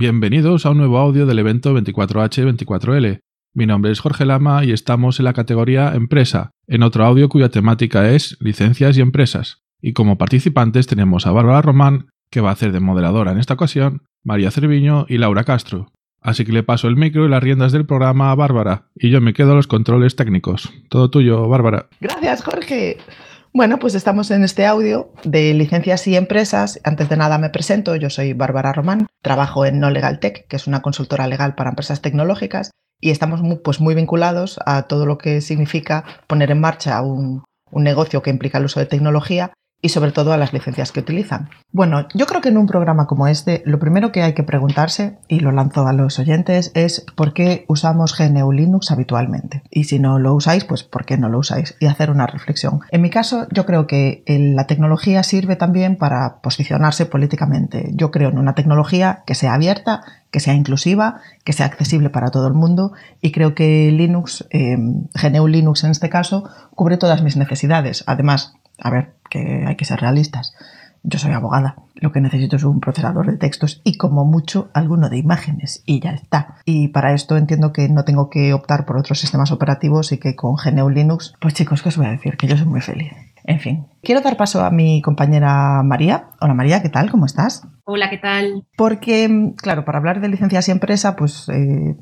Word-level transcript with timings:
Bienvenidos 0.00 0.64
a 0.64 0.70
un 0.70 0.78
nuevo 0.78 0.96
audio 0.96 1.26
del 1.26 1.40
evento 1.40 1.74
24H24L. 1.74 3.20
Mi 3.52 3.66
nombre 3.66 3.92
es 3.92 4.00
Jorge 4.00 4.24
Lama 4.24 4.64
y 4.64 4.72
estamos 4.72 5.18
en 5.18 5.26
la 5.26 5.34
categoría 5.34 5.92
Empresa, 5.94 6.52
en 6.66 6.82
otro 6.82 7.04
audio 7.04 7.28
cuya 7.28 7.50
temática 7.50 8.08
es 8.08 8.38
licencias 8.40 8.96
y 8.96 9.02
empresas. 9.02 9.58
Y 9.78 9.92
como 9.92 10.16
participantes 10.16 10.86
tenemos 10.86 11.26
a 11.26 11.32
Bárbara 11.32 11.60
Román, 11.60 12.08
que 12.30 12.40
va 12.40 12.48
a 12.48 12.54
hacer 12.54 12.72
de 12.72 12.80
moderadora 12.80 13.32
en 13.32 13.38
esta 13.38 13.52
ocasión, 13.52 14.00
María 14.24 14.50
Cerviño 14.50 15.04
y 15.06 15.18
Laura 15.18 15.44
Castro. 15.44 15.92
Así 16.22 16.46
que 16.46 16.52
le 16.52 16.62
paso 16.62 16.88
el 16.88 16.96
micro 16.96 17.26
y 17.26 17.28
las 17.28 17.42
riendas 17.42 17.72
del 17.72 17.84
programa 17.84 18.30
a 18.30 18.34
Bárbara, 18.34 18.88
y 18.94 19.10
yo 19.10 19.20
me 19.20 19.34
quedo 19.34 19.52
a 19.52 19.56
los 19.56 19.66
controles 19.66 20.16
técnicos. 20.16 20.72
Todo 20.88 21.10
tuyo, 21.10 21.46
Bárbara. 21.46 21.90
Gracias, 22.00 22.42
Jorge. 22.42 22.96
Bueno, 23.52 23.80
pues 23.80 23.96
estamos 23.96 24.30
en 24.30 24.44
este 24.44 24.64
audio 24.64 25.12
de 25.24 25.52
licencias 25.54 26.06
y 26.06 26.14
empresas. 26.14 26.78
Antes 26.84 27.08
de 27.08 27.16
nada 27.16 27.36
me 27.36 27.50
presento, 27.50 27.96
yo 27.96 28.08
soy 28.08 28.32
Bárbara 28.32 28.72
Román, 28.72 29.08
trabajo 29.22 29.66
en 29.66 29.80
No 29.80 29.90
Legal 29.90 30.20
Tech, 30.20 30.46
que 30.46 30.54
es 30.54 30.68
una 30.68 30.82
consultora 30.82 31.26
legal 31.26 31.56
para 31.56 31.70
empresas 31.70 32.00
tecnológicas, 32.00 32.70
y 33.00 33.10
estamos 33.10 33.42
muy, 33.42 33.56
pues 33.56 33.80
muy 33.80 33.96
vinculados 33.96 34.60
a 34.66 34.82
todo 34.82 35.04
lo 35.04 35.18
que 35.18 35.40
significa 35.40 36.04
poner 36.28 36.52
en 36.52 36.60
marcha 36.60 37.02
un, 37.02 37.42
un 37.72 37.82
negocio 37.82 38.22
que 38.22 38.30
implica 38.30 38.58
el 38.58 38.66
uso 38.66 38.78
de 38.78 38.86
tecnología 38.86 39.52
y 39.82 39.90
sobre 39.90 40.12
todo 40.12 40.32
a 40.32 40.36
las 40.36 40.52
licencias 40.52 40.92
que 40.92 41.00
utilizan. 41.00 41.48
Bueno, 41.72 42.06
yo 42.14 42.26
creo 42.26 42.40
que 42.40 42.50
en 42.50 42.58
un 42.58 42.66
programa 42.66 43.06
como 43.06 43.26
este, 43.26 43.62
lo 43.64 43.78
primero 43.78 44.12
que 44.12 44.22
hay 44.22 44.34
que 44.34 44.42
preguntarse, 44.42 45.18
y 45.28 45.40
lo 45.40 45.52
lanzo 45.52 45.86
a 45.86 45.92
los 45.92 46.18
oyentes, 46.18 46.72
es 46.74 47.04
por 47.14 47.32
qué 47.32 47.64
usamos 47.68 48.16
GNU 48.16 48.52
Linux 48.52 48.90
habitualmente. 48.90 49.62
Y 49.70 49.84
si 49.84 49.98
no 49.98 50.18
lo 50.18 50.34
usáis, 50.34 50.64
pues 50.64 50.82
por 50.82 51.04
qué 51.04 51.16
no 51.16 51.28
lo 51.28 51.38
usáis 51.38 51.76
y 51.80 51.86
hacer 51.86 52.10
una 52.10 52.26
reflexión. 52.26 52.80
En 52.90 53.02
mi 53.02 53.10
caso, 53.10 53.46
yo 53.50 53.66
creo 53.66 53.86
que 53.86 54.22
la 54.26 54.66
tecnología 54.66 55.22
sirve 55.22 55.56
también 55.56 55.96
para 55.96 56.40
posicionarse 56.40 57.06
políticamente. 57.06 57.90
Yo 57.94 58.10
creo 58.10 58.30
en 58.30 58.38
una 58.38 58.54
tecnología 58.54 59.22
que 59.26 59.34
sea 59.34 59.54
abierta, 59.54 60.02
que 60.30 60.40
sea 60.40 60.54
inclusiva, 60.54 61.20
que 61.44 61.52
sea 61.52 61.66
accesible 61.66 62.10
para 62.10 62.30
todo 62.30 62.46
el 62.46 62.54
mundo 62.54 62.92
y 63.20 63.32
creo 63.32 63.54
que 63.54 63.90
Linux, 63.90 64.46
eh, 64.50 64.76
GNU 64.76 65.48
Linux 65.48 65.84
en 65.84 65.90
este 65.90 66.08
caso, 66.08 66.48
cubre 66.74 66.96
todas 66.96 67.22
mis 67.22 67.36
necesidades. 67.36 68.04
Además, 68.06 68.54
a 68.78 68.90
ver, 68.90 69.14
que 69.30 69.64
hay 69.66 69.76
que 69.76 69.86
ser 69.86 70.00
realistas. 70.00 70.54
Yo 71.02 71.18
soy 71.18 71.32
abogada, 71.32 71.76
lo 71.94 72.12
que 72.12 72.20
necesito 72.20 72.56
es 72.56 72.64
un 72.64 72.80
procesador 72.80 73.26
de 73.30 73.38
textos 73.38 73.80
y 73.84 73.96
como 73.96 74.26
mucho 74.26 74.70
alguno 74.74 75.08
de 75.08 75.16
imágenes 75.16 75.82
y 75.86 76.00
ya 76.00 76.10
está. 76.10 76.56
Y 76.66 76.88
para 76.88 77.14
esto 77.14 77.38
entiendo 77.38 77.72
que 77.72 77.88
no 77.88 78.04
tengo 78.04 78.28
que 78.28 78.52
optar 78.52 78.84
por 78.84 78.98
otros 78.98 79.18
sistemas 79.18 79.50
operativos 79.50 80.12
y 80.12 80.18
que 80.18 80.36
con 80.36 80.56
GNU 80.56 80.90
Linux, 80.90 81.34
pues 81.40 81.54
chicos, 81.54 81.82
¿qué 81.82 81.88
os 81.88 81.96
voy 81.96 82.06
a 82.06 82.10
decir? 82.10 82.36
Que 82.36 82.46
yo 82.46 82.56
soy 82.56 82.66
muy 82.66 82.82
feliz. 82.82 83.12
En 83.44 83.60
fin, 83.60 83.86
quiero 84.02 84.20
dar 84.20 84.36
paso 84.36 84.62
a 84.62 84.70
mi 84.70 85.00
compañera 85.00 85.82
María. 85.82 86.28
Hola 86.40 86.52
María, 86.52 86.82
¿qué 86.82 86.90
tal? 86.90 87.10
¿Cómo 87.10 87.24
estás? 87.24 87.66
Hola, 87.84 88.10
¿qué 88.10 88.18
tal? 88.18 88.66
Porque, 88.76 89.54
claro, 89.56 89.86
para 89.86 89.98
hablar 89.98 90.20
de 90.20 90.28
licencias 90.28 90.68
y 90.68 90.72
empresa, 90.72 91.16
pues 91.16 91.48
eh, 91.48 91.96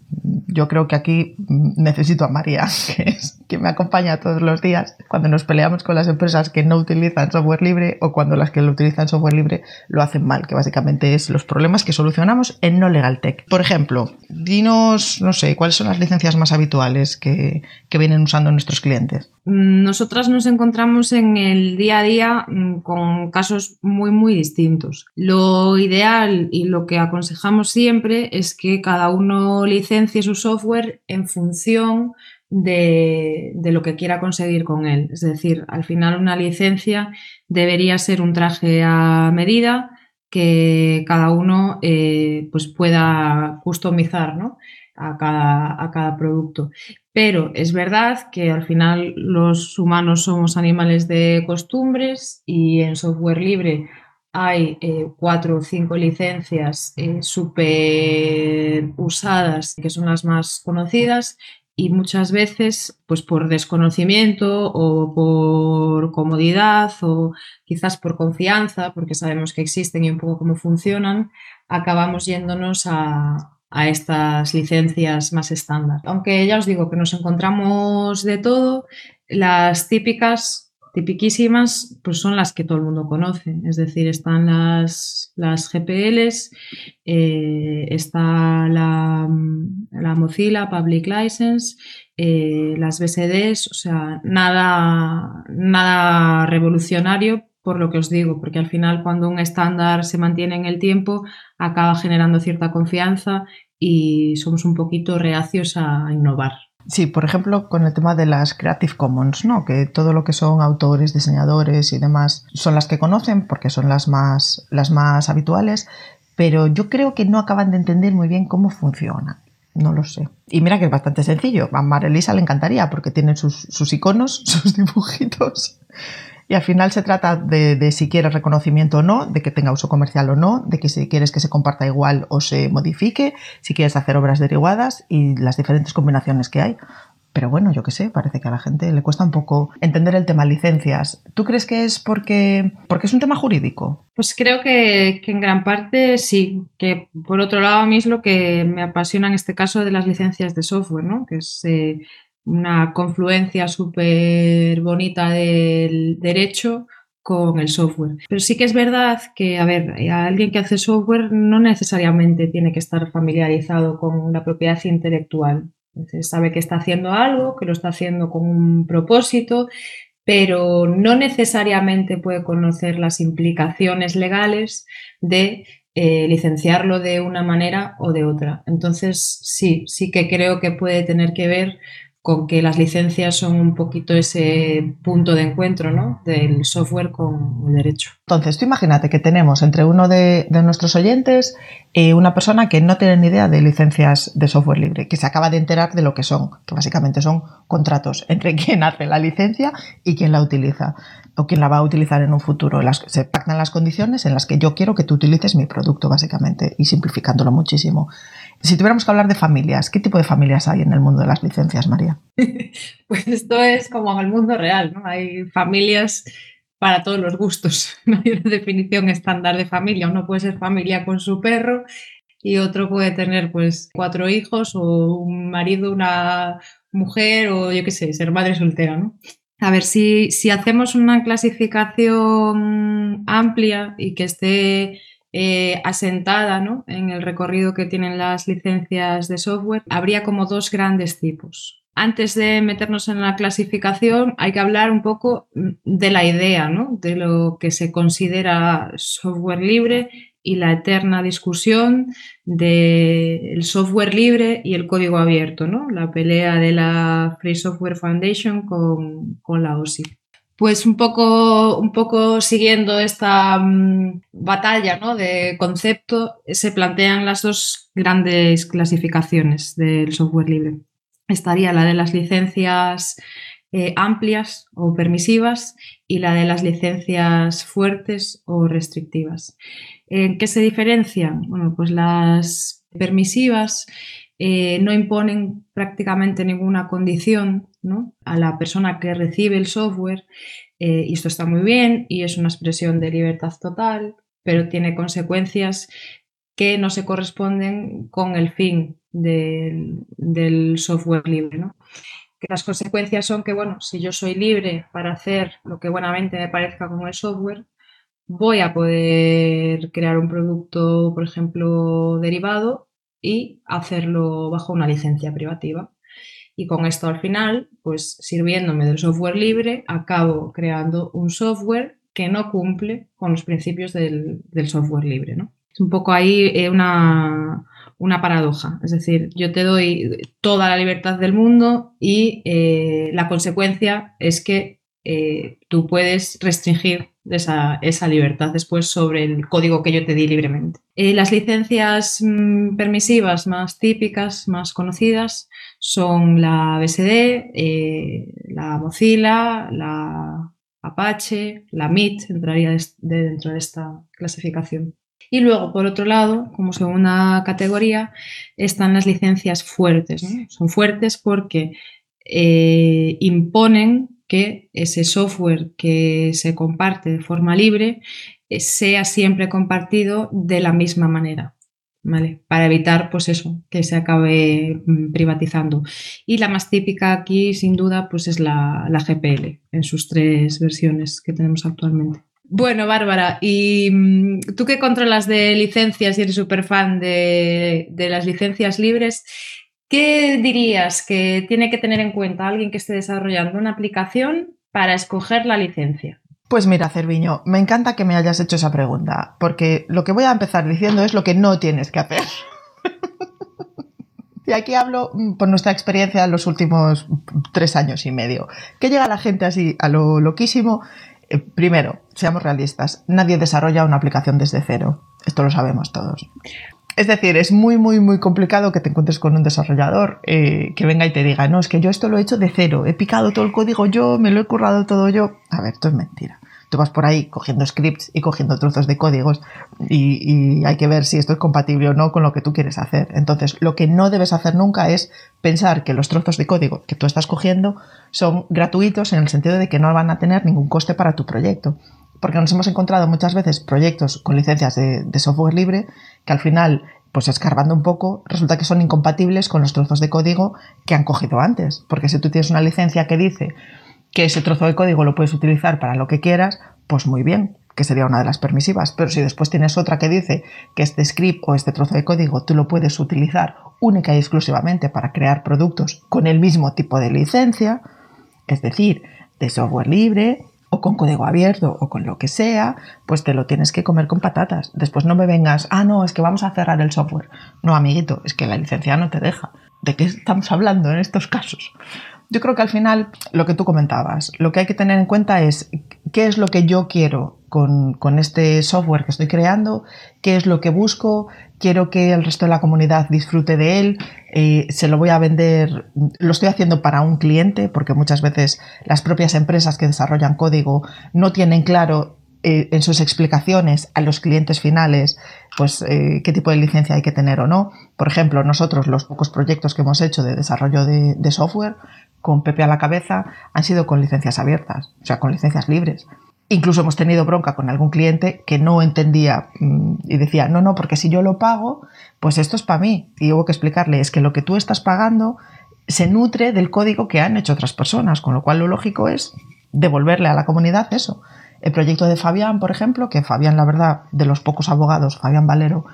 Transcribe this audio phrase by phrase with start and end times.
[0.48, 4.96] yo creo que aquí necesito a María, que es que me acompaña todos los días
[5.08, 8.62] cuando nos peleamos con las empresas que no utilizan software libre o cuando las que
[8.62, 12.78] lo utilizan software libre lo hacen mal, que básicamente es los problemas que solucionamos en
[12.78, 13.44] No Legal Tech.
[13.48, 18.52] Por ejemplo, dinos, no sé, cuáles son las licencias más habituales que, que vienen usando
[18.52, 19.30] nuestros clientes.
[19.44, 25.06] Nosotras nos encontramos en el día a día mm, con casos muy, muy distintos.
[25.16, 31.28] Lo ideal y lo que aconsejamos siempre es que cada uno licencie su software en
[31.28, 32.12] función
[32.50, 35.08] de, lo que quiera conseguir con él.
[35.12, 37.12] Es decir, al final una licencia
[37.48, 39.90] debería ser un traje a medida
[40.30, 44.36] que cada uno eh, pues pueda customizar
[44.96, 46.70] a, cada, a cada producto.
[47.12, 53.38] Pero es verdad que al final los humanos somos animales de costumbres y en software
[53.38, 53.88] libre
[54.32, 61.38] hay eh, cuatro o cinco licencias eh, súper usadas, que son las más conocidas,
[61.80, 67.34] y muchas veces, pues por desconocimiento o por comodidad o
[67.64, 71.30] quizás por confianza, porque sabemos que existen y un poco cómo funcionan,
[71.68, 76.00] acabamos yéndonos a, estas licencias más estándar.
[76.04, 78.86] Aunque ya os digo que nos encontramos de todo,
[79.28, 80.67] las típicas
[80.98, 86.50] tipiquísimas pues son las que todo el mundo conoce, es decir, están las, las GPLs,
[87.04, 89.28] eh, está la,
[89.92, 91.76] la, Mozilla Public License,
[92.16, 98.66] eh, las BSDs, o sea, nada, nada revolucionario por lo que os digo, porque al
[98.66, 101.24] final cuando un estándar se mantiene en el tiempo
[101.58, 103.44] acaba generando cierta confianza
[103.78, 106.67] y somos un poquito reacios a innovar.
[106.86, 109.64] Sí, por ejemplo, con el tema de las Creative Commons, ¿no?
[109.64, 113.88] Que todo lo que son autores, diseñadores y demás son las que conocen porque son
[113.88, 115.88] las más, las más habituales,
[116.34, 119.40] pero yo creo que no acaban de entender muy bien cómo funciona.
[119.74, 120.28] No lo sé.
[120.48, 121.68] Y mira que es bastante sencillo.
[121.72, 125.78] A Marelisa le encantaría porque tienen sus, sus iconos, sus dibujitos
[126.48, 129.88] y al final se trata de, si quieres reconocimiento o no, de que tenga uso
[129.88, 133.74] comercial o no, de que si quieres que se comparta igual o se modifique, si
[133.74, 136.76] quieres hacer obras derivadas y las diferentes combinaciones que hay.
[137.34, 140.14] Pero bueno, yo qué sé, parece que a la gente le cuesta un poco entender
[140.14, 141.22] el tema licencias.
[141.34, 144.06] ¿Tú crees que es porque, porque es un tema jurídico?
[144.14, 148.22] Pues creo que, en gran parte sí, que por otro lado a mí es lo
[148.22, 151.26] que me apasiona en este caso de las licencias de software, ¿no?
[151.26, 152.00] que es eh,
[152.48, 156.86] una confluencia súper bonita del derecho
[157.22, 158.16] con el software.
[158.26, 162.72] Pero sí que es verdad que, a ver, alguien que hace software no necesariamente tiene
[162.72, 165.68] que estar familiarizado con la propiedad intelectual.
[165.94, 169.68] Entonces, sabe que está haciendo algo, que lo está haciendo con un propósito,
[170.24, 174.86] pero no necesariamente puede conocer las implicaciones legales
[175.20, 178.62] de eh, licenciarlo de una manera o de otra.
[178.66, 181.78] Entonces, sí, sí que creo que puede tener que ver
[182.28, 186.20] con que las licencias son un poquito ese punto de encuentro ¿no?
[186.26, 188.10] del software con el derecho.
[188.26, 191.56] Entonces, tú imagínate que tenemos entre uno de, nuestros oyentes
[191.94, 195.24] eh, una persona que no tiene ni idea de licencias de software libre, que se
[195.24, 199.18] acaba de enterar de lo que son, que básicamente son contratos entre quien hace la
[199.18, 199.72] licencia
[200.04, 200.96] y quien la utiliza
[201.38, 202.80] o quien la va a utilizar en un futuro.
[203.06, 206.74] se pactan las condiciones en las que yo quiero que tú utilices mi producto, básicamente,
[206.76, 208.08] y simplificándolo muchísimo.
[208.60, 211.28] Si tuviéramos que hablar de familias, ¿qué tipo de familias hay en el mundo de
[211.28, 212.20] las licencias, María?
[213.08, 215.06] Pues esto es como en el mundo real, ¿no?
[215.06, 216.24] Hay familias
[216.78, 217.96] para todos los gustos.
[218.06, 220.08] No hay una definición estándar de familia.
[220.08, 221.84] Uno puede ser familia con su perro
[222.42, 226.60] y otro puede tener pues cuatro hijos o un marido, una
[226.92, 229.18] mujer o yo qué sé, ser madre soltera, ¿no?
[229.60, 235.00] A ver, si, si hacemos una clasificación amplia y que esté
[235.32, 236.84] eh, asentada ¿no?
[236.86, 241.82] en el recorrido que tienen las licencias de software, habría como dos grandes tipos.
[241.94, 246.96] Antes de meternos en la clasificación, hay que hablar un poco de la idea, ¿no?
[247.00, 250.08] de lo que se considera software libre
[250.42, 252.14] y la eterna discusión
[252.44, 255.90] del software libre y el código abierto, ¿no?
[255.90, 260.04] la pelea de la Free Software Foundation con, con la OSI.
[260.58, 265.14] Pues un poco, un poco siguiendo esta mm, batalla ¿no?
[265.14, 270.78] de concepto, se plantean las dos grandes clasificaciones del software libre.
[271.28, 273.22] Estaría la de las licencias
[273.70, 275.76] eh, amplias o permisivas
[276.08, 279.56] y la de las licencias fuertes o restrictivas.
[280.08, 281.42] ¿En qué se diferencian?
[281.42, 283.86] Bueno, pues las permisivas
[284.40, 287.67] eh, no imponen prácticamente ninguna condición
[288.24, 290.24] a la persona que recibe el software
[290.78, 294.94] eh, y esto está muy bien y es una expresión de libertad total, pero tiene
[294.94, 295.88] consecuencias
[296.56, 301.64] que no se corresponden con el fin del, software libre.
[302.40, 306.36] Que las consecuencias son que, bueno, si yo soy libre para hacer lo que buenamente
[306.38, 307.64] me parezca con el software,
[308.26, 312.88] voy a poder crear un producto, por ejemplo, derivado
[313.20, 315.92] y hacerlo bajo una licencia privativa.
[316.58, 322.28] Y con esto al final, pues sirviéndome del software libre, acabo creando un software que
[322.28, 325.36] no cumple con los principios del, software libre.
[325.36, 325.52] ¿no?
[325.72, 327.64] Es un poco ahí eh, una,
[328.20, 328.80] paradoja.
[328.82, 334.42] Es decir, yo te doy toda la libertad del mundo y eh, la consecuencia es
[334.42, 340.26] que eh, tú puedes restringir esa, libertad después sobre el código que yo te di
[340.26, 340.80] libremente.
[340.96, 345.48] las licencias mm, permisivas más típicas, más conocidas,
[345.78, 350.52] son la BSD, eh, la Mozilla, la
[350.82, 354.94] Apache, la MIT entraría dentro de esta clasificación.
[355.30, 358.12] Y luego, por otro lado, como segunda categoría,
[358.56, 360.26] están las licencias fuertes.
[360.48, 361.72] Son fuertes porque
[362.24, 368.02] eh, imponen que ese software que se comparte de forma libre
[368.48, 371.56] eh, sea siempre compartido de la misma manera.
[372.46, 375.82] Para evitar, pues eso, que se acabe mm, privatizando.
[376.26, 381.20] Y la más típica aquí, sin duda, pues es la, GPL, en sus tres versiones
[381.20, 382.20] que tenemos actualmente.
[382.44, 388.08] Bueno, Bárbara, ¿y mm, tú que controlas de licencias y eres súper fan de, de
[388.08, 389.24] las licencias libres?
[389.88, 394.94] ¿Qué dirías que tiene que tener en cuenta alguien que esté desarrollando una aplicación para
[394.94, 396.20] escoger la licencia?
[396.48, 400.24] Pues mira, Cerviño, me encanta que me hayas hecho esa pregunta, porque lo que voy
[400.24, 402.22] a empezar diciendo es lo que no tienes que hacer.
[404.46, 407.06] y aquí hablo mm, por nuestra experiencia en los últimos
[407.52, 408.48] tres años y medio.
[408.80, 410.82] Que llega la gente así a lo loquísimo.
[411.30, 415.04] Eh, primero, seamos realistas, nadie desarrolla una aplicación desde cero.
[415.26, 416.30] Esto lo sabemos todos.
[416.98, 420.84] Es decir, es muy, muy, muy complicado que te encuentres con un desarrollador eh, que
[420.84, 422.92] venga y te diga, no, es que yo esto lo he hecho de cero, he
[422.92, 425.30] picado todo el código yo, me lo he currado todo yo.
[425.48, 426.40] A ver, esto es mentira.
[426.70, 429.40] Tú vas por ahí cogiendo scripts y cogiendo trozos de códigos
[429.88, 430.18] y,
[430.60, 432.78] y, hay que ver si esto es compatible o no con lo que tú quieres
[432.78, 433.06] hacer.
[433.12, 436.96] Entonces, lo que no debes hacer nunca es pensar que los trozos de código que
[436.96, 437.76] tú estás cogiendo
[438.10, 441.26] son gratuitos en el sentido de que no van a tener ningún coste para tu
[441.26, 441.76] proyecto
[442.20, 445.86] porque nos hemos encontrado muchas veces proyectos con licencias de, software libre
[446.28, 450.10] que al final, pues escarbando un poco, resulta que son incompatibles con los trozos de
[450.10, 450.52] código
[450.84, 451.86] que han cogido antes.
[451.88, 453.54] Porque si tú tienes una licencia que dice
[454.12, 457.56] que ese trozo de código lo puedes utilizar para lo que quieras, pues muy bien,
[457.74, 458.92] que sería una de las permisivas.
[458.92, 460.44] Pero si después tienes otra que dice
[460.76, 464.90] que este script o este trozo de código tú lo puedes utilizar única y exclusivamente
[464.90, 467.80] para crear productos con el mismo tipo de licencia,
[468.46, 469.02] es decir,
[469.40, 470.44] de software libre,
[470.80, 474.20] con código abierto o con lo que sea, pues te lo tienes que comer con
[474.20, 474.70] patatas.
[474.74, 477.30] Después no me vengas, ah, no, es que vamos a cerrar el software.
[477.62, 479.52] No, amiguito, es que la licencia no te deja.
[479.82, 481.72] ¿De qué estamos hablando en estos casos?
[482.30, 485.06] Yo creo que al final, lo que tú comentabas, lo que hay que tener en
[485.06, 485.70] cuenta es
[486.12, 489.84] qué es lo que yo quiero con, con, este software que estoy creando,
[490.20, 491.28] qué es lo que busco,
[491.58, 493.98] quiero que el resto de la comunidad disfrute de él,
[494.32, 498.60] eh, se lo voy a vender, lo estoy haciendo para un cliente, porque muchas veces
[498.84, 504.20] las propias empresas que desarrollan código no tienen claro eh, en sus explicaciones a los
[504.20, 505.18] clientes finales,
[505.56, 507.72] pues eh, qué tipo de licencia hay que tener o no.
[507.96, 511.74] Por ejemplo, nosotros los pocos proyectos que hemos hecho de desarrollo de, de software,
[512.20, 516.06] con Pepe a la cabeza, han sido con licencias abiertas, o sea, con licencias libres.
[516.50, 520.74] Incluso hemos tenido bronca con algún cliente que no entendía mm, y decía, no, no,
[520.74, 521.82] porque si yo lo pago,
[522.20, 523.10] pues esto es para mí.
[523.18, 525.36] Y hubo que explicarle, es que lo que tú estás pagando
[525.86, 529.34] se nutre del código que han hecho otras personas, con lo cual lo lógico es
[529.72, 531.20] devolverle a la comunidad eso.
[531.60, 535.46] El proyecto de Fabián, por ejemplo, que Fabián, la verdad, de los pocos abogados, Fabián
[535.46, 535.84] Valero,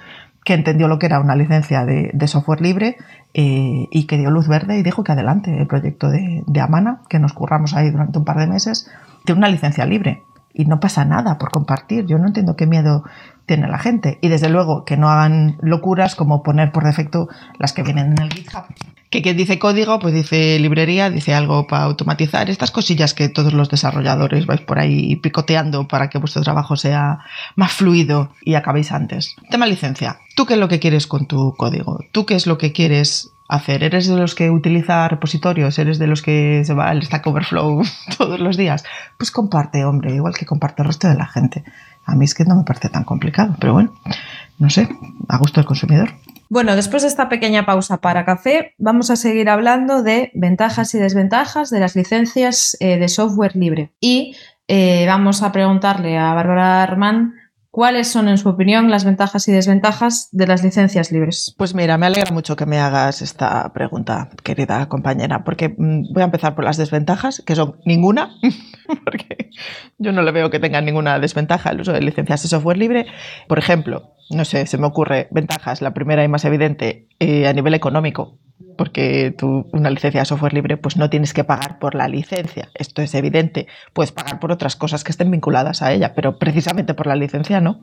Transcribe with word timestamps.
que 0.45 0.55
entendió 0.55 0.87
lo 0.87 0.99
que 0.99 1.07
era 1.07 1.21
una 1.21 1.35
licencia 1.35 1.85
de, 1.85 2.29
software 2.29 2.61
libre 2.61 2.97
eh, 3.33 3.89
y 3.91 4.07
que 4.07 4.19
dio 4.19 4.31
luz 4.31 4.47
verde 4.47 4.79
y 4.79 4.83
dijo 4.83 5.03
que 5.03 5.13
adelante 5.13 5.59
el 5.59 5.67
proyecto 5.67 6.11
de, 6.11 6.45
de 6.47 6.61
Amana, 6.61 7.01
que 7.09 7.19
nos 7.19 7.33
curramos 7.33 7.75
ahí 7.75 7.91
durante 7.91 8.19
un 8.19 8.25
par 8.25 8.37
de 8.39 8.47
meses, 8.47 8.89
tiene 9.25 9.39
una 9.39 9.49
licencia 9.49 9.87
libre 9.87 10.23
y 10.55 10.65
no 10.67 10.81
pasa 10.81 11.05
nada 11.05 11.37
por 11.37 11.51
compartir. 11.51 12.07
Yo 12.07 12.17
no 12.19 12.29
entiendo 12.29 12.57
qué 12.57 12.67
miedo 12.67 13.03
tiene 13.45 13.69
la 13.69 13.79
gente. 13.79 14.19
Y 14.23 14.29
desde 14.29 14.49
luego 14.49 14.85
que 14.85 14.97
no 14.97 15.11
hagan 15.11 15.59
locuras 15.61 16.15
como 16.15 16.43
poner 16.43 16.73
por 16.73 16.85
defecto 16.85 17.29
las 17.59 17.73
que 17.73 17.83
vienen 17.83 18.13
en 18.13 18.23
el 18.23 18.33
GitHub. 18.33 18.65
Que, 19.11 19.21
que 19.21 19.35
dice 19.35 19.59
código, 19.59 19.99
pues 19.99 20.15
dice 20.15 20.59
librería, 20.59 21.11
dice 21.11 21.35
algo 21.35 21.67
para 21.67 21.85
automatizar. 21.85 22.49
Estas 22.49 22.71
cosillas 22.71 23.15
que 23.15 23.29
todos 23.29 23.53
los 23.53 23.69
desarrolladores 23.69 24.47
vais 24.47 24.61
por 24.61 24.79
ahí 24.79 25.17
picoteando 25.17 25.87
para 25.89 26.09
que 26.09 26.19
vuestro 26.19 26.43
trabajo 26.43 26.77
sea 26.77 27.19
más 27.57 27.73
fluido 27.73 28.31
y 28.43 28.55
acabéis 28.55 28.93
antes. 28.93 29.37
Tema 29.51 29.67
licencia. 29.67 30.19
¿Tú 30.37 30.47
qué 30.47 30.55
es 30.55 30.61
lo 30.61 30.69
que 30.69 30.81
quieres 30.81 31.07
con 31.07 31.27
tu 31.27 31.55
código? 31.57 31.99
¿Tú 32.13 32.27
qué 32.27 32.35
es 32.35 32.47
lo 32.47 32.59
que 32.59 32.73
quieres 32.73 33.34
hacer? 33.49 33.83
¿Eres 33.83 34.09
de 34.09 34.17
los 34.17 34.35
que 34.35 34.51
utiliza 34.51 35.07
repositorios? 35.09 35.79
¿Eres 35.79 35.99
de 35.99 36.07
los 36.07 36.23
que 36.23 36.63
se 36.65 36.75
va 36.75 36.89
al 36.89 37.03
Stack 37.03 37.27
Overflow 37.27 37.83
todos 38.19 38.41
los 38.41 38.57
días? 38.57 38.85
Pues 39.19 39.31
comparte, 39.31 39.85
hombre, 39.85 40.15
igual 40.15 40.35
que 40.35 40.47
comparte 40.47 40.83
el 40.83 40.89
resto 40.89 41.09
de 41.09 41.15
la 41.15 41.27
gente. 41.27 41.65
A 42.07 42.15
mí 42.15 42.25
es 42.25 42.35
que 42.35 42.45
no 42.45 42.57
me 42.57 42.65
parece 42.65 42.89
tan 42.89 43.05
complicado, 43.05 43.57
pero 43.59 43.73
bueno, 43.73 43.95
no 44.59 44.71
sé, 44.71 44.89
a 45.29 45.39
gusto 45.39 45.61
del 45.61 45.67
consumidor. 45.67 46.11
Bueno, 46.51 46.77
después 46.77 47.03
de 47.03 47.09
esta 47.09 47.29
pequeña 47.29 47.65
pausa 47.65 47.99
para 47.99 48.25
café, 48.25 48.75
vamos 48.79 49.11
a 49.11 49.17
seguir 49.17 49.49
hablando 49.49 50.03
de 50.03 50.31
ventajas 50.35 50.95
y 50.95 50.99
desventajas 50.99 51.71
de 51.71 51.81
las 51.81 51.97
licencias 51.97 52.77
eh, 52.81 52.99
de 52.99 53.09
software 53.09 53.57
libre. 53.57 53.93
Y 53.99 54.37
eh, 54.69 55.05
vamos 55.07 55.43
a 55.43 55.53
preguntarle 55.53 56.19
a 56.19 56.35
Bárbara 56.35 56.83
Armán 56.83 57.35
¿Cuáles 57.75 58.07
son, 58.07 58.29
en 58.29 58.39
su 58.39 58.49
opinión, 58.49 58.89
las 58.89 59.05
ventajas 59.05 59.49
y 59.49 59.53
desventajas 59.53 60.29
de 60.31 60.47
las 60.47 60.63
licencias 60.63 61.11
libres? 61.11 61.53
Pues 61.59 61.75
mira, 61.75 61.99
me 61.99 62.07
alegra 62.07 62.31
mucho 62.31 62.55
que 62.55 62.67
me 62.67 62.79
hagas 62.79 63.21
esta 63.21 63.73
pregunta, 63.73 64.29
querida 64.45 64.89
compañera, 64.89 65.43
porque 65.43 65.71
mm, 65.71 66.13
voy 66.15 66.23
a 66.23 66.27
empezar 66.27 66.55
por 66.55 66.63
las 66.63 66.77
desventajas, 66.77 67.43
que 67.45 67.57
son 67.57 67.81
ninguna, 67.85 68.31
porque 69.05 69.51
yo 69.99 70.13
no 70.13 70.23
le 70.23 70.31
veo 70.31 70.51
que 70.51 70.61
tenga 70.61 70.81
ninguna 70.83 71.19
desventaja 71.19 71.71
el 71.71 71.81
uso 71.81 71.93
de 71.93 72.01
licencias 72.01 72.43
de 72.43 72.49
software 72.49 72.79
libre. 72.79 73.07
Por 73.49 73.59
ejemplo, 73.59 74.13
no 74.31 74.45
sé, 74.45 74.67
se 74.67 74.79
me 74.79 74.87
ocurre 74.87 75.27
ventajas. 75.33 75.83
La 75.83 75.95
primera 75.95 76.23
y 76.23 76.29
más 76.29 76.45
evidente 76.45 77.09
eh, 77.19 77.49
a 77.49 77.53
nivel 77.55 77.75
económico 77.75 78.39
porque 78.77 79.35
tú 79.37 79.69
una 79.73 79.91
licencia 79.91 80.21
de 80.21 80.27
software 80.27 80.55
libre 80.55 80.77
pues 80.77 80.97
no 80.97 81.11
tienes 81.11 81.33
que 81.33 81.45
pagar 81.45 81.79
por 81.79 81.95
la 81.95 82.09
licencia, 82.09 82.69
esto 82.75 83.03
es 83.03 83.15
evidente, 83.15 83.67
puedes 83.93 84.13
pagar 84.13 84.41
por 84.41 84.53
otras 84.53 84.77
cosas 84.77 85.05
que 85.05 85.13
estén 85.13 85.31
vinculadas 85.31 85.83
a 85.83 85.93
ella, 85.93 86.15
pero 86.15 86.39
precisamente 86.39 86.95
por 86.95 87.07
la 87.07 87.17
licencia 87.17 87.61
no. 87.61 87.81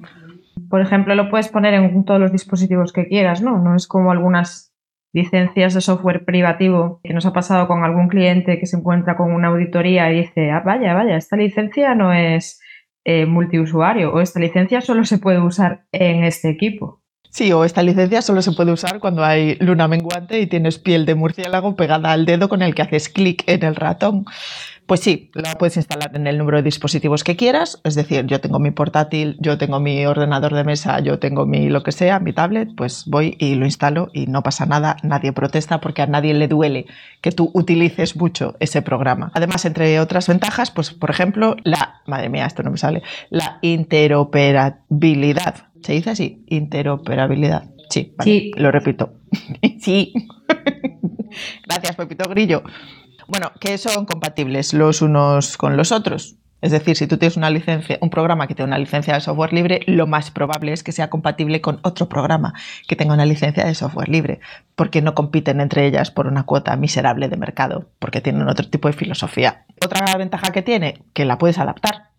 Por 0.70 0.82
ejemplo, 0.82 1.16
lo 1.16 1.30
puedes 1.30 1.48
poner 1.48 1.74
en 1.74 2.04
todos 2.06 2.20
los 2.20 2.32
dispositivos 2.32 2.94
que 2.94 3.08
quieras, 3.08 3.42
¿no? 3.42 3.58
No 3.58 3.75
es 3.75 3.88
como 3.88 4.12
algunas 4.12 4.74
licencias 5.13 5.74
de 5.74 5.82
software 5.82 6.25
privativo 6.25 7.01
que 7.04 7.13
nos 7.13 7.25
ha 7.25 7.34
pasado 7.34 7.68
con 7.68 7.84
algún 7.84 8.08
cliente 8.08 8.60
que 8.60 8.66
se 8.66 8.78
encuentra 8.78 9.18
con 9.18 9.34
una 9.34 9.50
auditoría 9.50 10.12
y 10.12 10.22
dice, 10.22 10.51
ah, 10.51 10.62
vaya, 10.66 10.94
vaya, 10.94 11.18
esta 11.18 11.36
licencia 11.36 11.96
no 11.96 12.13
es 12.13 12.62
eh, 13.04 13.25
multiusuario 13.25 14.13
o 14.13 14.22
esta 14.22 14.40
licencia 14.40 14.80
solo 14.80 15.04
se 15.04 15.18
puede 15.18 15.40
usar 15.40 15.86
en 15.92 16.24
este 16.24 16.50
equipo. 16.50 17.00
Sí, 17.32 17.54
o 17.54 17.64
esta 17.64 17.82
licencia 17.82 18.22
solo 18.22 18.42
se 18.42 18.52
puede 18.52 18.74
usar 18.74 19.00
cuando 19.00 19.24
hay 19.24 19.56
luna 19.62 19.88
menguante 19.88 20.42
y 20.42 20.48
tienes 20.48 20.80
piel 20.80 21.06
de 21.06 21.16
murciélago 21.16 21.78
pegada 21.78 22.12
al 22.12 22.26
dedo 22.26 22.50
con 22.50 22.62
el 22.62 22.76
que 22.76 22.82
haces 22.82 23.08
clic 23.08 23.46
en 23.48 23.64
el 23.64 23.78
ratón. 23.78 24.26
Pues 24.86 25.00
sí, 25.00 25.32
la 25.34 25.58
puedes 25.58 25.78
instalar 25.78 26.14
en 26.14 26.28
el 26.28 26.38
número 26.38 26.58
de 26.58 26.64
dispositivos 26.64 27.24
que 27.24 27.38
quieras, 27.38 27.80
es 27.86 27.96
decir, 27.96 28.26
yo 28.26 28.42
tengo 28.42 28.60
mi 28.60 28.72
portátil, 28.72 29.38
yo 29.40 29.58
tengo 29.58 29.80
mi 29.80 30.06
ordenador 30.06 30.54
de 30.54 30.66
mesa, 30.66 31.00
yo 31.00 31.20
tengo 31.20 31.46
mi 31.46 31.70
lo 31.70 31.84
que 31.84 31.94
sea, 31.94 32.20
mi 32.20 32.34
tablet, 32.34 32.68
pues 32.76 33.06
voy 33.08 33.38
y 33.40 33.56
lo 33.56 33.64
instalo 33.64 34.10
y 34.12 34.28
no 34.28 34.44
pasa 34.44 34.66
nada, 34.66 34.98
nadie 35.02 35.32
protesta 35.32 35.80
porque 35.80 36.02
a 36.02 36.08
nadie 36.08 36.34
le 36.34 36.50
duele 36.50 36.88
que 37.22 37.32
tú 37.32 37.50
utilices 37.54 38.18
mucho 38.18 38.58
ese 38.60 38.82
programa. 38.82 39.32
Además, 39.34 39.64
entre 39.64 40.02
otras 40.02 40.28
ventajas, 40.28 40.72
pues 40.72 40.92
por 40.92 41.10
ejemplo, 41.10 41.56
la, 41.64 42.02
madre 42.06 42.28
mía, 42.28 42.46
esto 42.46 42.62
no 42.62 42.72
me 42.72 42.78
sale, 42.78 43.04
la 43.30 43.60
interoperabilidad 43.62 45.71
¿Se 45.84 45.94
dice 45.94 46.12
así? 46.12 46.44
Interoperabilidad. 46.48 47.70
Sí, 47.90 48.16
sí. 48.24 48.52
lo 48.56 48.72
repito. 48.72 49.14
sí. 49.80 50.14
Gracias, 51.68 51.96
Pepito 51.96 52.30
Grillo. 52.30 52.64
Bueno, 53.28 53.52
que 53.60 53.78
son 53.78 54.06
compatibles 54.06 54.74
los 54.74 55.02
unos 55.02 55.58
con 55.58 55.78
los 55.78 55.92
otros. 55.92 56.38
Es 56.62 56.72
decir, 56.72 56.96
si 56.96 57.08
tú 57.08 57.18
tienes 57.18 57.38
una 57.38 57.50
licencia, 57.50 57.98
un 58.02 58.12
programa 58.12 58.46
que 58.46 58.54
tiene 58.54 58.68
una 58.68 58.78
licencia 58.78 59.16
de 59.16 59.22
software 59.22 59.52
libre, 59.52 59.80
lo 59.88 60.06
más 60.06 60.30
probable 60.30 60.74
es 60.74 60.84
que 60.84 60.92
sea 60.92 61.10
compatible 61.10 61.60
con 61.60 61.80
otro 61.82 62.08
programa 62.08 62.54
que 62.88 62.96
tenga 62.96 63.16
una 63.16 63.26
licencia 63.26 63.66
de 63.66 63.74
software 63.74 64.10
libre, 64.10 64.42
porque 64.76 65.02
no 65.02 65.16
compiten 65.16 65.60
entre 65.60 65.88
ellas 65.88 66.12
por 66.12 66.28
una 66.28 66.44
cuota 66.44 66.76
miserable 66.76 67.30
de 67.30 67.38
mercado, 67.38 67.90
porque 67.98 68.22
tienen 68.22 68.48
otro 68.48 68.70
tipo 68.70 68.88
de 68.88 68.94
filosofía. 68.94 69.66
Otra 69.84 70.16
ventaja 70.18 70.52
que 70.52 70.62
tiene, 70.62 71.02
que 71.14 71.26
la 71.26 71.40
puedes 71.40 71.58
adaptar. 71.58 72.11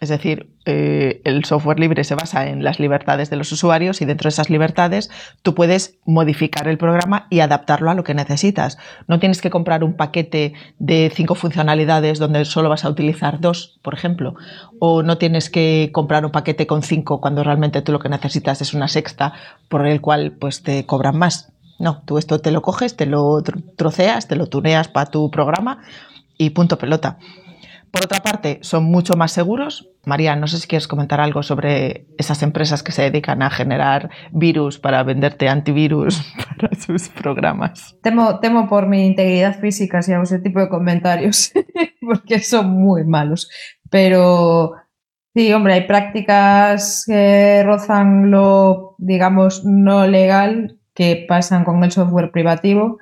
Es 0.00 0.08
decir, 0.08 0.48
eh, 0.64 1.20
el 1.24 1.44
software 1.44 1.78
libre 1.78 2.04
se 2.04 2.14
basa 2.14 2.48
en 2.48 2.64
las 2.64 2.80
libertades 2.80 3.28
de 3.28 3.36
los 3.36 3.52
usuarios 3.52 4.00
y 4.00 4.06
dentro 4.06 4.24
de 4.24 4.30
esas 4.30 4.48
libertades 4.48 5.10
tú 5.42 5.54
puedes 5.54 5.98
modificar 6.06 6.68
el 6.68 6.78
programa 6.78 7.26
y 7.28 7.40
adaptarlo 7.40 7.90
a 7.90 7.94
lo 7.94 8.02
que 8.02 8.14
necesitas. 8.14 8.78
No 9.08 9.20
tienes 9.20 9.42
que 9.42 9.50
comprar 9.50 9.84
un 9.84 9.92
paquete 9.92 10.54
de 10.78 11.12
cinco 11.14 11.34
funcionalidades 11.34 12.18
donde 12.18 12.46
solo 12.46 12.70
vas 12.70 12.86
a 12.86 12.88
utilizar 12.88 13.40
dos, 13.40 13.78
por 13.82 13.92
ejemplo, 13.92 14.36
o 14.78 15.02
no 15.02 15.18
tienes 15.18 15.50
que 15.50 15.90
comprar 15.92 16.24
un 16.24 16.32
paquete 16.32 16.66
con 16.66 16.82
cinco 16.82 17.20
cuando 17.20 17.44
realmente 17.44 17.82
tú 17.82 17.92
lo 17.92 17.98
que 17.98 18.08
necesitas 18.08 18.62
es 18.62 18.72
una 18.72 18.88
sexta 18.88 19.34
por 19.68 19.86
el 19.86 20.00
cual 20.00 20.32
pues 20.32 20.62
te 20.62 20.86
cobran 20.86 21.18
más. 21.18 21.52
No, 21.78 22.02
tú 22.06 22.16
esto 22.16 22.40
te 22.40 22.52
lo 22.52 22.62
coges, 22.62 22.96
te 22.96 23.04
lo 23.04 23.42
troceas, 23.76 24.28
te 24.28 24.36
lo 24.36 24.46
tuneas 24.46 24.88
para 24.88 25.10
tu 25.10 25.30
programa 25.30 25.82
y 26.38 26.50
punto 26.50 26.78
pelota. 26.78 27.18
Por 27.90 28.04
otra 28.04 28.20
parte, 28.20 28.58
son 28.62 28.84
mucho 28.84 29.14
más 29.14 29.32
seguros. 29.32 29.90
María, 30.04 30.36
no 30.36 30.46
sé 30.46 30.58
si 30.58 30.68
quieres 30.68 30.86
comentar 30.86 31.20
algo 31.20 31.42
sobre 31.42 32.06
esas 32.18 32.42
empresas 32.42 32.82
que 32.82 32.92
se 32.92 33.02
dedican 33.02 33.42
a 33.42 33.50
generar 33.50 34.10
virus 34.30 34.78
para 34.78 35.02
venderte 35.02 35.48
antivirus 35.48 36.22
para 36.60 36.74
sus 36.76 37.08
programas. 37.08 37.96
Temo, 38.02 38.38
temo 38.38 38.68
por 38.68 38.86
mi 38.86 39.06
integridad 39.06 39.58
física 39.58 40.02
si 40.02 40.12
hago 40.12 40.22
ese 40.22 40.38
tipo 40.38 40.60
de 40.60 40.68
comentarios, 40.68 41.52
porque 42.00 42.38
son 42.40 42.70
muy 42.70 43.04
malos. 43.04 43.50
Pero 43.90 44.74
sí, 45.34 45.52
hombre, 45.52 45.74
hay 45.74 45.86
prácticas 45.86 47.04
que 47.06 47.62
rozan 47.64 48.30
lo, 48.30 48.94
digamos, 48.98 49.64
no 49.64 50.06
legal 50.06 50.78
que 50.94 51.24
pasan 51.28 51.64
con 51.64 51.82
el 51.82 51.90
software 51.90 52.30
privativo, 52.30 52.98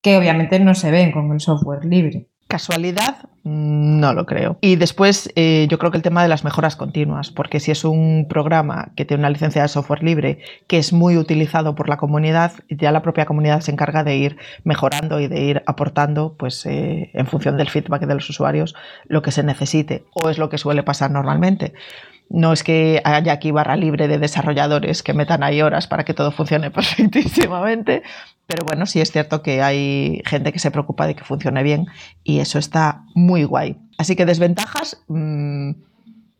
que 0.00 0.16
obviamente 0.16 0.60
no 0.60 0.74
se 0.74 0.90
ven 0.90 1.10
con 1.10 1.32
el 1.32 1.40
software 1.40 1.84
libre. 1.84 2.28
¿Casualidad? 2.48 3.28
No 3.44 4.14
lo 4.14 4.24
creo. 4.24 4.56
Y 4.62 4.76
después 4.76 5.30
eh, 5.36 5.66
yo 5.70 5.78
creo 5.78 5.90
que 5.90 5.98
el 5.98 6.02
tema 6.02 6.22
de 6.22 6.28
las 6.28 6.44
mejoras 6.44 6.76
continuas, 6.76 7.30
porque 7.30 7.60
si 7.60 7.70
es 7.70 7.84
un 7.84 8.26
programa 8.26 8.92
que 8.96 9.04
tiene 9.04 9.20
una 9.20 9.28
licencia 9.30 9.60
de 9.60 9.68
software 9.68 10.02
libre 10.02 10.38
que 10.66 10.78
es 10.78 10.94
muy 10.94 11.18
utilizado 11.18 11.74
por 11.74 11.90
la 11.90 11.98
comunidad, 11.98 12.52
ya 12.70 12.90
la 12.90 13.02
propia 13.02 13.26
comunidad 13.26 13.60
se 13.60 13.70
encarga 13.70 14.02
de 14.02 14.16
ir 14.16 14.38
mejorando 14.64 15.20
y 15.20 15.28
de 15.28 15.40
ir 15.42 15.62
aportando, 15.66 16.36
pues 16.38 16.64
eh, 16.64 17.10
en 17.12 17.26
función 17.26 17.58
del 17.58 17.68
feedback 17.68 18.06
de 18.06 18.14
los 18.14 18.30
usuarios, 18.30 18.74
lo 19.08 19.20
que 19.20 19.30
se 19.30 19.42
necesite, 19.42 20.04
o 20.14 20.30
es 20.30 20.38
lo 20.38 20.48
que 20.48 20.56
suele 20.56 20.82
pasar 20.82 21.10
normalmente. 21.10 21.74
No 22.30 22.52
es 22.52 22.62
que 22.62 23.00
haya 23.04 23.32
aquí 23.32 23.50
barra 23.50 23.76
libre 23.76 24.06
de 24.06 24.18
desarrolladores 24.18 25.02
que 25.02 25.14
metan 25.14 25.42
ahí 25.42 25.62
horas 25.62 25.86
para 25.86 26.04
que 26.04 26.14
todo 26.14 26.30
funcione 26.30 26.70
perfectísimamente, 26.72 28.02
pero 28.46 28.64
bueno, 28.64 28.86
sí 28.86 29.00
es 29.00 29.10
cierto 29.10 29.42
que 29.42 29.62
hay 29.62 30.22
gente 30.26 30.52
que 30.52 30.58
se 30.58 30.70
preocupa 30.70 31.06
de 31.06 31.14
que 31.14 31.24
funcione 31.24 31.62
bien 31.62 31.86
y 32.24 32.40
eso 32.40 32.58
está 32.58 33.04
muy 33.14 33.44
guay. 33.44 33.76
Así 33.96 34.14
que 34.14 34.26
desventajas, 34.26 35.02
mmm, 35.08 35.70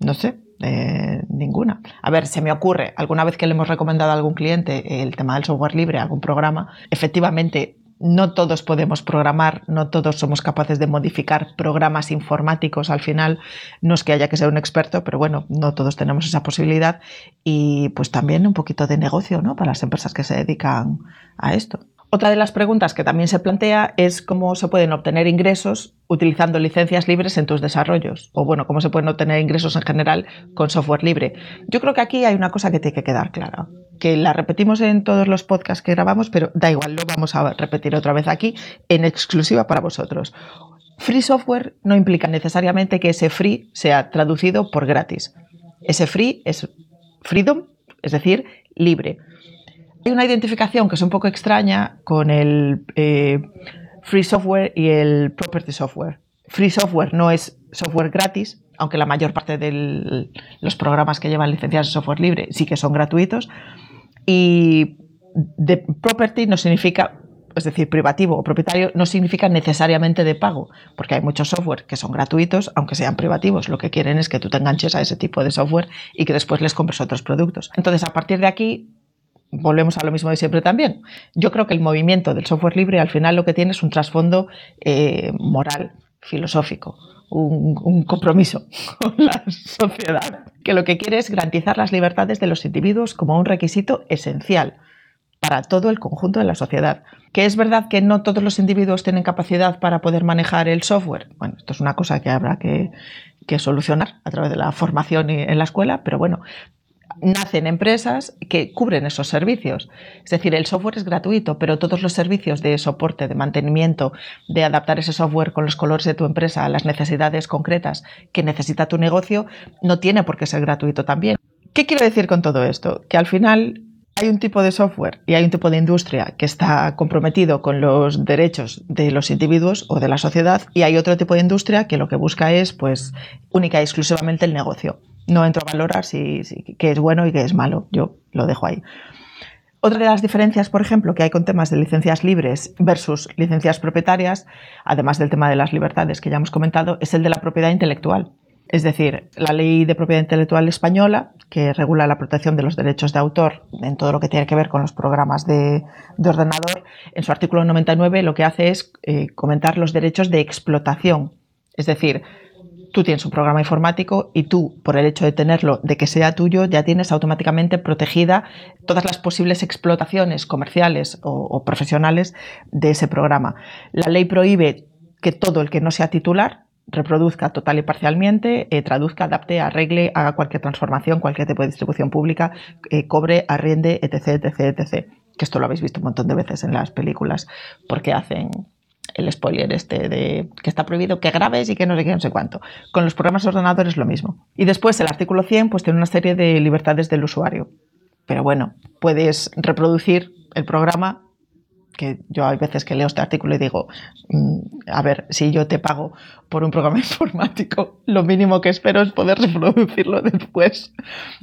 no 0.01 0.15
sé, 0.15 0.39
eh, 0.61 1.23
ninguna. 1.29 1.81
A 2.03 2.11
ver, 2.11 2.27
se 2.27 2.43
me 2.43 2.53
ocurre, 2.53 2.93
alguna 2.97 3.25
vez 3.25 3.37
que 3.37 3.47
le 3.47 3.55
hemos 3.55 3.69
recomendado 3.69 4.11
a 4.11 4.15
algún 4.15 4.35
cliente 4.35 5.03
el 5.03 5.17
tema 5.17 5.35
del 5.35 5.45
software 5.45 5.75
libre, 5.75 5.99
algún 5.99 6.21
programa, 6.21 6.73
efectivamente 6.91 7.78
no 8.01 8.33
todos 8.33 8.63
podemos 8.63 9.03
programar, 9.03 9.63
no 9.67 9.89
todos 9.89 10.17
somos 10.17 10.43
capaces 10.43 10.79
de 10.79 10.87
modificar 10.87 11.49
programas 11.57 12.11
informáticos 12.11 12.91
al 12.91 13.01
final. 13.01 13.39
No 13.81 13.95
es 13.95 14.05
que 14.05 14.13
haya 14.13 14.29
que 14.29 14.37
ser 14.37 14.49
un 14.49 14.57
experto, 14.57 15.05
pero 15.05 15.19
bueno, 15.19 15.47
no 15.49 15.75
todos 15.75 15.97
tenemos 15.97 16.27
esa 16.27 16.43
posibilidad. 16.43 17.01
Y 17.45 17.91
pues 17.91 18.11
también 18.11 18.47
un 18.47 18.55
poquito 18.55 18.87
de 18.87 18.99
negocio, 18.99 19.43
¿no? 19.43 19.57
Para 19.57 19.73
las 19.73 19.83
empresas 19.83 20.15
que 20.15 20.25
se 20.25 20.37
dedican 20.37 20.99
a 21.37 21.55
esto. 21.55 21.81
Otra 22.11 22.31
de 22.31 22.37
las 22.37 22.53
preguntas 22.53 22.95
que 22.95 23.05
también 23.05 23.29
se 23.29 23.39
plantea 23.39 23.93
es 23.99 24.23
cómo 24.23 24.55
se 24.55 24.69
pueden 24.69 24.93
obtener 24.95 25.27
ingresos 25.27 25.95
utilizando 26.07 26.59
licencias 26.59 27.07
libres 27.07 27.37
en 27.37 27.45
tus 27.45 27.61
desarrollos. 27.61 28.31
O 28.33 28.47
bueno, 28.47 28.67
cómo 28.67 28.81
se 28.81 28.89
pueden 28.89 29.11
obtener 29.11 29.43
ingresos 29.43 29.77
en 29.77 29.83
general 29.83 30.27
con 30.55 30.71
software 30.71 31.05
libre. 31.05 31.35
Yo 31.69 31.83
creo 31.83 31.93
que 31.93 32.01
aquí 32.01 32.25
hay 32.25 32.35
una 32.35 32.51
cosa 32.51 32.71
que 32.71 32.81
tiene 32.81 32.95
que 32.95 33.05
quedar 33.05 33.31
clara, 33.31 33.69
que 33.99 34.17
la 34.17 34.33
repetimos 34.33 34.81
en 34.81 35.05
todos 35.05 35.29
los 35.29 35.45
podcasts 35.45 35.83
que 35.83 35.93
grabamos, 35.93 36.31
pero 36.31 36.51
da 36.55 36.71
igual, 36.71 36.97
lo 36.97 37.03
vamos 37.07 37.35
a 37.35 37.53
repetir 37.55 37.95
otra 37.95 38.13
vez 38.13 38.29
aquí 38.29 38.55
en 38.89 39.05
exclusiva 39.05 39.67
para 39.67 39.81
vosotros. 39.81 40.35
Free 40.99 41.23
software 41.23 41.75
no 41.85 41.95
implica 41.95 42.27
necesariamente 42.29 42.99
que 43.01 43.11
ese 43.11 43.31
free 43.31 43.71
sea 43.73 44.11
traducido 44.11 44.71
por 44.71 44.87
gratis. 44.87 45.35
Ese 45.81 46.07
free 46.07 46.43
es 46.45 46.69
freedom, 47.23 47.67
es 48.03 48.13
decir, 48.13 48.45
libre. 48.75 49.19
Hay 50.05 50.13
una 50.13 50.25
identificación 50.25 50.89
que 50.89 50.97
es 50.97 51.03
un 51.03 51.11
poco 51.11 51.29
extraña 51.29 51.99
con 52.05 52.31
el 52.31 52.85
eh, 52.97 53.41
free 54.03 54.25
software 54.25 54.73
y 54.75 54.89
el 54.89 55.33
property 55.33 55.73
software. 55.73 56.19
Free 56.49 56.71
software 56.71 57.15
no 57.15 57.31
es 57.31 57.59
software 57.73 58.11
gratis, 58.11 58.63
aunque 58.79 58.97
la 58.97 59.07
mayor 59.07 59.33
parte 59.33 59.59
de 59.59 60.31
los 60.61 60.77
programas 60.77 61.21
que 61.21 61.29
llevan 61.29 61.51
licencias 61.51 61.87
de 61.87 61.93
software 61.93 62.21
libre 62.21 62.49
sí 62.51 62.65
que 62.65 62.77
son 62.77 62.93
gratuitos. 62.93 63.49
Y 64.31 64.99
de 65.57 65.79
property 65.79 66.47
no 66.47 66.59
significa, 66.59 67.15
es 67.55 67.65
decir, 67.65 67.89
privativo 67.89 68.37
o 68.37 68.43
propietario, 68.45 68.93
no 68.95 69.07
significa 69.07 69.49
necesariamente 69.49 70.23
de 70.23 70.35
pago, 70.35 70.69
porque 70.97 71.15
hay 71.15 71.23
muchos 71.23 71.49
software 71.49 71.87
que 71.87 71.97
son 71.97 72.13
gratuitos, 72.13 72.71
aunque 72.75 72.95
sean 72.95 73.17
privativos. 73.17 73.71
Lo 73.71 73.79
que 73.79 73.89
quieren 73.89 74.19
es 74.19 74.29
que 74.29 74.39
tú 74.39 74.51
te 74.51 74.59
enganches 74.59 74.95
a 74.95 75.01
ese 75.01 75.17
tipo 75.17 75.43
de 75.43 75.51
software 75.51 75.89
y 76.13 76.27
que 76.27 76.35
después 76.35 76.61
les 76.61 76.75
compres 76.75 77.01
otros 77.01 77.23
productos. 77.23 77.71
Entonces, 77.75 78.05
a 78.05 78.13
partir 78.13 78.39
de 78.39 78.49
aquí, 78.49 78.91
volvemos 79.51 79.97
a 79.97 80.05
lo 80.05 80.13
mismo 80.13 80.29
de 80.29 80.37
siempre 80.37 80.61
también. 80.61 81.01
Yo 81.35 81.51
creo 81.51 81.67
que 81.67 81.73
el 81.73 81.81
movimiento 81.81 82.35
del 82.35 82.45
software 82.45 82.77
libre 82.77 83.01
al 83.01 83.09
final 83.09 83.35
lo 83.35 83.47
que 83.47 83.55
tiene 83.55 83.71
es 83.71 83.83
un 83.83 83.89
trasfondo 83.89 84.49
eh, 84.85 85.33
moral, 85.39 85.93
filosófico, 86.21 86.99
un, 87.31 88.05
compromiso 88.05 88.67
con 88.99 89.15
la 89.19 89.43
sociedad, 89.49 90.47
que 90.65 90.75
lo 90.75 90.85
que 90.85 90.99
quiere 90.99 91.19
es 91.19 91.31
garantizar 91.31 91.77
las 91.79 91.93
libertades 91.93 92.41
de 92.41 92.47
los 92.47 92.65
individuos 92.65 93.15
como 93.15 93.39
un 93.39 93.45
requisito 93.45 94.05
esencial 94.09 94.77
para 95.41 95.63
todo 95.63 95.91
el 95.91 96.01
conjunto 96.01 96.41
de 96.41 96.47
la 96.47 96.55
sociedad. 96.55 97.05
Que 97.33 97.45
es 97.45 97.57
verdad 97.57 97.89
que 97.89 98.01
no 98.01 98.23
todos 98.23 98.43
los 98.43 98.59
individuos 98.59 99.05
tienen 99.05 99.23
capacidad 99.23 99.79
para 99.79 100.01
poder 100.01 100.25
manejar 100.25 100.67
el 100.67 100.83
software. 100.83 101.29
Bueno, 101.37 101.55
esto 101.59 101.73
es 101.73 101.81
una 101.81 101.95
cosa 101.95 102.21
que 102.21 102.31
habrá 102.31 102.59
que, 102.59 102.91
que 103.47 103.59
solucionar 103.59 104.21
a 104.25 104.31
través 104.31 104.51
de 104.51 104.57
la 104.57 104.73
formación 104.73 105.31
en 105.31 105.59
la 105.59 105.65
escuela, 105.65 106.03
pero 106.03 106.19
bueno, 106.19 106.41
nacen 107.23 107.67
empresas 107.67 108.37
que 108.49 108.73
cubren 108.73 109.07
esos 109.07 109.29
servicios. 109.29 109.89
Es 110.25 110.31
decir, 110.31 110.55
el 110.55 110.67
software 110.67 110.99
es 110.99 111.05
gratuito, 111.05 111.59
pero 111.59 111.79
todos 111.79 112.03
los 112.03 112.13
servicios 112.13 112.63
de 112.63 112.77
soporte, 112.79 113.29
de 113.29 113.35
mantenimiento, 113.35 114.13
de 114.49 114.65
adaptar 114.65 114.99
ese 114.99 115.13
software 115.13 115.53
con 115.53 115.65
los 115.65 115.77
colores 115.77 116.05
de 116.05 116.15
tu 116.15 116.25
empresa 116.25 116.65
a 116.65 116.69
las 116.69 116.85
necesidades 116.85 117.49
concretas 117.49 118.05
que 118.33 118.43
necesita 118.43 118.87
tu 118.87 118.99
negocio, 118.99 119.47
no 119.83 119.99
tiene 119.99 120.25
por 120.25 120.37
qué 120.37 120.47
ser 120.47 120.61
gratuito 120.61 121.05
también. 121.05 121.37
¿Qué 121.73 121.87
quiero 121.87 122.05
decir 122.05 122.27
con 122.27 122.43
todo 122.43 122.65
esto? 122.65 123.05
Que 123.09 123.19
al 123.19 123.27
final 123.27 123.83
hay 124.21 124.29
un 124.29 124.39
tipo 124.39 124.63
de 124.63 124.73
software 124.73 125.21
y 125.27 125.35
hay 125.35 125.45
un 125.45 125.51
tipo 125.51 125.71
de 125.71 125.77
industria 125.77 126.35
que 126.37 126.47
está 126.47 126.97
comprometido 126.97 127.63
con 127.63 127.81
los 127.81 128.25
derechos 128.25 128.83
de 128.89 129.11
los 129.11 129.31
individuos 129.31 129.87
o 129.89 130.01
de 130.01 130.09
la 130.09 130.19
sociedad 130.19 130.63
y 130.75 130.83
hay 130.83 130.97
otro 130.97 131.17
tipo 131.17 131.35
de 131.35 131.41
industria 131.41 131.87
que 131.87 131.99
lo 131.99 132.09
que 132.09 132.17
busca 132.17 132.53
es 132.53 132.73
pues 132.73 133.13
única 133.51 133.81
y 133.81 133.83
exclusivamente 133.83 134.45
el 134.45 134.55
negocio 134.55 134.99
no 135.29 135.45
entro 135.45 135.63
a 135.67 135.71
valorar 135.71 136.05
si, 136.05 136.43
qué 136.79 136.91
es 136.91 136.99
bueno 136.99 137.27
y 137.27 137.33
qué 137.33 137.43
es 137.43 137.55
malo. 137.55 137.87
Yo 137.93 138.17
lo 138.33 138.47
dejo 138.47 138.67
ahí. 138.67 138.83
Otra 139.81 140.01
de 140.01 140.07
las 140.07 140.23
diferencias, 140.23 140.71
por 140.71 140.81
ejemplo, 140.81 141.15
que 141.15 141.23
hay 141.23 141.31
con 141.31 141.45
temas 141.45 141.71
de 141.71 141.77
licencias 141.77 142.25
libres 142.25 142.75
versus 142.81 143.29
licencias 143.37 143.79
propietarias, 143.79 144.47
además 144.85 145.19
del 145.19 145.31
tema 145.31 145.49
de 145.49 145.55
las 145.57 145.73
libertades 145.73 146.21
que 146.21 146.31
ya 146.31 146.37
hemos 146.37 146.51
comentado, 146.51 146.99
es 147.01 147.15
el 147.15 147.23
de 147.23 147.29
la 147.29 147.41
propiedad 147.41 147.71
intelectual. 147.71 148.33
Es 148.69 148.83
decir, 148.83 149.31
la 149.37 149.55
ley 149.55 149.87
de 149.87 149.95
propiedad 149.95 150.21
intelectual 150.21 150.69
española, 150.69 151.33
que 151.49 151.73
regula 151.73 152.07
la 152.07 152.19
protección 152.19 152.57
de 152.57 152.63
los 152.63 152.77
derechos 152.77 153.15
de 153.15 153.19
autor 153.19 153.63
en 153.83 153.97
todo 153.97 154.13
lo 154.13 154.21
que 154.21 154.29
tiene 154.29 154.47
que 154.47 154.55
ver 154.55 154.69
con 154.69 154.83
los 154.83 154.93
programas 154.93 155.47
de, 155.47 155.85
ordenador, 156.19 156.85
en 157.15 157.23
su 157.23 157.33
artículo 157.33 157.65
99 157.65 158.23
lo 158.23 158.35
que 158.35 158.45
hace 158.45 158.69
es 158.69 158.93
eh, 159.03 159.29
comentar 159.35 159.79
los 159.79 159.95
derechos 159.95 160.31
de 160.31 160.41
explotación. 160.41 161.33
Es 161.77 161.87
decir, 161.87 162.23
tú 162.93 163.05
tienes 163.05 163.25
un 163.25 163.31
programa 163.31 163.61
informático 163.61 164.31
y 164.35 164.45
tú, 164.45 164.81
por 164.83 164.99
el 164.99 165.07
hecho 165.07 165.25
de 165.25 165.33
tenerlo, 165.33 165.81
de 165.83 165.97
que 165.97 166.07
sea 166.07 166.35
tuyo, 166.35 166.65
ya 166.67 166.83
tienes 166.83 167.13
automáticamente 167.13 167.79
protegida 167.79 168.45
todas 168.87 169.05
las 169.05 169.19
posibles 169.19 169.63
explotaciones 169.63 170.47
comerciales 170.47 171.19
o, 171.23 171.65
profesionales 171.65 172.35
de 172.71 172.91
ese 172.91 173.09
programa. 173.09 173.55
La 173.93 174.11
ley 174.11 174.27
prohíbe 174.27 174.87
que 175.23 175.33
todo 175.33 175.61
el 175.61 175.71
que 175.71 175.81
no 175.81 175.91
sea 175.91 176.09
titular 176.09 176.65
reproduzca 176.89 177.51
total 177.51 177.79
y 177.79 177.83
parcialmente, 177.83 178.67
eh, 178.71 178.83
traduzca, 178.83 179.25
adapte, 179.25 179.61
arregle, 179.61 180.11
haga 180.15 180.33
cualquier 180.33 180.63
transformación, 180.63 181.21
cualquier 181.21 181.47
tipo 181.47 181.63
de 181.63 181.69
distribución 181.69 182.11
pública, 182.11 182.53
eh, 182.91 183.07
cobre, 183.07 183.45
arriende, 183.49 184.01
etc, 184.03 184.45
etc, 184.45 184.79
etc. 184.79 185.07
Que 185.37 185.45
esto 185.45 185.59
lo 185.59 185.67
habéis 185.67 185.83
visto 185.83 186.01
un 186.01 186.05
montón 186.05 186.27
de 186.27 186.35
veces 186.35 186.65
en 186.65 186.73
las 186.73 186.91
películas, 186.91 187.47
porque 187.89 188.13
hacen 188.13 188.51
el 189.15 189.31
spoiler 189.33 189.73
este 189.73 190.09
de 190.09 190.49
que 190.63 190.71
está 190.71 190.85
prohibido 190.85 191.21
que 191.21 191.31
grabes 191.31 191.69
y 191.69 191.77
que 191.77 191.87
no 191.87 191.97
sé 191.97 192.05
qué, 192.05 192.13
no 192.13 192.21
sé 192.21 192.31
cuánto. 192.31 192.61
Con 192.93 193.05
los 193.05 193.15
programas 193.15 193.47
ordenadores 193.47 193.97
lo 193.97 194.05
mismo. 194.05 194.47
Y 194.57 194.65
después 194.65 195.01
el 195.01 195.07
artículo 195.07 195.43
100 195.43 195.71
pues 195.71 195.83
tiene 195.83 195.99
una 195.99 196.07
serie 196.07 196.35
de 196.35 196.61
libertades 196.61 197.09
del 197.09 197.25
usuario. 197.25 197.69
Pero 198.27 198.43
bueno, 198.43 198.75
puedes 199.01 199.51
reproducir 199.57 200.33
el 200.55 200.65
programa 200.65 201.28
que 201.99 202.21
yo 202.29 202.47
hay 202.47 202.57
veces 202.57 202.85
que 202.85 202.95
leo 202.95 203.09
este 203.09 203.21
artículo 203.21 203.57
y 203.57 203.59
digo, 203.59 203.89
mm, 204.29 204.61
a 204.87 205.03
ver, 205.03 205.27
si 205.31 205.51
yo 205.51 205.67
te 205.67 205.81
pago 205.81 206.13
por 206.49 206.63
un 206.63 206.71
programa 206.71 206.97
informático, 207.05 208.01
lo 208.07 208.23
mínimo 208.23 208.63
que 208.63 208.69
espero 208.71 209.03
es 209.03 209.13
poder 209.13 209.39
reproducirlo 209.39 210.23
después. 210.23 210.95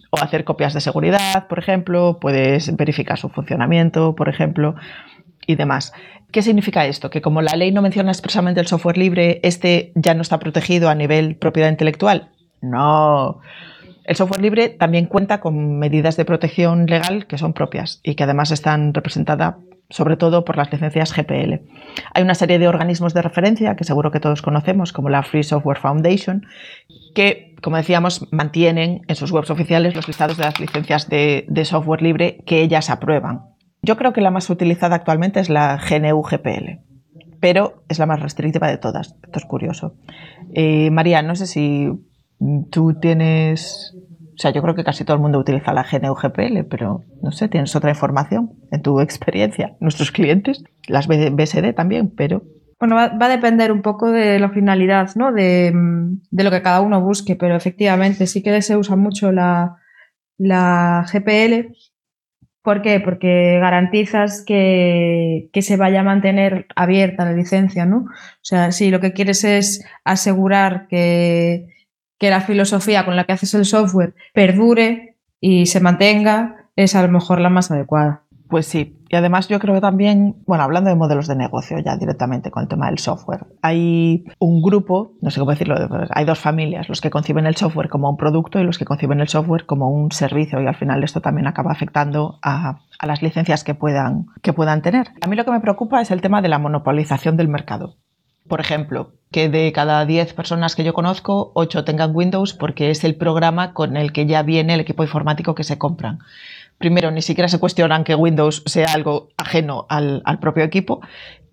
O 0.09 0.17
hacer 0.17 0.45
copias 0.45 0.73
de 0.73 0.81
seguridad, 0.81 1.47
por 1.47 1.59
ejemplo, 1.59 2.17
puedes 2.19 2.75
verificar 2.75 3.19
su 3.19 3.29
funcionamiento, 3.29 4.15
por 4.15 4.29
ejemplo 4.29 4.75
y 5.45 5.55
demás. 5.55 5.93
¿Qué 6.31 6.41
significa 6.41 6.85
esto? 6.85 7.09
Que 7.09 7.21
como 7.21 7.41
la 7.41 7.55
ley 7.55 7.71
no 7.71 7.81
menciona 7.81 8.11
expresamente 8.11 8.61
el 8.61 8.67
software 8.67 8.97
libre, 8.97 9.41
este 9.43 9.91
ya 9.93 10.13
no 10.13 10.21
está 10.21 10.39
protegido 10.39 10.89
a 10.89 10.95
nivel 10.95 11.35
propiedad 11.35 11.69
intelectual. 11.69 12.29
No. 12.61 13.41
El 14.05 14.15
software 14.15 14.41
libre 14.41 14.69
también 14.69 15.07
cuenta 15.07 15.41
con 15.41 15.79
medidas 15.79 16.15
de 16.15 16.25
protección 16.25 16.85
legal 16.85 17.27
que 17.27 17.37
son 17.37 17.53
propias 17.53 17.99
y 18.03 18.15
que 18.15 18.23
además 18.23 18.51
están 18.51 18.93
representadas 18.93 19.55
sobre 19.89 20.17
todo 20.17 20.45
por 20.45 20.57
las 20.57 20.71
licencias 20.71 21.13
GPL. 21.13 21.61
Hay 22.13 22.23
una 22.23 22.35
serie 22.35 22.59
de 22.59 22.67
organismos 22.67 23.13
de 23.13 23.21
referencia 23.21 23.75
que 23.75 23.83
seguro 23.83 24.11
que 24.11 24.19
todos 24.19 24.41
conocemos, 24.41 24.91
como 24.91 25.09
la 25.09 25.23
Free 25.23 25.43
Software 25.43 25.79
Foundation, 25.79 26.45
que, 27.13 27.55
como 27.61 27.77
decíamos, 27.77 28.27
mantienen 28.31 29.01
en 29.07 29.15
sus 29.15 29.31
webs 29.31 29.49
oficiales 29.49 29.95
los 29.95 30.07
listados 30.07 30.37
de 30.37 30.43
las 30.43 30.59
licencias 30.59 31.09
de, 31.09 31.45
de 31.47 31.65
software 31.65 32.01
libre 32.01 32.43
que 32.45 32.61
ellas 32.61 32.89
aprueban. 32.89 33.55
Yo 33.81 33.97
creo 33.97 34.13
que 34.13 34.21
la 34.21 34.31
más 34.31 34.49
utilizada 34.49 34.95
actualmente 34.95 35.39
es 35.39 35.49
la 35.49 35.77
GNU-GPL, 35.77 36.79
pero 37.39 37.83
es 37.87 37.99
la 37.99 38.07
más 38.07 38.19
restrictiva 38.19 38.67
de 38.67 38.77
todas. 38.77 39.15
Esto 39.23 39.39
es 39.39 39.45
curioso. 39.45 39.95
Eh, 40.55 40.89
María, 40.89 41.21
no 41.21 41.35
sé 41.35 41.45
si 41.45 41.91
tú 42.71 42.95
tienes... 42.99 43.95
O 44.35 44.37
sea, 44.37 44.51
yo 44.51 44.61
creo 44.61 44.75
que 44.75 44.83
casi 44.83 45.05
todo 45.05 45.15
el 45.15 45.21
mundo 45.21 45.39
utiliza 45.39 45.73
la 45.73 45.83
GNU-GPL, 45.83 46.65
pero 46.69 47.03
no 47.21 47.31
sé, 47.31 47.47
tienes 47.47 47.75
otra 47.75 47.89
información 47.89 48.53
en 48.71 48.81
tu 48.81 48.99
experiencia. 49.01 49.75
Nuestros 49.79 50.11
clientes, 50.11 50.63
las 50.87 51.07
BSD 51.07 51.73
también, 51.73 52.13
pero 52.15 52.43
bueno, 52.77 52.95
va, 52.95 53.05
a 53.17 53.29
depender 53.29 53.71
un 53.71 53.81
poco 53.81 54.11
de 54.11 54.37
la 54.37 54.49
finalidad, 54.49 55.09
¿no? 55.15 55.31
De, 55.31 55.73
lo 56.31 56.51
que 56.51 56.61
cada 56.61 56.81
uno 56.81 57.01
busque, 57.01 57.35
pero 57.35 57.55
efectivamente 57.55 58.27
sí 58.27 58.43
que 58.43 58.61
se 58.61 58.75
usa 58.75 58.97
mucho 58.97 59.31
la 59.31 59.77
GPL 60.37 61.73
¿Por 62.65 62.81
qué? 62.81 62.99
Porque 62.99 63.59
garantizas 63.61 64.43
que, 64.43 65.51
se 65.53 65.77
vaya 65.77 65.99
a 65.99 66.03
mantener 66.03 66.65
abierta 66.75 67.23
la 67.23 67.33
licencia, 67.33 67.85
¿no? 67.85 67.97
O 68.07 68.41
sea, 68.41 68.71
si 68.71 68.89
lo 68.89 68.99
que 68.99 69.13
quieres 69.13 69.43
es 69.43 69.85
asegurar 70.03 70.87
que, 70.87 71.67
que 72.17 72.29
la 72.29 72.41
filosofía 72.41 73.05
con 73.05 73.15
la 73.15 73.25
que 73.25 73.33
haces 73.33 73.53
el 73.53 73.65
software 73.65 74.15
perdure 74.33 75.17
y 75.39 75.65
se 75.65 75.79
mantenga, 75.79 76.69
es 76.75 76.95
a 76.95 77.01
lo 77.01 77.09
mejor 77.09 77.39
la 77.39 77.49
más 77.49 77.71
adecuada. 77.71 78.23
Pues 78.47 78.67
sí, 78.67 78.99
y 79.09 79.15
además 79.15 79.47
yo 79.47 79.59
creo 79.59 79.81
también, 79.81 80.35
bueno, 80.45 80.63
hablando 80.63 80.91
de 80.91 80.95
modelos 80.95 81.27
de 81.27 81.35
negocio 81.35 81.79
ya 81.79 81.97
directamente 81.97 82.51
con 82.51 82.63
el 82.63 82.69
tema 82.69 82.87
del 82.87 82.99
software, 82.99 83.47
hay 83.63 84.23
un 84.37 84.61
grupo, 84.61 85.13
no 85.21 85.31
sé 85.31 85.39
cómo 85.39 85.51
decirlo, 85.51 85.75
hay 86.11 86.25
dos 86.25 86.39
familias, 86.39 86.87
los 86.87 87.01
que 87.01 87.09
conciben 87.09 87.47
el 87.47 87.55
software 87.55 87.89
como 87.89 88.09
un 88.09 88.17
producto 88.17 88.59
y 88.59 88.63
los 88.63 88.77
que 88.77 88.85
conciben 88.85 89.19
el 89.19 89.29
software 89.29 89.65
como 89.65 89.89
un 89.89 90.11
servicio 90.11 90.61
y 90.61 90.67
al 90.67 90.75
final 90.75 91.03
esto 91.03 91.21
también 91.21 91.47
acaba 91.47 91.71
afectando 91.71 92.37
a, 92.43 92.81
las 93.01 93.21
licencias 93.23 93.63
que 93.63 93.73
puedan, 93.73 94.27
que 94.43 94.53
puedan 94.53 94.81
tener. 94.81 95.07
A 95.21 95.27
mí 95.27 95.35
lo 95.35 95.45
que 95.45 95.51
me 95.51 95.59
preocupa 95.59 96.01
es 96.01 96.11
el 96.11 96.21
tema 96.21 96.41
de 96.41 96.49
la 96.49 96.59
monopolización 96.59 97.37
del 97.37 97.47
mercado. 97.47 97.97
Por 98.47 98.59
ejemplo, 98.59 99.11
que 99.31 99.49
de 99.49 99.71
cada 99.71 100.05
10 100.05 100.33
personas 100.33 100.75
que 100.75 100.83
yo 100.83 100.93
conozco, 100.93 101.51
8 101.55 101.83
tengan 101.83 102.15
Windows 102.15 102.53
porque 102.53 102.91
es 102.91 103.03
el 103.03 103.15
programa 103.15 103.73
con 103.73 103.97
el 103.97 104.13
que 104.13 104.25
ya 104.25 104.43
viene 104.43 104.75
el 104.75 104.79
equipo 104.79 105.03
informático 105.03 105.55
que 105.55 105.63
se 105.63 105.77
compran 105.77 106.19
primero, 106.77 107.11
ni 107.11 107.21
siquiera 107.21 107.47
se 107.47 107.59
cuestionan 107.59 108.03
que 108.03 108.15
Windows 108.15 108.63
sea 108.65 108.87
algo 108.93 109.29
ajeno 109.37 109.85
al, 109.89 110.21
propio 110.39 110.63
equipo 110.63 111.01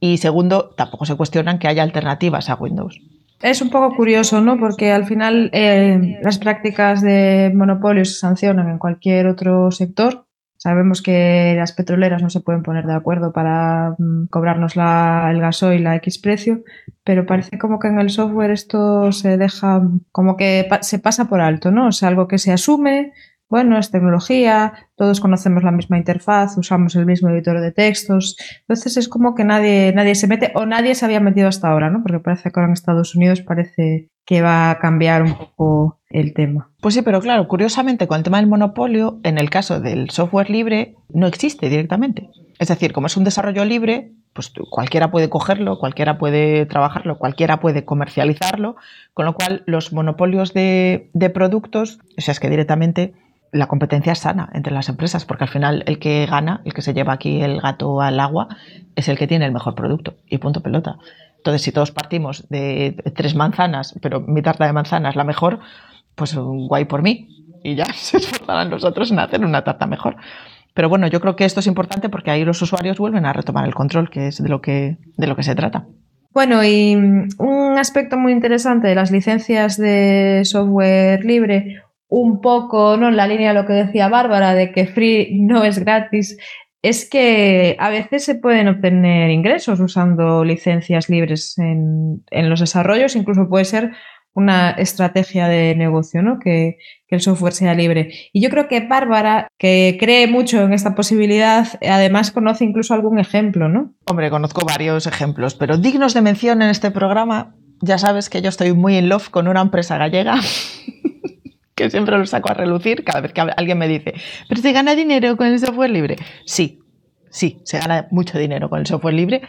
y 0.00 0.18
segundo, 0.18 0.70
tampoco 0.76 1.04
se 1.06 1.16
cuestionan 1.16 1.58
que 1.58 1.68
haya 1.68 1.82
alternativas 1.82 2.50
a 2.50 2.56
Windows. 2.56 3.00
Es 3.40 3.60
un 3.60 3.70
poco 3.70 3.96
curioso, 3.96 4.40
¿no? 4.40 4.58
Porque 4.58 4.92
al 4.92 5.04
final 5.04 5.50
eh, 5.52 6.18
las 6.22 6.38
prácticas 6.38 7.02
de 7.02 7.50
monopolio 7.54 8.04
se 8.04 8.14
sancionan 8.14 8.68
en 8.68 8.78
cualquier 8.78 9.26
otro 9.26 9.70
sector. 9.70 10.26
Sabemos 10.62 11.02
que 11.02 11.54
las 11.56 11.72
petroleras 11.72 12.22
no 12.22 12.30
se 12.30 12.38
pueden 12.38 12.62
poner 12.62 12.86
de 12.86 12.94
acuerdo 12.94 13.32
para 13.32 13.96
mm, 13.98 14.26
cobrarnos 14.26 14.76
el 14.76 15.40
gasoil 15.40 15.84
a 15.88 15.96
X 15.96 16.18
precio, 16.18 16.62
pero 17.02 17.26
parece 17.26 17.58
como 17.58 17.80
que 17.80 17.88
en 17.88 17.98
el 17.98 18.10
software 18.10 18.52
esto 18.52 19.10
se 19.10 19.38
deja, 19.38 19.82
como 20.12 20.36
que 20.36 20.68
se 20.82 21.00
pasa 21.00 21.24
por 21.24 21.40
alto, 21.40 21.72
¿no? 21.72 21.88
O 21.88 21.92
sea, 21.92 22.10
algo 22.10 22.28
que 22.28 22.38
se 22.38 22.52
asume, 22.52 23.12
bueno, 23.52 23.78
es 23.78 23.90
tecnología, 23.90 24.72
todos 24.96 25.20
conocemos 25.20 25.62
la 25.62 25.72
misma 25.72 25.98
interfaz, 25.98 26.56
usamos 26.56 26.96
el 26.96 27.04
mismo 27.04 27.28
editor 27.28 27.60
de 27.60 27.70
textos. 27.70 28.34
Entonces 28.60 28.96
es 28.96 29.08
como 29.10 29.34
que 29.34 29.44
nadie, 29.44 29.92
nadie 29.94 30.14
se 30.14 30.26
mete 30.26 30.52
o 30.54 30.64
nadie 30.64 30.94
se 30.94 31.04
había 31.04 31.20
metido 31.20 31.48
hasta 31.48 31.68
ahora, 31.68 31.90
¿no? 31.90 32.02
Porque 32.02 32.18
parece 32.18 32.50
que 32.50 32.58
ahora 32.58 32.68
en 32.68 32.72
Estados 32.72 33.14
Unidos 33.14 33.42
parece 33.42 34.08
que 34.24 34.40
va 34.40 34.70
a 34.70 34.78
cambiar 34.78 35.22
un 35.22 35.34
poco 35.34 36.00
el 36.08 36.32
tema. 36.32 36.70
Pues 36.80 36.94
sí, 36.94 37.02
pero 37.02 37.20
claro, 37.20 37.46
curiosamente 37.46 38.06
con 38.06 38.16
el 38.16 38.22
tema 38.22 38.38
del 38.38 38.46
monopolio, 38.46 39.20
en 39.22 39.36
el 39.36 39.50
caso 39.50 39.80
del 39.80 40.08
software 40.08 40.48
libre, 40.48 40.94
no 41.10 41.26
existe 41.26 41.68
directamente. 41.68 42.30
Es 42.58 42.68
decir, 42.68 42.94
como 42.94 43.08
es 43.08 43.18
un 43.18 43.24
desarrollo 43.24 43.66
libre, 43.66 44.14
pues 44.32 44.50
cualquiera 44.70 45.10
puede 45.10 45.28
cogerlo, 45.28 45.78
cualquiera 45.78 46.16
puede 46.16 46.64
trabajarlo, 46.64 47.18
cualquiera 47.18 47.60
puede 47.60 47.84
comercializarlo, 47.84 48.76
con 49.12 49.26
lo 49.26 49.34
cual 49.34 49.62
los 49.66 49.92
monopolios 49.92 50.54
de, 50.54 51.10
de 51.12 51.28
productos, 51.28 51.98
o 52.16 52.20
sea, 52.22 52.32
es 52.32 52.40
que 52.40 52.48
directamente 52.48 53.12
la 53.52 53.66
competencia 53.66 54.12
es 54.12 54.20
sana 54.20 54.48
entre 54.54 54.72
las 54.72 54.88
empresas, 54.88 55.26
porque 55.26 55.44
al 55.44 55.50
final 55.50 55.84
el 55.86 55.98
que 55.98 56.26
gana, 56.26 56.62
el 56.64 56.72
que 56.72 56.80
se 56.80 56.94
lleva 56.94 57.12
aquí 57.12 57.42
el 57.42 57.60
gato 57.60 58.00
al 58.00 58.18
agua, 58.18 58.48
es 58.96 59.08
el 59.08 59.18
que 59.18 59.26
tiene 59.26 59.44
el 59.44 59.52
mejor 59.52 59.74
producto. 59.74 60.14
Y 60.26 60.38
punto 60.38 60.62
pelota. 60.62 60.96
Entonces, 61.36 61.62
si 61.62 61.70
todos 61.70 61.90
partimos 61.90 62.48
de 62.48 62.96
tres 63.14 63.34
manzanas, 63.34 63.94
pero 64.00 64.20
mi 64.20 64.40
tarta 64.40 64.66
de 64.66 64.72
manzana 64.72 65.10
es 65.10 65.16
la 65.16 65.24
mejor, 65.24 65.60
pues 66.14 66.34
guay 66.34 66.86
por 66.86 67.02
mí. 67.02 67.28
Y 67.62 67.74
ya 67.74 67.84
se 67.94 68.16
esforzarán 68.16 68.70
los 68.70 68.84
otros 68.84 69.10
en 69.10 69.18
hacer 69.18 69.44
una 69.44 69.62
tarta 69.62 69.86
mejor. 69.86 70.16
Pero 70.72 70.88
bueno, 70.88 71.06
yo 71.06 71.20
creo 71.20 71.36
que 71.36 71.44
esto 71.44 71.60
es 71.60 71.66
importante 71.66 72.08
porque 72.08 72.30
ahí 72.30 72.44
los 72.46 72.62
usuarios 72.62 72.98
vuelven 72.98 73.26
a 73.26 73.34
retomar 73.34 73.66
el 73.66 73.74
control, 73.74 74.08
que 74.08 74.28
es 74.28 74.42
de 74.42 74.48
lo 74.48 74.62
que, 74.62 74.96
de 75.18 75.26
lo 75.26 75.36
que 75.36 75.42
se 75.42 75.54
trata. 75.54 75.86
Bueno, 76.32 76.64
y 76.64 76.94
un 76.94 77.78
aspecto 77.78 78.16
muy 78.16 78.32
interesante 78.32 78.88
de 78.88 78.94
las 78.94 79.10
licencias 79.10 79.76
de 79.76 80.40
software 80.46 81.22
libre 81.26 81.82
un 82.12 82.42
poco 82.42 82.98
¿no? 82.98 83.08
en 83.08 83.16
la 83.16 83.26
línea 83.26 83.54
de 83.54 83.60
lo 83.60 83.66
que 83.66 83.72
decía 83.72 84.10
Bárbara, 84.10 84.54
de 84.54 84.70
que 84.70 84.86
free 84.86 85.40
no 85.40 85.64
es 85.64 85.78
gratis, 85.78 86.36
es 86.82 87.08
que 87.08 87.74
a 87.78 87.88
veces 87.88 88.22
se 88.24 88.34
pueden 88.34 88.68
obtener 88.68 89.30
ingresos 89.30 89.80
usando 89.80 90.44
licencias 90.44 91.08
libres 91.08 91.56
en, 91.56 92.22
los 92.30 92.60
desarrollos, 92.60 93.16
incluso 93.16 93.48
puede 93.48 93.64
ser 93.64 93.92
una 94.34 94.72
estrategia 94.72 95.48
de 95.48 95.74
negocio, 95.74 96.22
¿no? 96.22 96.38
Que, 96.38 96.76
que, 97.06 97.16
el 97.16 97.22
software 97.22 97.54
sea 97.54 97.74
libre. 97.74 98.12
Y 98.32 98.42
yo 98.42 98.50
creo 98.50 98.68
que 98.68 98.86
Bárbara, 98.86 99.48
que 99.58 99.96
cree 99.98 100.26
mucho 100.26 100.60
en 100.62 100.74
esta 100.74 100.94
posibilidad, 100.94 101.66
además 101.80 102.30
conoce 102.30 102.64
incluso 102.64 102.92
algún 102.92 103.20
ejemplo, 103.20 103.70
¿no? 103.70 103.94
Hombre, 104.04 104.28
conozco 104.28 104.66
varios 104.66 105.06
ejemplos, 105.06 105.54
pero 105.54 105.78
dignos 105.78 106.12
de 106.12 106.20
mención 106.20 106.60
en 106.60 106.68
este 106.68 106.90
programa, 106.90 107.54
ya 107.80 107.96
sabes 107.96 108.28
que 108.28 108.42
yo 108.42 108.50
estoy 108.50 108.74
muy 108.74 108.98
in 108.98 109.08
love 109.08 109.30
con 109.30 109.48
una 109.48 109.62
empresa 109.62 109.96
gallega 109.96 110.36
que 111.74 111.90
siempre 111.90 112.16
lo 112.18 112.26
saco 112.26 112.50
a 112.50 112.54
relucir 112.54 113.04
cada 113.04 113.20
vez 113.20 113.32
que 113.32 113.40
alguien 113.40 113.78
me 113.78 113.88
dice, 113.88 114.14
pero 114.48 114.60
se 114.60 114.72
gana 114.72 114.94
dinero 114.94 115.36
con 115.36 115.46
el 115.46 115.58
software 115.58 115.90
libre. 115.90 116.16
Sí, 116.44 116.80
sí, 117.30 117.60
se 117.64 117.78
gana 117.78 118.08
mucho 118.10 118.38
dinero 118.38 118.68
con 118.68 118.80
el 118.80 118.86
software 118.86 119.14
libre. 119.14 119.42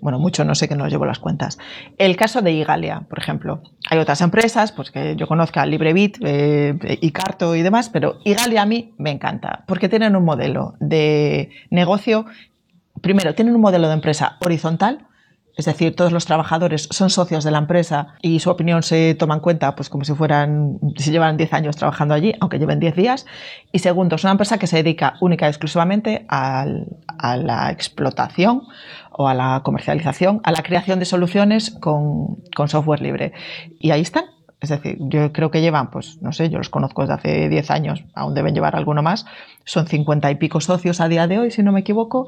Bueno, 0.00 0.18
mucho, 0.18 0.44
no 0.44 0.54
sé 0.54 0.68
que 0.68 0.76
no 0.76 0.88
llevo 0.88 1.04
las 1.04 1.18
cuentas. 1.18 1.58
El 1.98 2.16
caso 2.16 2.40
de 2.40 2.52
Igalia, 2.52 3.00
por 3.08 3.18
ejemplo. 3.18 3.62
Hay 3.90 3.98
otras 3.98 4.20
empresas, 4.20 4.72
pues 4.72 4.90
que 4.90 5.16
yo 5.16 5.26
conozca, 5.26 5.66
LibreBit, 5.66 6.18
eh, 6.22 6.98
Icarto 7.02 7.54
y 7.54 7.62
demás, 7.62 7.90
pero 7.90 8.18
Igalia 8.24 8.62
a 8.62 8.66
mí 8.66 8.94
me 8.98 9.10
encanta, 9.10 9.64
porque 9.66 9.88
tienen 9.88 10.16
un 10.16 10.24
modelo 10.24 10.74
de 10.80 11.50
negocio. 11.70 12.26
Primero, 13.02 13.34
tienen 13.34 13.54
un 13.54 13.60
modelo 13.60 13.88
de 13.88 13.94
empresa 13.94 14.36
horizontal, 14.40 15.06
es 15.60 15.66
decir, 15.66 15.94
todos 15.94 16.10
los 16.10 16.26
trabajadores 16.26 16.88
son 16.90 17.10
socios 17.10 17.44
de 17.44 17.50
la 17.50 17.58
empresa 17.58 18.14
y 18.22 18.40
su 18.40 18.50
opinión 18.50 18.82
se 18.82 19.14
toma 19.14 19.34
en 19.34 19.40
cuenta 19.40 19.74
pues 19.76 19.88
como 19.88 20.04
si 20.04 20.14
fueran, 20.14 20.78
si 20.96 21.10
llevan 21.10 21.36
10 21.36 21.52
años 21.52 21.76
trabajando 21.76 22.14
allí, 22.14 22.34
aunque 22.40 22.58
lleven 22.58 22.80
10 22.80 22.96
días. 22.96 23.26
Y 23.72 23.80
segundo, 23.80 24.16
es 24.16 24.24
una 24.24 24.32
empresa 24.32 24.58
que 24.58 24.66
se 24.66 24.76
dedica 24.76 25.14
única 25.20 25.46
y 25.46 25.50
exclusivamente 25.50 26.24
a 26.28 26.66
la 27.36 27.70
explotación 27.70 28.62
o 29.12 29.28
a 29.28 29.34
la 29.34 29.60
comercialización, 29.62 30.40
a 30.44 30.52
la 30.52 30.62
creación 30.62 30.98
de 30.98 31.04
soluciones 31.04 31.70
con, 31.70 32.36
con 32.56 32.68
software 32.68 33.02
libre. 33.02 33.32
Y 33.78 33.90
ahí 33.90 34.00
están, 34.00 34.24
es 34.60 34.68
decir, 34.68 34.98
yo 35.00 35.32
creo 35.32 35.50
que 35.50 35.62
llevan, 35.62 35.90
pues 35.90 36.20
no 36.20 36.32
sé, 36.32 36.50
yo 36.50 36.58
los 36.58 36.68
conozco 36.68 37.00
desde 37.00 37.14
hace 37.14 37.48
10 37.48 37.70
años, 37.70 38.04
aún 38.14 38.34
deben 38.34 38.54
llevar 38.54 38.76
alguno 38.76 39.02
más. 39.02 39.24
Son 39.64 39.86
50 39.86 40.30
y 40.30 40.34
pico 40.34 40.60
socios 40.60 41.00
a 41.00 41.08
día 41.08 41.26
de 41.26 41.38
hoy, 41.38 41.50
si 41.50 41.62
no 41.62 41.72
me 41.72 41.80
equivoco, 41.80 42.26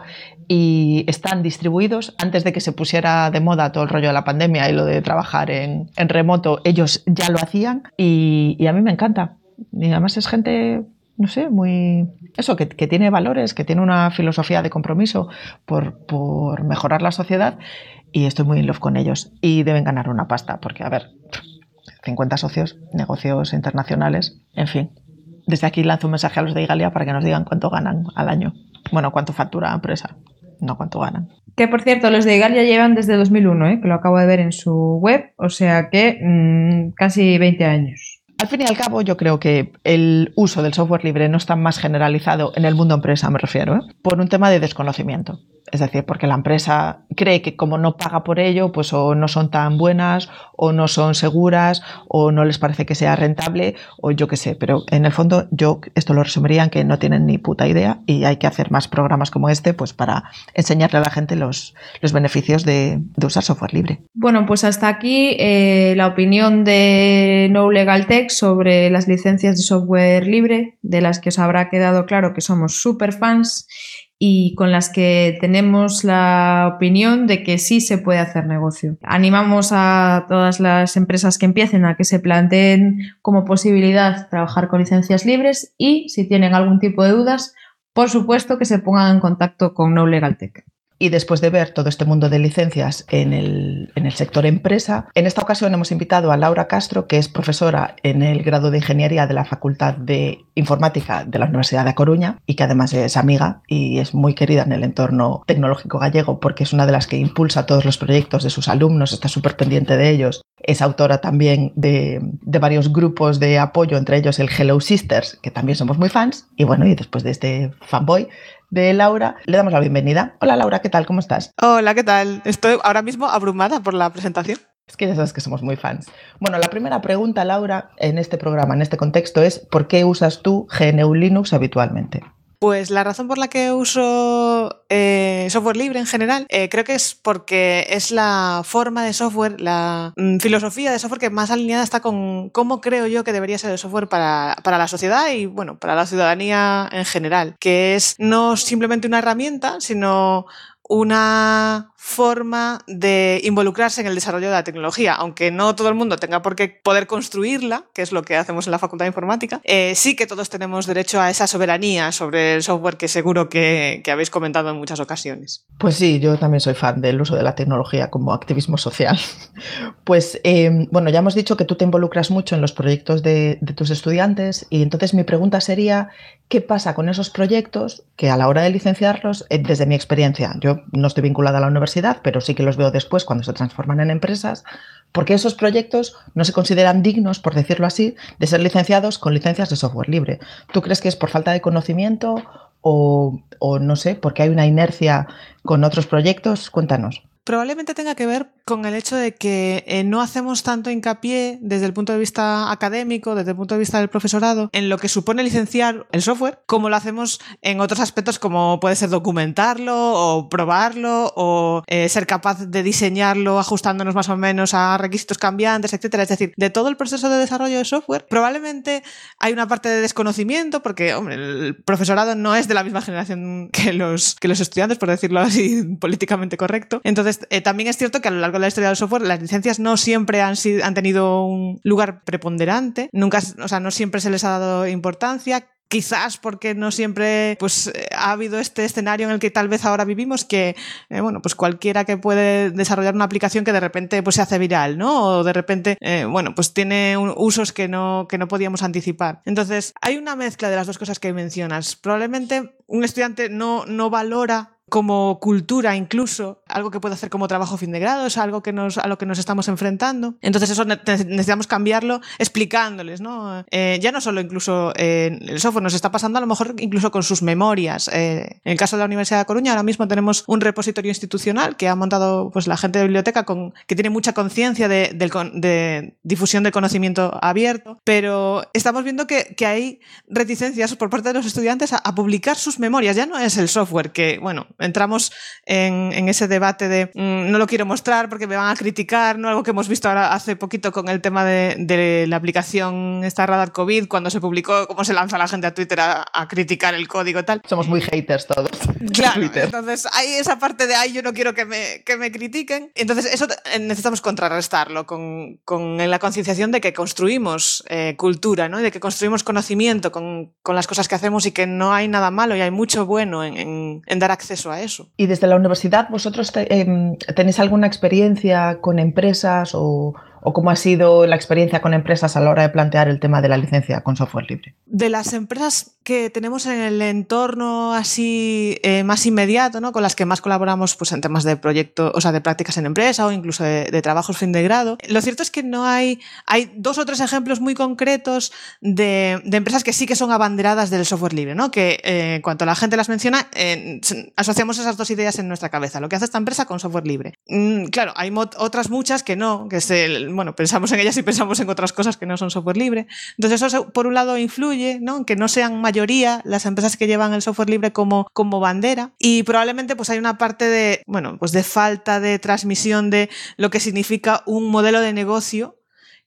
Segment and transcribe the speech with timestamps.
[0.49, 2.15] y están distribuidos.
[2.19, 4.87] Antes de que se pusiera de moda todo el rollo de la pandemia y lo
[4.87, 9.37] de trabajar en, remoto, ellos ya lo hacían y, a mí me encanta.
[9.71, 10.85] Y además es gente,
[11.19, 12.09] no sé, muy.
[12.39, 15.29] Eso, que, tiene valores, que tiene una filosofía de compromiso
[15.67, 17.59] por, por mejorar la sociedad
[18.11, 19.33] y estoy muy in love con ellos.
[19.43, 21.11] Y deben ganar una pasta, porque, a ver
[22.03, 24.91] 50 socios, negocios internacionales, en fin.
[25.47, 28.05] Desde aquí lanzo un mensaje a los de Igalia para que nos digan cuánto ganan
[28.15, 28.55] al año.
[28.91, 30.17] Bueno, cuánto factura la empresa,
[30.61, 31.29] no cuánto ganan.
[31.57, 33.81] Que por cierto, los de Igalia llevan desde 2001, ¿eh?
[33.81, 38.23] que lo acabo de ver en su web, o sea que mm, casi 20 años.
[38.39, 41.55] Al fin y al cabo, yo creo que el uso del software libre no está
[41.55, 43.81] más generalizado en el mundo empresa, me refiero, ¿eh?
[44.03, 45.39] por un tema de desconocimiento.
[45.71, 49.29] Es decir, porque la empresa cree que como no paga por ello, pues o no
[49.29, 54.11] son tan buenas, o no son seguras, o no les parece que sea rentable, o
[54.11, 54.55] yo qué sé.
[54.55, 58.01] Pero en el fondo, yo esto lo resumiría en que no tienen ni puta idea
[58.07, 61.75] y hay que hacer más programas como este, pues para enseñarle a la gente los,
[62.01, 64.03] los beneficios de, usar software libre.
[64.15, 69.63] Bueno, pues hasta aquí eh, la opinión de No Legal Tech sobre las licencias de
[69.63, 73.69] software libre, de las que os habrá quedado claro que somos super fans
[74.25, 78.97] y con las que tenemos la opinión de que sí se puede hacer negocio.
[79.03, 84.79] Animamos a todas las empresas que empiecen a que se planteen como posibilidad trabajar con
[84.79, 87.57] licencias libres y si tienen algún tipo de dudas,
[87.93, 90.67] por supuesto que se pongan en contacto con No Legal Tech.
[91.03, 95.09] Y después de ver todo este mundo de licencias en el, en el sector empresa,
[95.17, 98.79] en esta ocasión hemos invitado a Laura Castro, que es profesora en el grado de
[98.79, 103.17] Ingeniería de la Facultad de Informática de la Universidad de Coruña y que además es
[103.17, 107.09] amiga y es muy querida en el entorno tecnológico gallego porque es una de las
[107.09, 110.43] que impulsa todos los proyectos de sus alumnos, está súper pendiente de ellos.
[110.57, 115.51] Es autora también de, de varios grupos de apoyo, entre ellos el Hello Sisters, que
[115.51, 116.47] también somos muy fans.
[116.57, 118.29] Y bueno, y después de este fanboy,
[118.73, 119.37] de Laura.
[119.45, 120.35] Le damos la bienvenida.
[120.41, 121.07] Hola Laura, ¿qué tal?
[121.07, 121.53] ¿Cómo estás?
[121.61, 122.41] Hola, ¿qué tal?
[122.45, 124.59] Estoy ahora mismo abrumada por la presentación.
[124.89, 126.07] Es que ya sabes que somos muy fans.
[126.41, 130.43] Bueno, la primera pregunta, Laura, en este programa, en este contexto, es ¿por qué usas
[130.43, 132.23] tú GNU Linux habitualmente?
[132.63, 136.95] Pues la razón por la que uso eh, software libre en general, eh, creo que
[136.95, 141.83] es porque es la forma de software, la mm, filosofía de software que más alineada
[141.83, 145.47] está con cómo creo yo que debería ser el software para, para, la sociedad y,
[145.47, 150.47] bueno, para la ciudadanía en general, que es no simplemente una herramienta, sino
[150.93, 156.19] una forma de involucrarse en el desarrollo de la tecnología, aunque no todo el mundo
[156.19, 159.63] tenga por qué poder construirla, que es lo que hacemos en la Facultad de Informática,
[159.65, 164.03] eh, sí que todos tenemos derecho a esa soberanía sobre el software que seguro que,
[164.13, 165.65] habéis comentado en muchas ocasiones.
[165.79, 169.19] Pues sí, yo también soy fan del uso de la tecnología como activismo social.
[170.05, 173.61] Pues eh, bueno, ya hemos dicho que tú te involucras mucho en los proyectos de
[173.77, 176.11] tus estudiantes y entonces mi pregunta sería,
[176.53, 180.55] ¿qué pasa con esos proyectos que a la hora de licenciarlos, eh, desde mi experiencia,
[180.61, 183.55] yo no estoy vinculada a la universidad, pero sí que los veo después cuando se
[183.55, 184.63] transforman en empresas,
[185.13, 189.71] porque esos proyectos no se consideran dignos, por decirlo así, de ser licenciados con licencias
[189.71, 190.41] de software libre.
[190.75, 192.35] ¿Tú crees que es por falta de conocimiento
[192.83, 195.29] o, o no sé, porque hay una inercia
[195.63, 196.69] con otros proyectos?
[196.69, 197.23] Cuéntanos.
[197.45, 201.87] Probablemente tenga que ver con el hecho de que eh, no hacemos tanto hincapié desde
[201.87, 205.09] el punto de vista académico, desde el punto de vista del profesorado, en lo que
[205.09, 210.49] supone licenciar el software, como lo hacemos en otros aspectos como puede ser documentarlo o
[210.49, 216.23] probarlo o eh, ser capaz de diseñarlo ajustándonos más o menos a requisitos cambiantes, etcétera.
[216.23, 219.03] Es decir, de todo el proceso de desarrollo de software, probablemente
[219.39, 223.93] hay una parte de desconocimiento porque, el profesorado no es de la misma generación que
[223.93, 227.01] los, que los estudiantes, por decirlo así políticamente correcto.
[227.05, 229.41] Entonces, eh, también es cierto que a lo largo de la historia del software las
[229.41, 234.21] licencias no siempre han, sido, han tenido un lugar preponderante, nunca, o sea, no siempre
[234.21, 239.35] se les ha dado importancia quizás porque no siempre pues ha habido este escenario en
[239.35, 240.75] el que tal vez ahora vivimos que
[241.11, 244.59] eh, bueno pues cualquiera que puede desarrollar una aplicación que de repente pues se hace
[244.59, 248.83] viral no o de repente eh, bueno pues tiene usos que no que no podíamos
[248.83, 249.43] anticipar.
[249.45, 251.95] Entonces hay una mezcla de las dos cosas que mencionas.
[251.95, 257.79] Probablemente un estudiante no no valora como cultura incluso, algo que puede hacer como trabajo
[257.79, 260.35] fin de grado, es algo que nos, a lo que nos estamos enfrentando.
[260.43, 263.65] Entonces eso necesitamos cambiarlo explicándoles, ¿no?
[263.71, 267.11] Eh, ya no solo incluso eh, el software, nos está pasando a lo mejor incluso
[267.11, 268.09] con sus memorias.
[268.13, 271.79] Eh, en el caso de la Universidad de Coruña, ahora mismo tenemos un repositorio institucional
[271.79, 276.19] que ha montado pues, la gente de biblioteca con, que tiene mucha conciencia de, de,
[276.23, 281.47] difusión del conocimiento abierto, pero estamos viendo que, que hay reticencias por parte de los
[281.47, 283.17] estudiantes a, a publicar sus memorias.
[283.17, 285.33] Ya no es el software que, bueno, entramos
[285.67, 289.39] en, en ese debate de mmm, no lo quiero mostrar porque me van a criticar,
[289.39, 289.49] ¿no?
[289.49, 293.47] Algo que hemos visto ahora hace poquito con el tema de, de la aplicación esta
[293.47, 296.95] Radar COVID, cuando se publicó cómo se lanza la gente a Twitter a, a criticar
[296.95, 297.63] el código y tal.
[297.69, 298.71] Somos muy haters todos.
[299.13, 299.65] Claro, Twitter.
[299.65, 302.93] entonces hay esa parte de, ay, yo no quiero que me, que me critiquen.
[302.95, 303.47] Entonces eso
[303.81, 308.81] necesitamos contrarrestarlo con, con la concienciación de que construimos eh, cultura, ¿no?
[308.81, 312.09] Y de que construimos conocimiento con, con, las cosas que hacemos y que no hay
[312.09, 315.11] nada malo y hay mucho bueno en, en, en dar acceso eso.
[315.17, 320.71] Y desde la universidad, ¿vosotros te, eh, tenéis alguna experiencia con empresas o, o cómo
[320.71, 323.57] ha sido la experiencia con empresas a la hora de plantear el tema de la
[323.57, 324.75] licencia con software libre?
[324.87, 329.93] De las empresas que tenemos en el entorno así eh, más inmediato, ¿no?
[329.93, 332.87] con las que más colaboramos pues, en temas de proyectos, o sea, de prácticas en
[332.87, 336.73] empresa o incluso de, trabajos fin de grado, lo cierto es que no hay, hay
[336.77, 341.35] dos o tres ejemplos muy concretos de, empresas que sí que son abanderadas del software
[341.35, 341.71] libre, ¿no?
[341.71, 344.01] que eh, cuando la gente las menciona, eh,
[344.35, 347.35] asociamos esas dos ideas en nuestra cabeza, lo que hace esta empresa con software libre.
[347.47, 351.23] Mm, claro, hay otras muchas que no, que es el, bueno, pensamos en ellas y
[351.23, 353.07] pensamos en otras cosas que no son software libre.
[353.39, 355.25] Entonces eso por un lado influye, ¿no?
[355.27, 359.43] Que no sean mayoría las empresas que llevan el software libre como, como bandera y
[359.43, 363.81] probablemente pues hay una parte de, bueno, pues de falta de transmisión de lo que
[363.81, 365.79] significa un modelo de negocio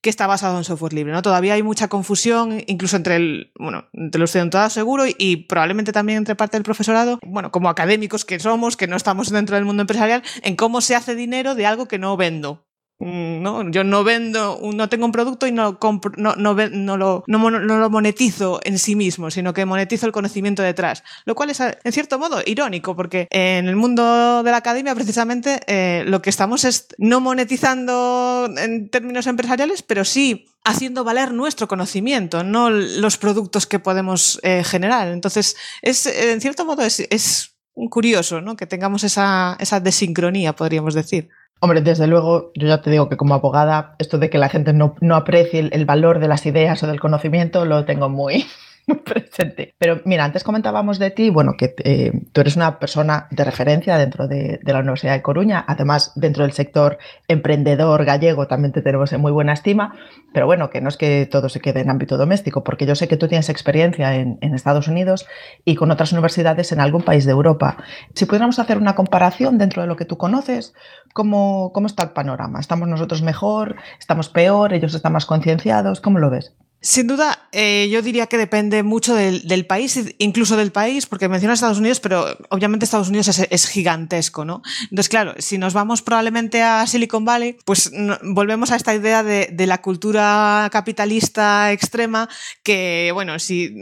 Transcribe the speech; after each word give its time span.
que 0.05 0.11
está 0.11 0.27
basado 0.27 0.59
en 0.59 0.63
software 0.63 0.93
libre. 0.93 1.13
¿no? 1.13 1.23
Todavía 1.23 1.55
hay 1.55 1.63
mucha 1.63 1.87
confusión, 1.87 2.61
incluso 2.67 2.95
entre 2.95 3.15
el, 3.15 3.51
bueno, 3.57 3.85
entre 3.91 4.19
los 4.19 4.29
estudiantes 4.29 4.71
seguro 4.71 5.07
y, 5.07 5.15
y, 5.17 5.47
probablemente 5.47 5.91
también 5.91 6.19
entre 6.19 6.35
parte 6.35 6.57
del 6.57 6.63
profesorado, 6.63 7.17
bueno, 7.25 7.51
como 7.51 7.69
académicos 7.69 8.23
que 8.23 8.39
somos, 8.39 8.77
que 8.77 8.85
no 8.85 8.97
estamos 8.97 9.31
dentro 9.31 9.55
del 9.55 9.65
mundo 9.65 9.81
empresarial, 9.81 10.21
en 10.43 10.55
cómo 10.55 10.81
se 10.81 10.93
hace 10.93 11.15
dinero 11.15 11.55
de 11.55 11.65
algo 11.65 11.87
que 11.87 11.97
no 11.97 12.15
vendo. 12.17 12.67
Mm, 12.97 13.41
¿no? 13.41 13.69
Yo 13.71 13.83
no 13.83 14.05
vendo, 14.05 14.57
no 14.73 14.87
tengo 14.87 15.05
un 15.05 15.11
producto 15.11 15.45
y 15.45 15.51
no, 15.51 15.79
compro, 15.79 16.13
no, 16.15 16.35
no, 16.35 16.97
lo, 16.97 17.23
no, 17.27 17.49
lo 17.49 17.89
monetizo 17.89 18.61
en 18.63 18.79
sí 18.79 18.95
mismo, 18.95 19.29
sino 19.31 19.53
que 19.53 19.65
monetizo 19.65 20.05
el 20.05 20.13
conocimiento 20.13 20.63
detrás. 20.63 21.03
Lo 21.25 21.35
cual 21.35 21.49
es, 21.49 21.59
en 21.59 21.91
cierto 21.91 22.17
modo, 22.17 22.41
irónico, 22.45 22.95
porque 22.95 23.27
en 23.31 23.67
el 23.67 23.75
mundo 23.75 24.43
de 24.43 24.51
la 24.51 24.57
academia, 24.57 24.95
precisamente, 24.95 25.59
eh, 25.67 26.05
lo 26.07 26.21
que 26.21 26.29
estamos 26.29 26.63
es 26.63 26.87
no 26.97 27.19
monetizando 27.19 28.49
en 28.57 28.89
términos 28.89 29.27
empresariales, 29.27 29.81
pero 29.81 30.05
sí 30.05 30.47
haciendo 30.63 31.03
valer 31.03 31.33
nuestro 31.33 31.67
conocimiento, 31.67 32.43
no 32.45 32.69
los 32.69 33.17
productos 33.17 33.67
que 33.67 33.79
podemos 33.79 34.39
eh, 34.41 34.63
generar. 34.63 35.09
Entonces, 35.09 35.57
es, 35.81 36.05
en 36.05 36.39
cierto 36.39 36.65
modo, 36.65 36.81
es, 36.83 37.01
es 37.09 37.55
curioso 37.89 38.39
¿no? 38.39 38.55
que 38.55 38.65
tengamos 38.65 39.03
esa, 39.03 39.57
esa 39.59 39.81
desincronía, 39.81 40.55
podríamos 40.55 40.93
decir. 40.93 41.29
Hombre, 41.65 41.81
desde 41.81 42.05
luego, 42.05 42.51
yo 42.53 42.67
ya 42.67 42.83
te 42.83 42.91
digo 42.91 43.09
que 43.09 43.17
como 43.17 43.33
abogada, 43.33 43.95
esto 43.97 44.19
de 44.19 44.29
que 44.29 44.37
la 44.37 44.49
gente 44.49 44.71
no, 44.71 44.93
no 45.01 45.15
aprecie 45.15 45.61
el, 45.61 45.69
el, 45.73 45.85
valor 45.85 46.19
de 46.19 46.27
las 46.27 46.45
ideas 46.45 46.83
o 46.83 46.85
del 46.85 46.99
conocimiento 46.99 47.65
lo 47.65 47.85
tengo 47.85 48.07
muy, 48.07 48.45
presente. 49.05 49.75
Pero 49.77 50.01
mira, 50.05 50.25
antes 50.25 50.43
comentábamos 50.43 50.99
de 50.99 51.11
ti, 51.11 51.29
bueno, 51.29 51.53
que 51.57 51.73
eh, 51.83 52.11
tú 52.31 52.41
eres 52.41 52.55
una 52.55 52.79
persona 52.79 53.27
de 53.31 53.43
referencia 53.43 53.97
dentro 53.97 54.27
de, 54.27 54.59
de, 54.61 54.73
la 54.73 54.79
Universidad 54.79 55.13
de 55.13 55.21
Coruña, 55.21 55.63
además 55.67 56.11
dentro 56.15 56.43
del 56.43 56.53
sector 56.53 56.97
emprendedor 57.27 58.05
gallego 58.05 58.47
también 58.47 58.71
te 58.71 58.81
tenemos 58.81 59.11
en 59.13 59.21
muy 59.21 59.31
buena 59.31 59.53
estima, 59.53 59.95
pero 60.33 60.45
bueno, 60.45 60.69
que 60.69 60.81
no 60.81 60.89
es 60.89 60.97
que 60.97 61.27
todo 61.29 61.49
se 61.49 61.61
quede 61.61 61.81
en 61.81 61.89
ámbito 61.89 62.17
doméstico, 62.17 62.63
porque 62.63 62.85
yo 62.85 62.95
sé 62.95 63.07
que 63.07 63.17
tú 63.17 63.27
tienes 63.27 63.49
experiencia 63.49 64.15
en, 64.15 64.37
en 64.41 64.53
Estados 64.53 64.87
Unidos 64.87 65.25
y 65.63 65.75
con 65.75 65.91
otras 65.91 66.11
universidades 66.11 66.71
en 66.71 66.79
algún 66.79 67.03
país 67.03 67.25
de 67.25 67.31
Europa. 67.31 67.77
Si 68.13 68.25
pudiéramos 68.25 68.59
hacer 68.59 68.77
una 68.77 68.95
comparación 68.95 69.57
dentro 69.57 69.81
de 69.81 69.87
lo 69.87 69.95
que 69.95 70.05
tú 70.05 70.17
conoces, 70.17 70.73
¿cómo, 71.13 71.71
cómo 71.73 71.87
está 71.87 72.03
el 72.03 72.09
panorama? 72.11 72.59
¿Estamos 72.59 72.87
nosotros 72.87 73.21
mejor? 73.21 73.75
¿Estamos 73.99 74.29
peor? 74.29 74.73
¿Ellos 74.73 74.93
están 74.93 75.13
más 75.13 75.25
concienciados? 75.25 76.01
¿Cómo 76.01 76.19
lo 76.19 76.29
ves? 76.29 76.55
Sin 76.85 77.07
duda, 77.07 77.39
eh, 77.51 77.89
yo 77.91 78.03
diría 78.03 78.27
que 78.27 78.37
depende 78.37 78.83
mucho 78.83 79.15
del, 79.15 79.65
país, 79.65 79.99
incluso 80.19 80.55
del 80.55 80.71
país, 80.71 81.07
porque 81.07 81.27
mencionas 81.27 81.57
Estados 81.57 81.79
Unidos, 81.79 81.99
pero 81.99 82.37
obviamente 82.51 82.85
Estados 82.85 83.09
Unidos 83.09 83.27
es, 83.27 83.47
es 83.49 83.67
gigantesco, 83.67 84.45
¿no? 84.45 84.61
Entonces, 84.83 85.09
claro, 85.09 85.33
si 85.39 85.57
nos 85.57 85.73
vamos 85.73 86.03
probablemente 86.03 86.61
a 86.61 86.85
Silicon 86.85 87.25
Valley, 87.25 87.57
pues 87.65 87.91
volvemos 88.21 88.69
a 88.69 88.75
esta 88.75 88.93
idea 88.93 89.23
de, 89.23 89.49
de, 89.51 89.65
la 89.65 89.81
cultura 89.81 90.69
capitalista 90.71 91.71
extrema 91.71 92.29
que, 92.61 93.09
bueno, 93.15 93.39
si, 93.39 93.75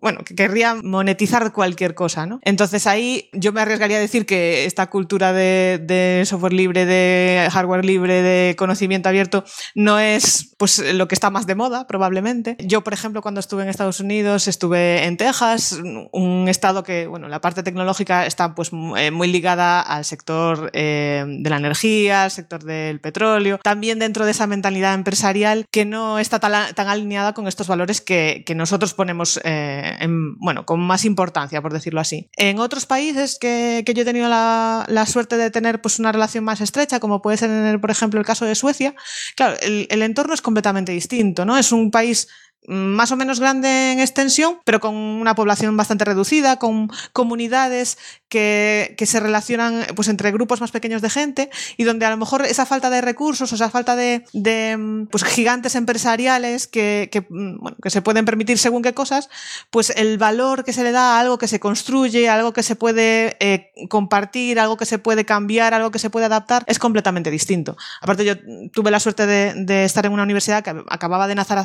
bueno, 0.00 0.22
que 0.22 0.36
querría 0.36 0.76
monetizar 0.76 1.52
cualquier 1.52 1.96
cosa, 1.96 2.24
¿no? 2.24 2.38
Entonces 2.44 2.86
ahí 2.86 3.30
yo 3.32 3.52
me 3.52 3.62
arriesgaría 3.62 3.96
a 3.96 4.00
decir 4.00 4.26
que 4.26 4.64
esta 4.64 4.88
cultura 4.90 5.32
de, 5.32 5.80
de 5.82 6.22
software 6.24 6.52
libre, 6.52 6.86
de 6.86 7.48
hardware 7.50 7.84
libre, 7.84 8.22
de 8.22 8.54
conocimiento 8.54 9.08
abierto, 9.08 9.44
no 9.74 9.98
es 9.98 10.54
pues 10.56 10.78
lo 10.94 11.08
que 11.08 11.16
está 11.16 11.30
más 11.30 11.48
de 11.48 11.56
moda, 11.56 11.88
probablemente 11.88 12.43
yo, 12.58 12.82
por 12.82 12.92
ejemplo, 12.92 13.22
cuando 13.22 13.40
estuve 13.40 13.62
en 13.62 13.68
Estados 13.68 14.00
Unidos, 14.00 14.48
estuve 14.48 15.04
en 15.04 15.16
Texas, 15.16 15.78
un 16.12 16.48
estado 16.48 16.82
que, 16.82 17.06
bueno, 17.06 17.28
la 17.28 17.40
parte 17.40 17.62
tecnológica 17.62 18.26
está 18.26 18.54
pues 18.54 18.70
eh, 18.96 19.10
muy 19.10 19.28
ligada 19.28 19.80
al 19.80 20.04
sector 20.04 20.70
eh, 20.72 21.24
de 21.26 21.50
la 21.50 21.56
energía, 21.56 22.24
al 22.24 22.30
sector 22.30 22.64
del 22.64 23.00
petróleo, 23.00 23.58
también 23.62 23.98
dentro 23.98 24.24
de 24.24 24.32
esa 24.32 24.46
mentalidad 24.46 24.94
empresarial 24.94 25.66
que 25.70 25.84
no 25.84 26.18
está 26.18 26.40
tan, 26.40 26.74
tan 26.74 26.88
alineada 26.88 27.34
con 27.34 27.48
estos 27.48 27.66
valores 27.66 28.00
que, 28.00 28.42
que 28.46 28.54
nosotros 28.54 28.94
ponemos, 28.94 29.40
eh, 29.44 29.96
en, 30.00 30.36
bueno, 30.38 30.64
con 30.66 30.80
más 30.80 31.04
importancia, 31.04 31.62
por 31.62 31.72
decirlo 31.72 32.00
así. 32.00 32.28
En 32.36 32.58
otros 32.58 32.86
países 32.86 33.38
que, 33.40 33.82
que 33.84 33.94
yo 33.94 34.02
he 34.02 34.04
tenido 34.04 34.28
la, 34.28 35.04
suerte 35.06 35.36
de 35.36 35.50
tener 35.50 35.82
pues 35.82 35.98
una 35.98 36.12
relación 36.12 36.44
más 36.44 36.60
estrecha, 36.60 36.98
como 36.98 37.20
puede 37.20 37.36
ser, 37.36 37.80
por 37.80 37.90
ejemplo, 37.90 38.18
el 38.18 38.26
caso 38.26 38.46
de 38.46 38.54
Suecia, 38.54 38.94
claro, 39.36 39.56
el, 39.60 39.86
el 39.90 40.02
entorno 40.02 40.34
es 40.34 40.40
completamente 40.40 40.92
distinto, 40.92 41.44
¿no? 41.44 41.58
Es 41.58 41.72
un 41.72 41.90
país 41.90 42.28
más 42.66 43.12
o 43.12 43.16
menos 43.16 43.40
grande 43.40 43.92
en 43.92 44.00
extensión, 44.00 44.58
pero 44.64 44.80
con 44.80 44.94
una 44.94 45.34
población 45.34 45.76
bastante 45.76 46.04
reducida, 46.04 46.58
con 46.58 46.90
comunidades 47.12 47.98
que, 48.28 48.94
que, 48.96 49.06
se 49.06 49.20
relacionan 49.20 49.84
pues, 49.94 50.08
entre 50.08 50.32
grupos 50.32 50.60
más 50.60 50.70
pequeños 50.70 51.02
de 51.02 51.10
gente 51.10 51.50
y 51.76 51.84
donde 51.84 52.06
a 52.06 52.10
lo 52.10 52.16
mejor 52.16 52.42
esa 52.42 52.66
falta 52.66 52.90
de 52.90 53.00
recursos 53.00 53.52
o 53.52 53.54
esa 53.54 53.70
falta 53.70 53.96
de, 53.96 54.24
de 54.32 55.06
pues, 55.10 55.24
gigantes 55.24 55.74
empresariales 55.74 56.66
que, 56.66 57.08
que, 57.12 57.20
bueno, 57.28 57.76
que 57.82 57.90
se 57.90 58.02
pueden 58.02 58.24
permitir 58.24 58.58
según 58.58 58.82
qué 58.82 58.94
cosas, 58.94 59.28
pues 59.70 59.90
el 59.96 60.18
valor 60.18 60.64
que 60.64 60.72
se 60.72 60.82
le 60.82 60.92
da 60.92 61.16
a 61.16 61.20
algo 61.20 61.38
que 61.38 61.48
se 61.48 61.60
construye, 61.60 62.28
algo 62.28 62.52
que 62.52 62.62
se 62.62 62.76
puede 62.76 63.36
eh, 63.40 63.72
compartir, 63.88 64.58
algo 64.58 64.76
que 64.76 64.86
se 64.86 64.98
puede 64.98 65.24
cambiar, 65.24 65.74
algo 65.74 65.90
que 65.90 65.98
se 65.98 66.10
puede 66.10 66.26
adaptar, 66.26 66.64
es 66.66 66.78
completamente 66.78 67.30
distinto. 67.30 67.76
Aparte, 68.00 68.24
yo 68.24 68.34
tuve 68.72 68.90
la 68.90 69.00
suerte 69.00 69.26
de, 69.26 69.54
de 69.54 69.84
estar 69.84 70.06
en 70.06 70.12
una 70.12 70.22
universidad 70.22 70.64
que 70.64 70.74
acababa 70.88 71.28
de 71.28 71.34
nacer, 71.34 71.58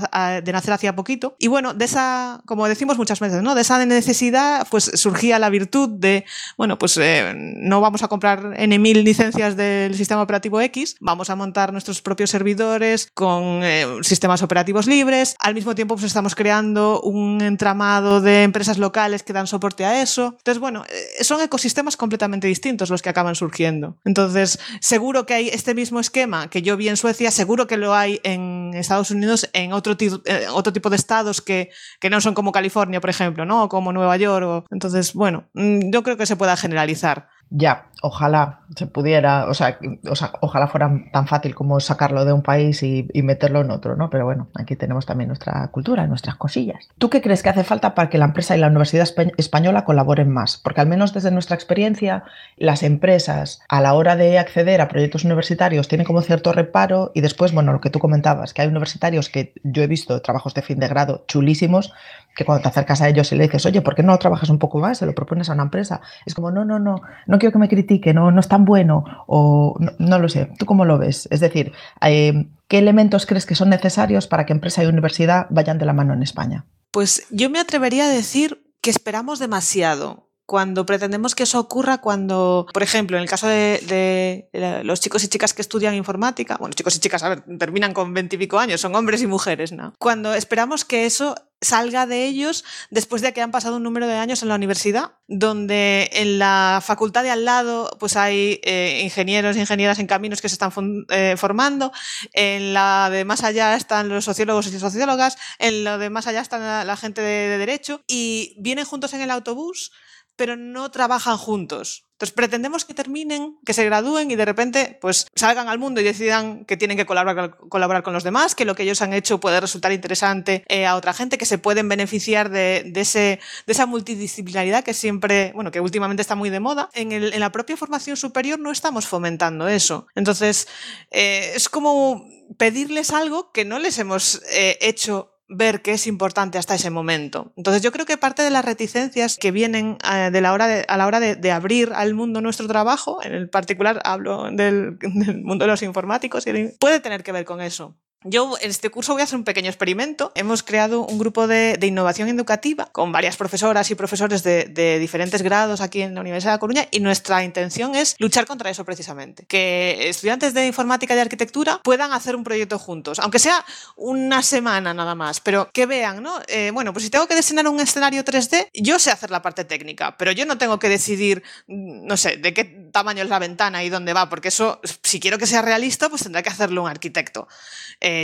de 0.43 0.51
nacer 0.51 0.73
hacia 0.73 0.88
poquito. 0.95 1.35
Y 1.39 1.47
bueno, 1.47 1.73
de 1.73 1.85
esa, 1.85 2.41
como 2.45 2.67
decimos 2.67 2.97
muchas 2.97 3.19
veces, 3.19 3.41
¿no? 3.41 3.55
De 3.55 3.61
esa 3.61 3.83
necesidad, 3.85 4.67
pues 4.69 4.91
surgía 4.95 5.39
la 5.39 5.49
virtud 5.49 5.89
de, 5.89 6.25
bueno, 6.57 6.77
pues 6.77 6.97
eh, 6.97 7.33
no 7.35 7.81
vamos 7.81 8.03
a 8.03 8.07
comprar 8.07 8.53
N 8.57 8.79
mil 8.79 9.03
licencias 9.03 9.55
del 9.55 9.95
sistema 9.95 10.21
operativo 10.21 10.61
X, 10.61 10.95
vamos 10.99 11.29
a 11.29 11.35
montar 11.35 11.71
nuestros 11.71 12.01
propios 12.01 12.29
servidores 12.29 13.09
con 13.13 13.61
eh, 13.63 13.85
sistemas 14.01 14.41
operativos 14.41 14.87
libres. 14.87 15.35
Al 15.39 15.55
mismo 15.55 15.75
tiempo, 15.75 15.95
pues 15.95 16.05
estamos 16.05 16.35
creando 16.35 17.01
un 17.01 17.41
entramado 17.41 18.21
de 18.21 18.43
empresas 18.43 18.77
locales 18.77 19.23
que 19.23 19.33
dan 19.33 19.47
soporte 19.47 19.85
a 19.85 20.01
eso. 20.01 20.35
Entonces, 20.37 20.59
bueno, 20.59 20.83
eh, 20.89 21.05
son 21.21 21.41
ecosistemas 21.41 21.97
completamente 21.97 22.47
distintos 22.47 22.89
los 22.89 23.01
que 23.01 23.09
acaban 23.09 23.35
surgiendo. 23.35 23.97
Entonces, 24.05 24.59
seguro 24.81 25.25
que 25.25 25.33
hay 25.33 25.49
este 25.49 25.75
mismo 25.75 25.99
esquema 25.99 26.49
que 26.49 26.61
yo 26.61 26.77
vi 26.77 26.89
en 26.89 26.97
Suecia, 26.97 27.31
seguro 27.31 27.67
que 27.67 27.77
lo 27.77 27.93
hay 27.93 28.19
en 28.23 28.71
Estados 28.73 29.11
Unidos 29.11 29.49
en 29.53 29.73
otro, 29.73 29.95
eh, 29.99 30.47
otro 30.51 30.73
tipo 30.73 30.89
de 30.89 30.95
estados 30.95 31.41
que, 31.41 31.69
que 31.99 32.09
no 32.09 32.21
son 32.21 32.33
como 32.33 32.51
California, 32.51 33.01
por 33.01 33.09
ejemplo, 33.09 33.45
¿no? 33.45 33.63
O 33.63 33.69
como 33.69 33.93
Nueva 33.93 34.17
York. 34.17 34.65
Entonces, 34.71 35.13
bueno, 35.13 35.49
mm, 35.53 35.91
yo 35.91 36.03
creo 36.03 36.17
que 36.17 36.25
se 36.25 36.35
pueda 36.35 36.55
generalizar. 36.55 37.29
Ya, 37.49 37.89
ojalá 38.01 38.59
se 38.75 38.85
pudiera, 38.85 39.47
o 39.47 39.53
sea, 39.53 39.79
o 40.07 40.15
sea, 40.15 40.33
ojalá 40.41 40.67
fuera 40.67 40.89
tan 41.11 41.27
fácil 41.27 41.55
como 41.55 41.79
sacarlo 41.79 42.23
de 42.23 42.33
un 42.33 42.41
país 42.41 42.83
y, 42.83 43.07
meterlo 43.23 43.61
en 43.61 43.71
otro, 43.71 43.95
¿no? 43.95 44.09
Pero 44.09 44.25
bueno, 44.25 44.47
aquí 44.55 44.75
tenemos 44.75 45.05
también 45.05 45.27
nuestra 45.27 45.67
cultura, 45.67 46.07
nuestras 46.07 46.35
cosillas. 46.35 46.87
¿Tú 46.97 47.09
qué 47.09 47.21
crees 47.21 47.43
que 47.43 47.49
hace 47.49 47.63
falta 47.63 47.93
para 47.93 48.09
que 48.09 48.17
la 48.17 48.25
empresa 48.25 48.55
y 48.55 48.59
la 48.59 48.67
Universidad 48.67 49.07
Española 49.37 49.85
colaboren 49.85 50.31
más? 50.31 50.57
Porque 50.57 50.81
al 50.81 50.87
menos 50.87 51.13
desde 51.13 51.31
nuestra 51.31 51.55
experiencia, 51.55 52.23
las 52.57 52.81
empresas 52.83 53.61
a 53.67 53.81
la 53.81 53.93
hora 53.93 54.15
de 54.15 54.39
acceder 54.39 54.81
a 54.81 54.87
proyectos 54.87 55.25
universitarios 55.25 55.87
tienen 55.87 56.07
como 56.07 56.21
cierto 56.21 56.53
reparo 56.53 57.11
y 57.13 57.21
después, 57.21 57.53
bueno, 57.53 57.73
lo 57.73 57.81
que 57.81 57.89
tú 57.89 57.99
comentabas, 57.99 58.53
que 58.53 58.61
hay 58.61 58.67
universitarios 58.67 59.29
que 59.29 59.53
yo 59.63 59.83
he 59.83 59.87
visto 59.87 60.21
trabajos 60.21 60.53
de 60.53 60.61
fin 60.61 60.79
de 60.79 60.87
grado 60.87 61.25
chulísimos, 61.27 61.93
que 62.35 62.45
cuando 62.45 62.61
te 62.61 62.69
acercas 62.69 63.01
a 63.01 63.09
ellos 63.09 63.31
y 63.31 63.35
le 63.35 63.43
dices, 63.43 63.65
oye, 63.65 63.81
¿por 63.81 63.95
qué 63.95 64.03
no 64.03 64.17
trabajas 64.17 64.49
un 64.49 64.59
poco 64.59 64.79
más? 64.79 64.99
Se 64.99 65.05
lo 65.05 65.13
propones 65.13 65.49
a 65.49 65.53
una 65.53 65.63
empresa. 65.63 66.01
Es 66.25 66.33
como, 66.33 66.51
no, 66.51 66.63
no, 66.63 66.79
no 66.79 67.38
quiero 67.39 67.53
que 67.53 67.59
me 67.59 67.69
critique, 67.69 68.13
no, 68.13 68.31
no 68.31 68.39
es 68.39 68.47
tan 68.47 68.65
bueno, 68.65 69.03
o 69.27 69.75
no, 69.79 69.91
no 69.97 70.19
lo 70.19 70.29
sé. 70.29 70.51
¿Tú 70.57 70.65
cómo 70.65 70.85
lo 70.85 70.97
ves? 70.97 71.27
Es 71.31 71.39
decir, 71.39 71.73
eh, 72.01 72.47
¿qué 72.67 72.77
elementos 72.77 73.25
crees 73.25 73.45
que 73.45 73.55
son 73.55 73.69
necesarios 73.69 74.27
para 74.27 74.45
que 74.45 74.53
empresa 74.53 74.83
y 74.83 74.87
universidad 74.87 75.47
vayan 75.49 75.79
de 75.79 75.85
la 75.85 75.93
mano 75.93 76.13
en 76.13 76.23
España? 76.23 76.65
Pues 76.91 77.25
yo 77.29 77.49
me 77.49 77.59
atrevería 77.59 78.05
a 78.05 78.09
decir 78.09 78.63
que 78.81 78.89
esperamos 78.89 79.39
demasiado 79.39 80.28
cuando 80.49 80.83
pretendemos 80.83 81.35
que 81.35 81.43
eso 81.43 81.59
ocurra 81.59 81.99
cuando, 81.99 82.65
por 82.73 82.81
ejemplo, 82.81 83.17
en 83.17 83.21
el 83.21 83.29
caso 83.29 83.45
de, 83.45 84.47
de, 84.51 84.83
los 84.83 84.99
chicos 84.99 85.23
y 85.23 85.27
chicas 85.27 85.53
que 85.53 85.61
estudian 85.61 85.93
informática, 85.93 86.57
bueno, 86.59 86.73
chicos 86.73 86.95
y 86.95 86.99
chicas, 86.99 87.21
a 87.21 87.29
ver, 87.29 87.43
terminan 87.59 87.93
con 87.93 88.15
veintipico 88.15 88.57
años, 88.57 88.81
son 88.81 88.95
hombres 88.95 89.21
y 89.21 89.27
mujeres, 89.27 89.71
¿no? 89.73 89.93
Cuando 89.99 90.33
esperamos 90.33 90.85
que 90.85 91.05
eso 91.05 91.35
salga 91.61 92.07
de 92.07 92.25
ellos 92.25 92.65
después 92.89 93.21
de 93.21 93.31
que 93.31 93.43
han 93.43 93.51
pasado 93.51 93.75
un 93.75 93.83
número 93.83 94.07
de 94.07 94.15
años 94.15 94.41
en 94.41 94.49
la 94.49 94.55
universidad, 94.55 95.11
donde 95.27 96.09
en 96.13 96.39
la 96.39 96.81
facultad 96.83 97.21
de 97.21 97.29
al 97.29 97.45
lado 97.45 97.95
pues 97.99 98.15
hay 98.15 98.59
eh, 98.63 99.01
ingenieros 99.03 99.55
e 99.55 99.59
ingenieras 99.59 99.99
en 99.99 100.07
caminos 100.07 100.41
que 100.41 100.49
se 100.49 100.55
están 100.55 100.71
eh, 101.09 101.35
formando, 101.37 101.91
en 102.33 102.73
la 102.73 103.09
de 103.11 103.23
más 103.23 103.43
allá 103.43 103.75
están 103.75 104.09
los 104.09 104.25
sociólogos 104.25 104.65
y 104.65 104.79
sociólogas, 104.79 105.37
en 105.59 105.83
lo 105.83 105.99
de 105.99 106.09
más 106.09 106.25
allá 106.25 106.41
está 106.41 106.57
la, 106.57 106.83
la 106.85 106.97
gente 106.97 107.21
de, 107.21 107.49
de 107.49 107.57
derecho 107.59 108.01
y 108.07 108.55
vienen 108.57 108.85
juntos 108.85 109.13
en 109.13 109.21
el 109.21 109.29
autobús 109.29 109.91
pero 110.39 110.55
no 110.55 110.89
trabajan 110.89 111.37
juntos. 111.37 112.05
Entonces 112.13 112.33
pretendemos 112.33 112.85
que 112.85 112.93
terminen, 112.93 113.57
que 113.65 113.73
se 113.73 113.83
gradúen 113.83 114.31
y 114.31 114.37
de 114.37 114.45
repente 114.45 114.97
pues 115.01 115.27
salgan 115.35 115.67
al 115.67 115.79
mundo 115.79 115.99
y 115.99 116.05
decidan 116.05 116.63
que 116.63 116.77
tienen 116.77 116.95
que 116.95 117.05
colaborar, 117.05 118.03
con 118.03 118.13
los 118.13 118.23
demás, 118.23 118.55
que 118.55 118.63
lo 118.63 118.73
que 118.73 118.83
ellos 118.83 119.01
han 119.01 119.11
hecho 119.11 119.41
puede 119.41 119.59
resultar 119.59 119.91
interesante 119.91 120.63
eh, 120.69 120.85
a 120.85 120.95
otra 120.95 121.11
gente, 121.11 121.37
que 121.37 121.45
se 121.45 121.57
pueden 121.57 121.89
beneficiar 121.89 122.49
de, 122.49 122.89
esa 123.67 123.85
multidisciplinaridad 123.85 124.85
que 124.85 124.93
siempre, 124.93 125.51
bueno, 125.55 125.71
que 125.71 125.81
últimamente 125.81 126.21
está 126.21 126.35
muy 126.35 126.49
de 126.49 126.61
moda. 126.61 126.89
En 126.93 127.37
la 127.37 127.51
propia 127.51 127.75
formación 127.75 128.15
superior 128.15 128.59
no 128.59 128.71
estamos 128.71 129.07
fomentando 129.07 129.67
eso. 129.67 130.07
Entonces 130.15 130.69
eh, 131.11 131.51
es 131.53 131.67
como 131.67 132.25
pedirles 132.57 133.11
algo 133.11 133.51
que 133.51 133.65
no 133.65 133.77
les 133.77 133.99
hemos 133.99 134.41
eh, 134.49 134.77
hecho 134.79 135.38
ver 135.49 135.81
qué 135.81 135.93
es 135.93 136.07
importante 136.07 136.57
hasta 136.57 136.75
ese 136.75 136.91
momento. 136.91 137.51
Entonces 137.57 137.81
yo 137.81 137.91
creo 137.91 138.05
que 138.05 138.17
parte 138.17 138.43
de 138.43 138.51
las 138.51 138.63
reticencias 138.63 139.37
que 139.37 139.51
vienen 139.51 139.97
eh, 140.09 140.29
de 140.31 140.41
la 140.41 140.53
hora 140.53 140.83
a 140.87 140.97
la 140.97 141.07
hora 141.07 141.19
de, 141.19 141.51
abrir 141.51 141.91
al 141.95 142.13
mundo 142.13 142.41
nuestro 142.41 142.67
trabajo, 142.67 143.19
en 143.23 143.33
el 143.33 143.49
particular 143.49 143.99
hablo 144.05 144.49
del 144.51 144.97
mundo 145.43 145.65
de 145.65 145.71
los 145.71 145.81
informáticos, 145.81 146.45
puede 146.79 146.99
tener 146.99 147.23
que 147.23 147.31
ver 147.31 147.45
con 147.45 147.61
eso. 147.61 147.97
Yo 148.25 148.57
en 148.59 148.69
este 148.69 148.89
curso 148.89 149.13
voy 149.13 149.21
a 149.21 149.23
hacer 149.23 149.37
un 149.37 149.45
pequeño 149.45 149.69
experimento. 149.69 150.33
Hemos 150.35 150.61
creado 150.61 151.05
un 151.05 151.17
grupo 151.17 151.47
de, 151.47 151.79
innovación 151.81 152.27
educativa 152.27 152.89
con 152.91 153.13
varias 153.13 153.37
profesoras 153.37 153.89
y 153.91 153.95
profesores 153.95 154.43
de, 154.43 154.99
diferentes 154.99 155.41
grados 155.41 155.79
aquí 155.79 156.01
en 156.01 156.15
la 156.15 156.21
Universidad 156.21 156.51
de 156.51 156.59
Coruña 156.59 156.87
y 156.91 156.99
nuestra 156.99 157.45
intención 157.45 157.95
es 157.95 158.17
luchar 158.19 158.45
contra 158.45 158.69
eso 158.69 158.83
precisamente. 158.83 159.45
Que 159.45 160.09
estudiantes 160.09 160.53
de 160.53 160.67
informática 160.67 161.15
y 161.15 161.19
arquitectura 161.19 161.79
puedan 161.81 162.11
hacer 162.11 162.35
un 162.35 162.43
proyecto 162.43 162.77
juntos, 162.77 163.19
aunque 163.19 163.39
sea 163.39 163.63
una 163.95 164.43
semana 164.43 164.93
nada 164.93 165.15
más, 165.15 165.39
pero 165.39 165.69
que 165.71 165.85
vean, 165.85 166.21
¿no? 166.21 166.41
Eh, 166.47 166.71
bueno, 166.73 166.91
pues 166.91 167.05
si 167.05 167.09
tengo 167.09 167.25
que 167.25 167.35
diseñar 167.35 167.69
un 167.69 167.79
escenario 167.79 168.25
3D, 168.25 168.67
yo 168.73 168.99
sé 168.99 169.11
hacer 169.11 169.31
la 169.31 169.41
parte 169.41 169.63
técnica, 169.63 170.17
pero 170.17 170.33
yo 170.33 170.45
no 170.45 170.57
tengo 170.57 170.77
que 170.77 170.89
decidir, 170.89 171.41
no 171.67 172.17
sé, 172.17 172.35
de 172.35 172.53
qué 172.53 172.65
tamaño 172.91 173.23
es 173.23 173.29
la 173.29 173.39
ventana 173.39 173.81
y 173.85 173.89
dónde 173.89 174.11
va, 174.11 174.27
porque 174.27 174.49
eso, 174.49 174.81
si 175.03 175.21
quiero 175.21 175.37
que 175.37 175.47
sea 175.47 175.61
realista, 175.61 176.09
pues 176.09 176.23
tendrá 176.23 176.43
que 176.43 176.49
hacerlo 176.49 176.83
un 176.83 176.89
arquitecto. 176.89 177.47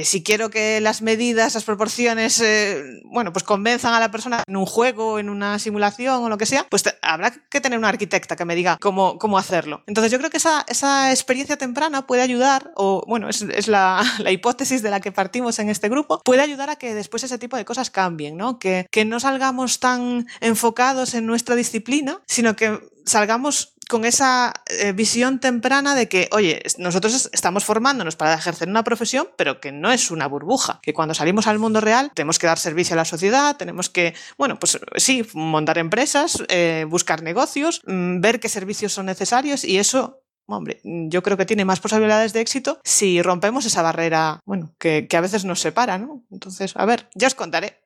Si 0.03 0.23
quiero 0.23 0.49
que 0.49 0.81
las 0.81 1.01
medidas, 1.01 1.53
las 1.53 1.63
proporciones, 1.63 2.39
eh, 2.41 2.83
bueno, 3.05 3.33
pues 3.33 3.43
convenzan 3.43 3.93
a 3.93 3.99
la 3.99 4.11
persona 4.11 4.43
en 4.47 4.57
un 4.57 4.65
juego, 4.65 5.19
en 5.19 5.29
una 5.29 5.59
simulación 5.59 6.23
o 6.23 6.29
lo 6.29 6.37
que 6.37 6.45
sea, 6.45 6.65
pues 6.69 6.83
habrá 7.01 7.31
que 7.31 7.61
tener 7.61 7.77
una 7.79 7.89
arquitecta 7.89 8.35
que 8.35 8.45
me 8.45 8.55
diga 8.55 8.77
cómo, 8.79 9.17
cómo 9.17 9.37
hacerlo. 9.37 9.83
Entonces 9.87 10.11
yo 10.11 10.17
creo 10.17 10.29
que 10.29 10.37
esa, 10.37 10.65
esa 10.67 11.11
experiencia 11.11 11.57
temprana 11.57 12.07
puede 12.07 12.21
ayudar, 12.21 12.71
o 12.75 13.03
bueno, 13.07 13.29
es, 13.29 13.41
es 13.41 13.67
la, 13.67 14.03
la, 14.19 14.31
hipótesis 14.31 14.81
de 14.81 14.89
la 14.91 14.99
que 14.99 15.11
partimos 15.11 15.59
en 15.59 15.69
este 15.69 15.89
grupo, 15.89 16.21
puede 16.23 16.41
ayudar 16.41 16.69
a 16.69 16.75
que 16.75 16.93
después 16.93 17.23
ese 17.23 17.37
tipo 17.37 17.57
de 17.57 17.65
cosas 17.65 17.89
cambien, 17.89 18.37
¿no? 18.37 18.59
Que, 18.59 18.87
que 18.91 19.05
no 19.05 19.19
salgamos 19.19 19.79
tan 19.79 20.27
enfocados 20.41 21.13
en 21.13 21.25
nuestra 21.25 21.55
disciplina, 21.55 22.19
sino 22.27 22.55
que 22.55 22.79
salgamos 23.05 23.74
con 23.89 24.05
esa 24.05 24.53
eh, 24.67 24.91
visión 24.91 25.39
temprana 25.39 25.95
de 25.95 26.07
que, 26.07 26.29
oye, 26.31 26.61
nosotros 26.77 27.29
estamos 27.33 27.65
formándonos 27.65 28.15
para 28.15 28.33
ejercer 28.33 28.67
una 28.69 28.83
profesión, 28.83 29.27
pero 29.37 29.59
que 29.59 29.71
no 29.71 29.91
es 29.91 30.11
una 30.11 30.27
burbuja, 30.27 30.79
que 30.81 30.93
cuando 30.93 31.13
salimos 31.13 31.47
al 31.47 31.59
mundo 31.59 31.81
real 31.81 32.11
tenemos 32.13 32.39
que 32.39 32.47
dar 32.47 32.59
servicio 32.59 32.93
a 32.93 32.97
la 32.97 33.05
sociedad, 33.05 33.57
tenemos 33.57 33.89
que, 33.89 34.13
bueno, 34.37 34.57
pues 34.59 34.79
sí, 34.97 35.25
montar 35.33 35.77
empresas, 35.77 36.43
eh, 36.49 36.85
buscar 36.87 37.21
negocios, 37.21 37.81
mm, 37.85 38.21
ver 38.21 38.39
qué 38.39 38.49
servicios 38.49 38.93
son 38.93 39.05
necesarios 39.05 39.63
y 39.63 39.77
eso 39.77 40.24
hombre, 40.47 40.79
yo 40.83 41.23
creo 41.23 41.37
que 41.37 41.45
tiene 41.45 41.65
más 41.65 41.79
posibilidades 41.79 42.33
de 42.33 42.41
éxito 42.41 42.79
si 42.83 43.21
rompemos 43.21 43.65
esa 43.65 43.81
barrera, 43.81 44.39
bueno, 44.45 44.73
que, 44.77 45.07
a 45.15 45.21
veces 45.21 45.45
nos 45.45 45.61
separa, 45.61 45.97
¿no? 45.97 46.23
Entonces, 46.31 46.73
a 46.75 46.85
ver, 46.85 47.07
ya 47.15 47.27
os 47.27 47.35
contaré. 47.35 47.79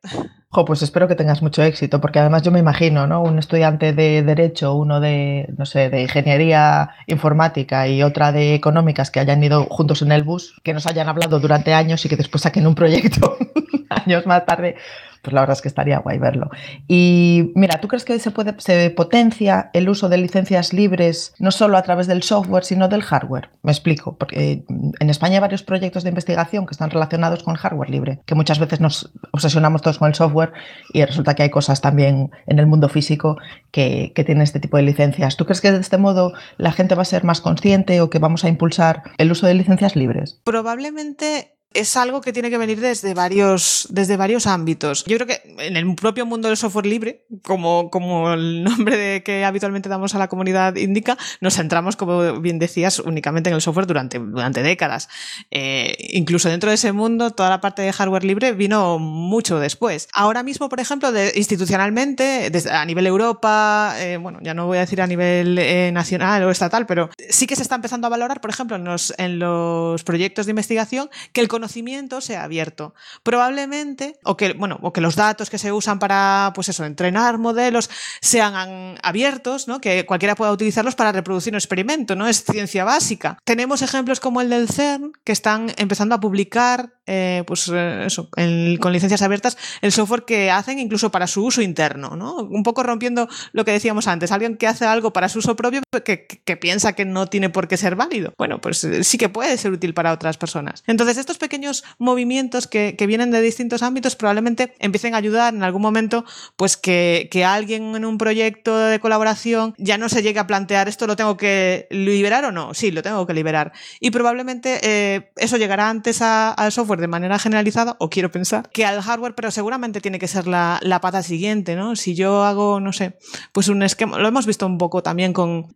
Jo, 0.50 0.66
pues 0.66 0.82
espero 0.82 1.08
que 1.08 1.16
tengas 1.16 1.42
mucho 1.42 1.62
éxito, 1.64 2.02
porque 2.02 2.20
además 2.20 2.42
yo 2.42 2.52
me 2.52 2.60
imagino, 2.60 3.06
¿no? 3.06 3.22
Un 3.22 3.38
estudiante 3.38 3.94
de 3.94 4.24
Derecho, 4.24 4.74
uno 4.74 5.00
de, 5.00 5.48
no 5.58 5.66
sé, 5.66 5.90
de 5.90 6.02
Ingeniería 6.02 6.90
Informática 7.06 7.88
y 7.88 8.02
otra 8.02 8.32
de 8.32 8.56
Económicas 8.56 9.12
que 9.12 9.20
hayan 9.20 9.44
ido 9.44 9.66
juntos 9.66 10.02
en 10.02 10.12
el 10.12 10.24
bus, 10.24 10.60
que 10.64 10.74
nos 10.74 10.88
hayan 10.88 11.08
hablado 11.08 11.40
durante 11.40 11.74
años 11.74 12.04
y 12.06 12.10
que 12.10 12.18
después 12.18 12.42
saquen 12.42 12.66
un 12.66 12.76
proyecto 12.76 13.38
años 13.90 14.26
más 14.26 14.46
tarde 14.46 14.76
pues 15.22 15.34
la 15.34 15.42
verdad 15.42 15.56
es 15.58 15.62
que 15.62 15.68
estaría 15.68 16.00
guay 16.00 16.18
verlo. 16.18 16.50
Y 16.88 17.52
mira, 17.56 17.80
¿tú 17.82 17.88
crees 17.88 18.06
que 18.06 18.18
se, 18.20 18.32
puede, 18.32 18.56
se 18.60 18.90
potencia 18.92 19.70
el 19.74 19.90
uso 19.90 20.10
de 20.10 20.18
licencias 20.18 20.74
libres 20.74 21.34
no 21.40 21.52
solo 21.52 21.78
a 21.78 21.82
través 21.84 22.08
del 22.08 22.24
software, 22.24 22.64
sino 22.64 22.88
del 22.88 23.02
hardware? 23.02 23.50
Me 23.64 23.72
explico, 23.72 24.18
porque 24.18 24.64
en 24.68 25.10
España 25.10 25.36
hay 25.36 25.42
varios 25.42 25.64
proyectos 25.64 26.04
de 26.04 26.10
investigación 26.10 26.66
que 26.66 26.72
están 26.72 26.90
relacionados 26.90 27.44
con 27.44 27.56
hardware 27.56 27.90
libre, 27.90 28.22
que 28.26 28.36
muchas 28.36 28.60
veces 28.60 28.80
nos 28.80 29.12
obsesionamos 29.32 29.82
todos 29.82 29.98
con 29.98 30.08
el 30.08 30.16
software 30.16 30.54
y 30.94 31.04
resulta 31.04 31.36
que 31.36 31.44
hay 31.44 31.50
cosas 31.50 31.82
también 31.82 32.32
en 32.48 32.60
el 32.60 32.68
mundo 32.68 32.90
físico 32.90 33.38
que, 33.72 34.14
que 34.16 34.24
tienen 34.24 34.44
este 34.44 34.60
tipo 34.60 34.78
de 34.78 34.84
licencias. 34.84 35.38
¿Tú 35.38 35.46
crees 35.46 35.62
que 35.62 35.72
de 35.72 35.80
este 35.80 35.98
modo 35.98 36.34
la 36.58 36.72
gente 36.72 36.96
va 36.96 37.02
a 37.02 37.06
ser 37.06 37.24
más 37.24 37.42
consciente 37.42 38.02
o 38.02 38.10
que 38.10 38.20
vamos 38.20 38.44
a 38.44 38.50
impulsar 38.50 39.04
el 39.18 39.32
uso 39.32 39.48
de 39.48 39.54
licencias 39.54 39.96
libres? 39.96 40.42
Probablemente 40.44 41.59
es 41.74 41.96
algo 41.98 42.22
que 42.22 42.34
tiene 42.34 42.50
que 42.50 42.58
venir 42.58 42.80
desde 42.80 43.14
varios, 43.14 43.88
desde 43.92 44.18
varios 44.18 44.48
ámbitos. 44.48 45.06
Yo 45.06 45.18
creo 45.18 45.28
que 45.28 45.42
en 45.60 45.78
el 45.78 45.96
propio 45.96 46.26
mundo 46.26 46.48
del 46.48 46.58
software 46.58 46.88
libre, 46.88 47.26
como, 47.44 47.92
como 47.92 48.34
el 48.34 48.64
nombre 48.64 48.98
de 48.98 49.24
que 49.24 49.46
habitualmente 49.46 49.88
damos 49.88 50.16
a 50.16 50.20
la 50.20 50.28
comunidad 50.28 50.76
indica, 50.76 51.18
nos 51.42 51.56
centramos, 51.56 51.96
como 51.96 52.42
bien 52.42 52.58
decías, 52.58 53.00
únicamente 53.00 53.50
en 53.50 53.56
el 53.56 53.62
software 53.62 53.86
durante, 53.86 54.18
durante 54.18 54.64
décadas. 54.64 55.10
Eh, 55.52 55.96
incluso 56.10 56.50
dentro 56.50 56.70
de 56.70 56.76
ese 56.76 56.92
mundo, 56.92 57.32
toda 57.32 57.50
la 57.50 57.62
parte 57.62 57.84
de 57.84 57.94
hardware 57.94 58.24
libre 58.24 58.54
vino 58.54 58.98
mucho 58.98 59.60
después. 59.60 60.08
Ahora 60.14 60.42
mismo, 60.42 60.70
por 60.70 60.80
ejemplo, 60.80 61.12
de, 61.12 61.34
institucionalmente, 61.36 62.52
a 62.72 62.86
nivel 62.86 63.06
Europa, 63.06 63.94
eh, 63.98 64.18
bueno, 64.18 64.40
ya 64.42 64.56
no 64.56 64.66
voy 64.66 64.78
a 64.78 64.82
decir 64.82 65.02
a 65.02 65.08
nivel 65.08 65.58
eh, 65.60 65.92
nacional 65.94 66.44
o 66.44 66.50
estatal, 66.50 66.88
pero 66.88 67.12
sí 67.30 67.46
que 67.46 67.56
se 67.56 67.62
está 67.62 67.76
empezando 67.76 68.08
a 68.08 68.10
valorar, 68.10 68.42
por 68.42 68.50
ejemplo, 68.50 68.76
en 68.76 68.86
los, 68.86 69.14
en 69.20 69.38
los 69.38 70.04
proyectos 70.04 70.48
de 70.48 70.52
investigación, 70.52 71.10
que 71.32 71.42
el 71.42 71.48
conocimiento 71.60 72.22
sea 72.22 72.44
abierto. 72.44 72.94
Probablemente, 73.22 74.18
o 74.24 74.38
que, 74.38 74.54
bueno, 74.54 74.80
o 74.82 74.94
que 74.94 75.02
los 75.02 75.16
datos 75.16 75.50
que 75.50 75.58
se 75.58 75.72
usan 75.72 76.00
para, 76.00 76.54
pues 76.56 76.70
eso, 76.70 76.86
entrenar 76.86 77.38
modelos 77.38 77.90
sean 78.22 78.98
abiertos, 79.04 79.68
¿no? 79.68 79.82
Que 79.82 80.06
cualquiera 80.06 80.36
pueda 80.36 80.52
utilizarlos 80.52 80.96
para 80.96 81.12
reproducir 81.12 81.54
un 81.54 81.58
experimento, 81.58 82.16
¿no? 82.16 82.28
Es 82.28 82.44
ciencia 82.44 82.86
básica. 82.86 83.38
Tenemos 83.44 83.82
ejemplos 83.82 84.20
como 84.20 84.40
el 84.42 84.50
del 84.50 84.70
CERN, 84.70 85.12
que 85.24 85.34
están 85.34 85.74
empezando 85.78 86.16
a 86.16 86.20
publicar, 86.20 86.94
eh, 87.06 87.44
pues 87.46 87.70
eh, 87.74 88.04
eso, 88.06 88.30
con 88.30 88.94
licencias 88.94 89.22
abiertas, 89.22 89.58
el 89.82 89.92
software 89.92 90.24
que 90.24 90.52
hacen 90.52 90.80
incluso 90.80 91.12
para 91.12 91.28
su 91.28 91.44
uso 91.44 91.62
interno, 91.62 92.16
¿no? 92.16 92.36
Un 92.38 92.64
poco 92.64 92.84
rompiendo 92.84 93.28
lo 93.52 93.66
que 93.66 93.72
decíamos 93.72 94.08
antes, 94.08 94.32
alguien 94.32 94.56
que 94.56 94.68
hace 94.68 94.86
algo 94.86 95.12
para 95.12 95.28
su 95.28 95.40
uso 95.40 95.56
propio 95.56 95.82
que, 96.06 96.26
que 96.26 96.58
piensa 96.58 96.94
que 96.94 97.04
no 97.04 97.28
tiene 97.28 97.50
por 97.50 97.68
qué 97.68 97.76
ser 97.76 97.96
válido. 97.96 98.34
Bueno, 98.38 98.62
pues 98.62 98.84
eh, 98.86 99.04
sí 99.04 99.18
que 99.18 99.28
puede 99.28 99.58
ser 99.58 99.74
útil 99.74 99.94
para 99.94 100.14
otras 100.14 100.38
personas. 100.38 100.84
Entonces, 100.88 101.18
estos 101.18 101.38
pequeños 101.38 101.49
movimientos 101.98 102.68
que, 102.68 102.96
vienen 103.10 103.32
de 103.32 103.42
distintos 103.42 103.82
ámbitos 103.82 104.16
probablemente 104.16 104.76
empiecen 104.80 105.16
a 105.16 105.18
ayudar 105.18 105.54
en 105.54 105.64
algún 105.64 105.82
momento, 105.82 106.26
pues 106.56 106.78
que, 106.78 107.30
alguien 107.46 107.96
en 107.96 108.06
un 108.06 108.18
proyecto 108.18 108.78
de 108.78 109.00
colaboración 109.00 109.74
ya 109.78 109.98
no 109.98 110.10
se 110.10 110.22
llegue 110.22 110.40
a 110.40 110.46
plantear 110.46 110.88
esto 110.88 111.08
lo 111.08 111.16
tengo 111.16 111.38
que 111.38 111.88
liberar 111.90 112.46
o 112.46 112.52
no. 112.52 112.74
Sí, 112.74 112.92
lo 112.92 113.02
tengo 113.02 113.26
que 113.26 113.34
liberar. 113.34 113.72
Y 114.00 114.12
probablemente 114.12 114.80
eh, 114.84 115.32
eso 115.38 115.58
llegará 115.58 115.90
antes 115.90 116.22
al 116.22 116.72
software 116.72 117.00
de 117.00 117.08
manera 117.08 117.40
generalizada, 117.40 117.96
o 118.00 118.10
quiero 118.10 118.32
pensar, 118.32 118.70
que 118.70 118.86
al 118.86 119.02
hardware, 119.02 119.36
pero 119.36 119.52
seguramente 119.52 120.02
tiene 120.02 120.20
que 120.20 120.28
ser 120.28 120.48
la, 120.48 120.80
pata 121.02 121.24
siguiente, 121.24 121.76
¿no? 121.76 121.96
Si 121.96 122.14
yo 122.14 122.44
hago, 122.44 122.80
no 122.82 122.92
sé, 122.92 123.18
pues 123.54 123.70
un 123.70 123.82
esquema, 123.84 124.18
lo 124.20 124.28
hemos 124.28 124.46
visto 124.46 124.66
un 124.66 124.78
poco 124.78 125.02
también 125.02 125.32
con, 125.32 125.74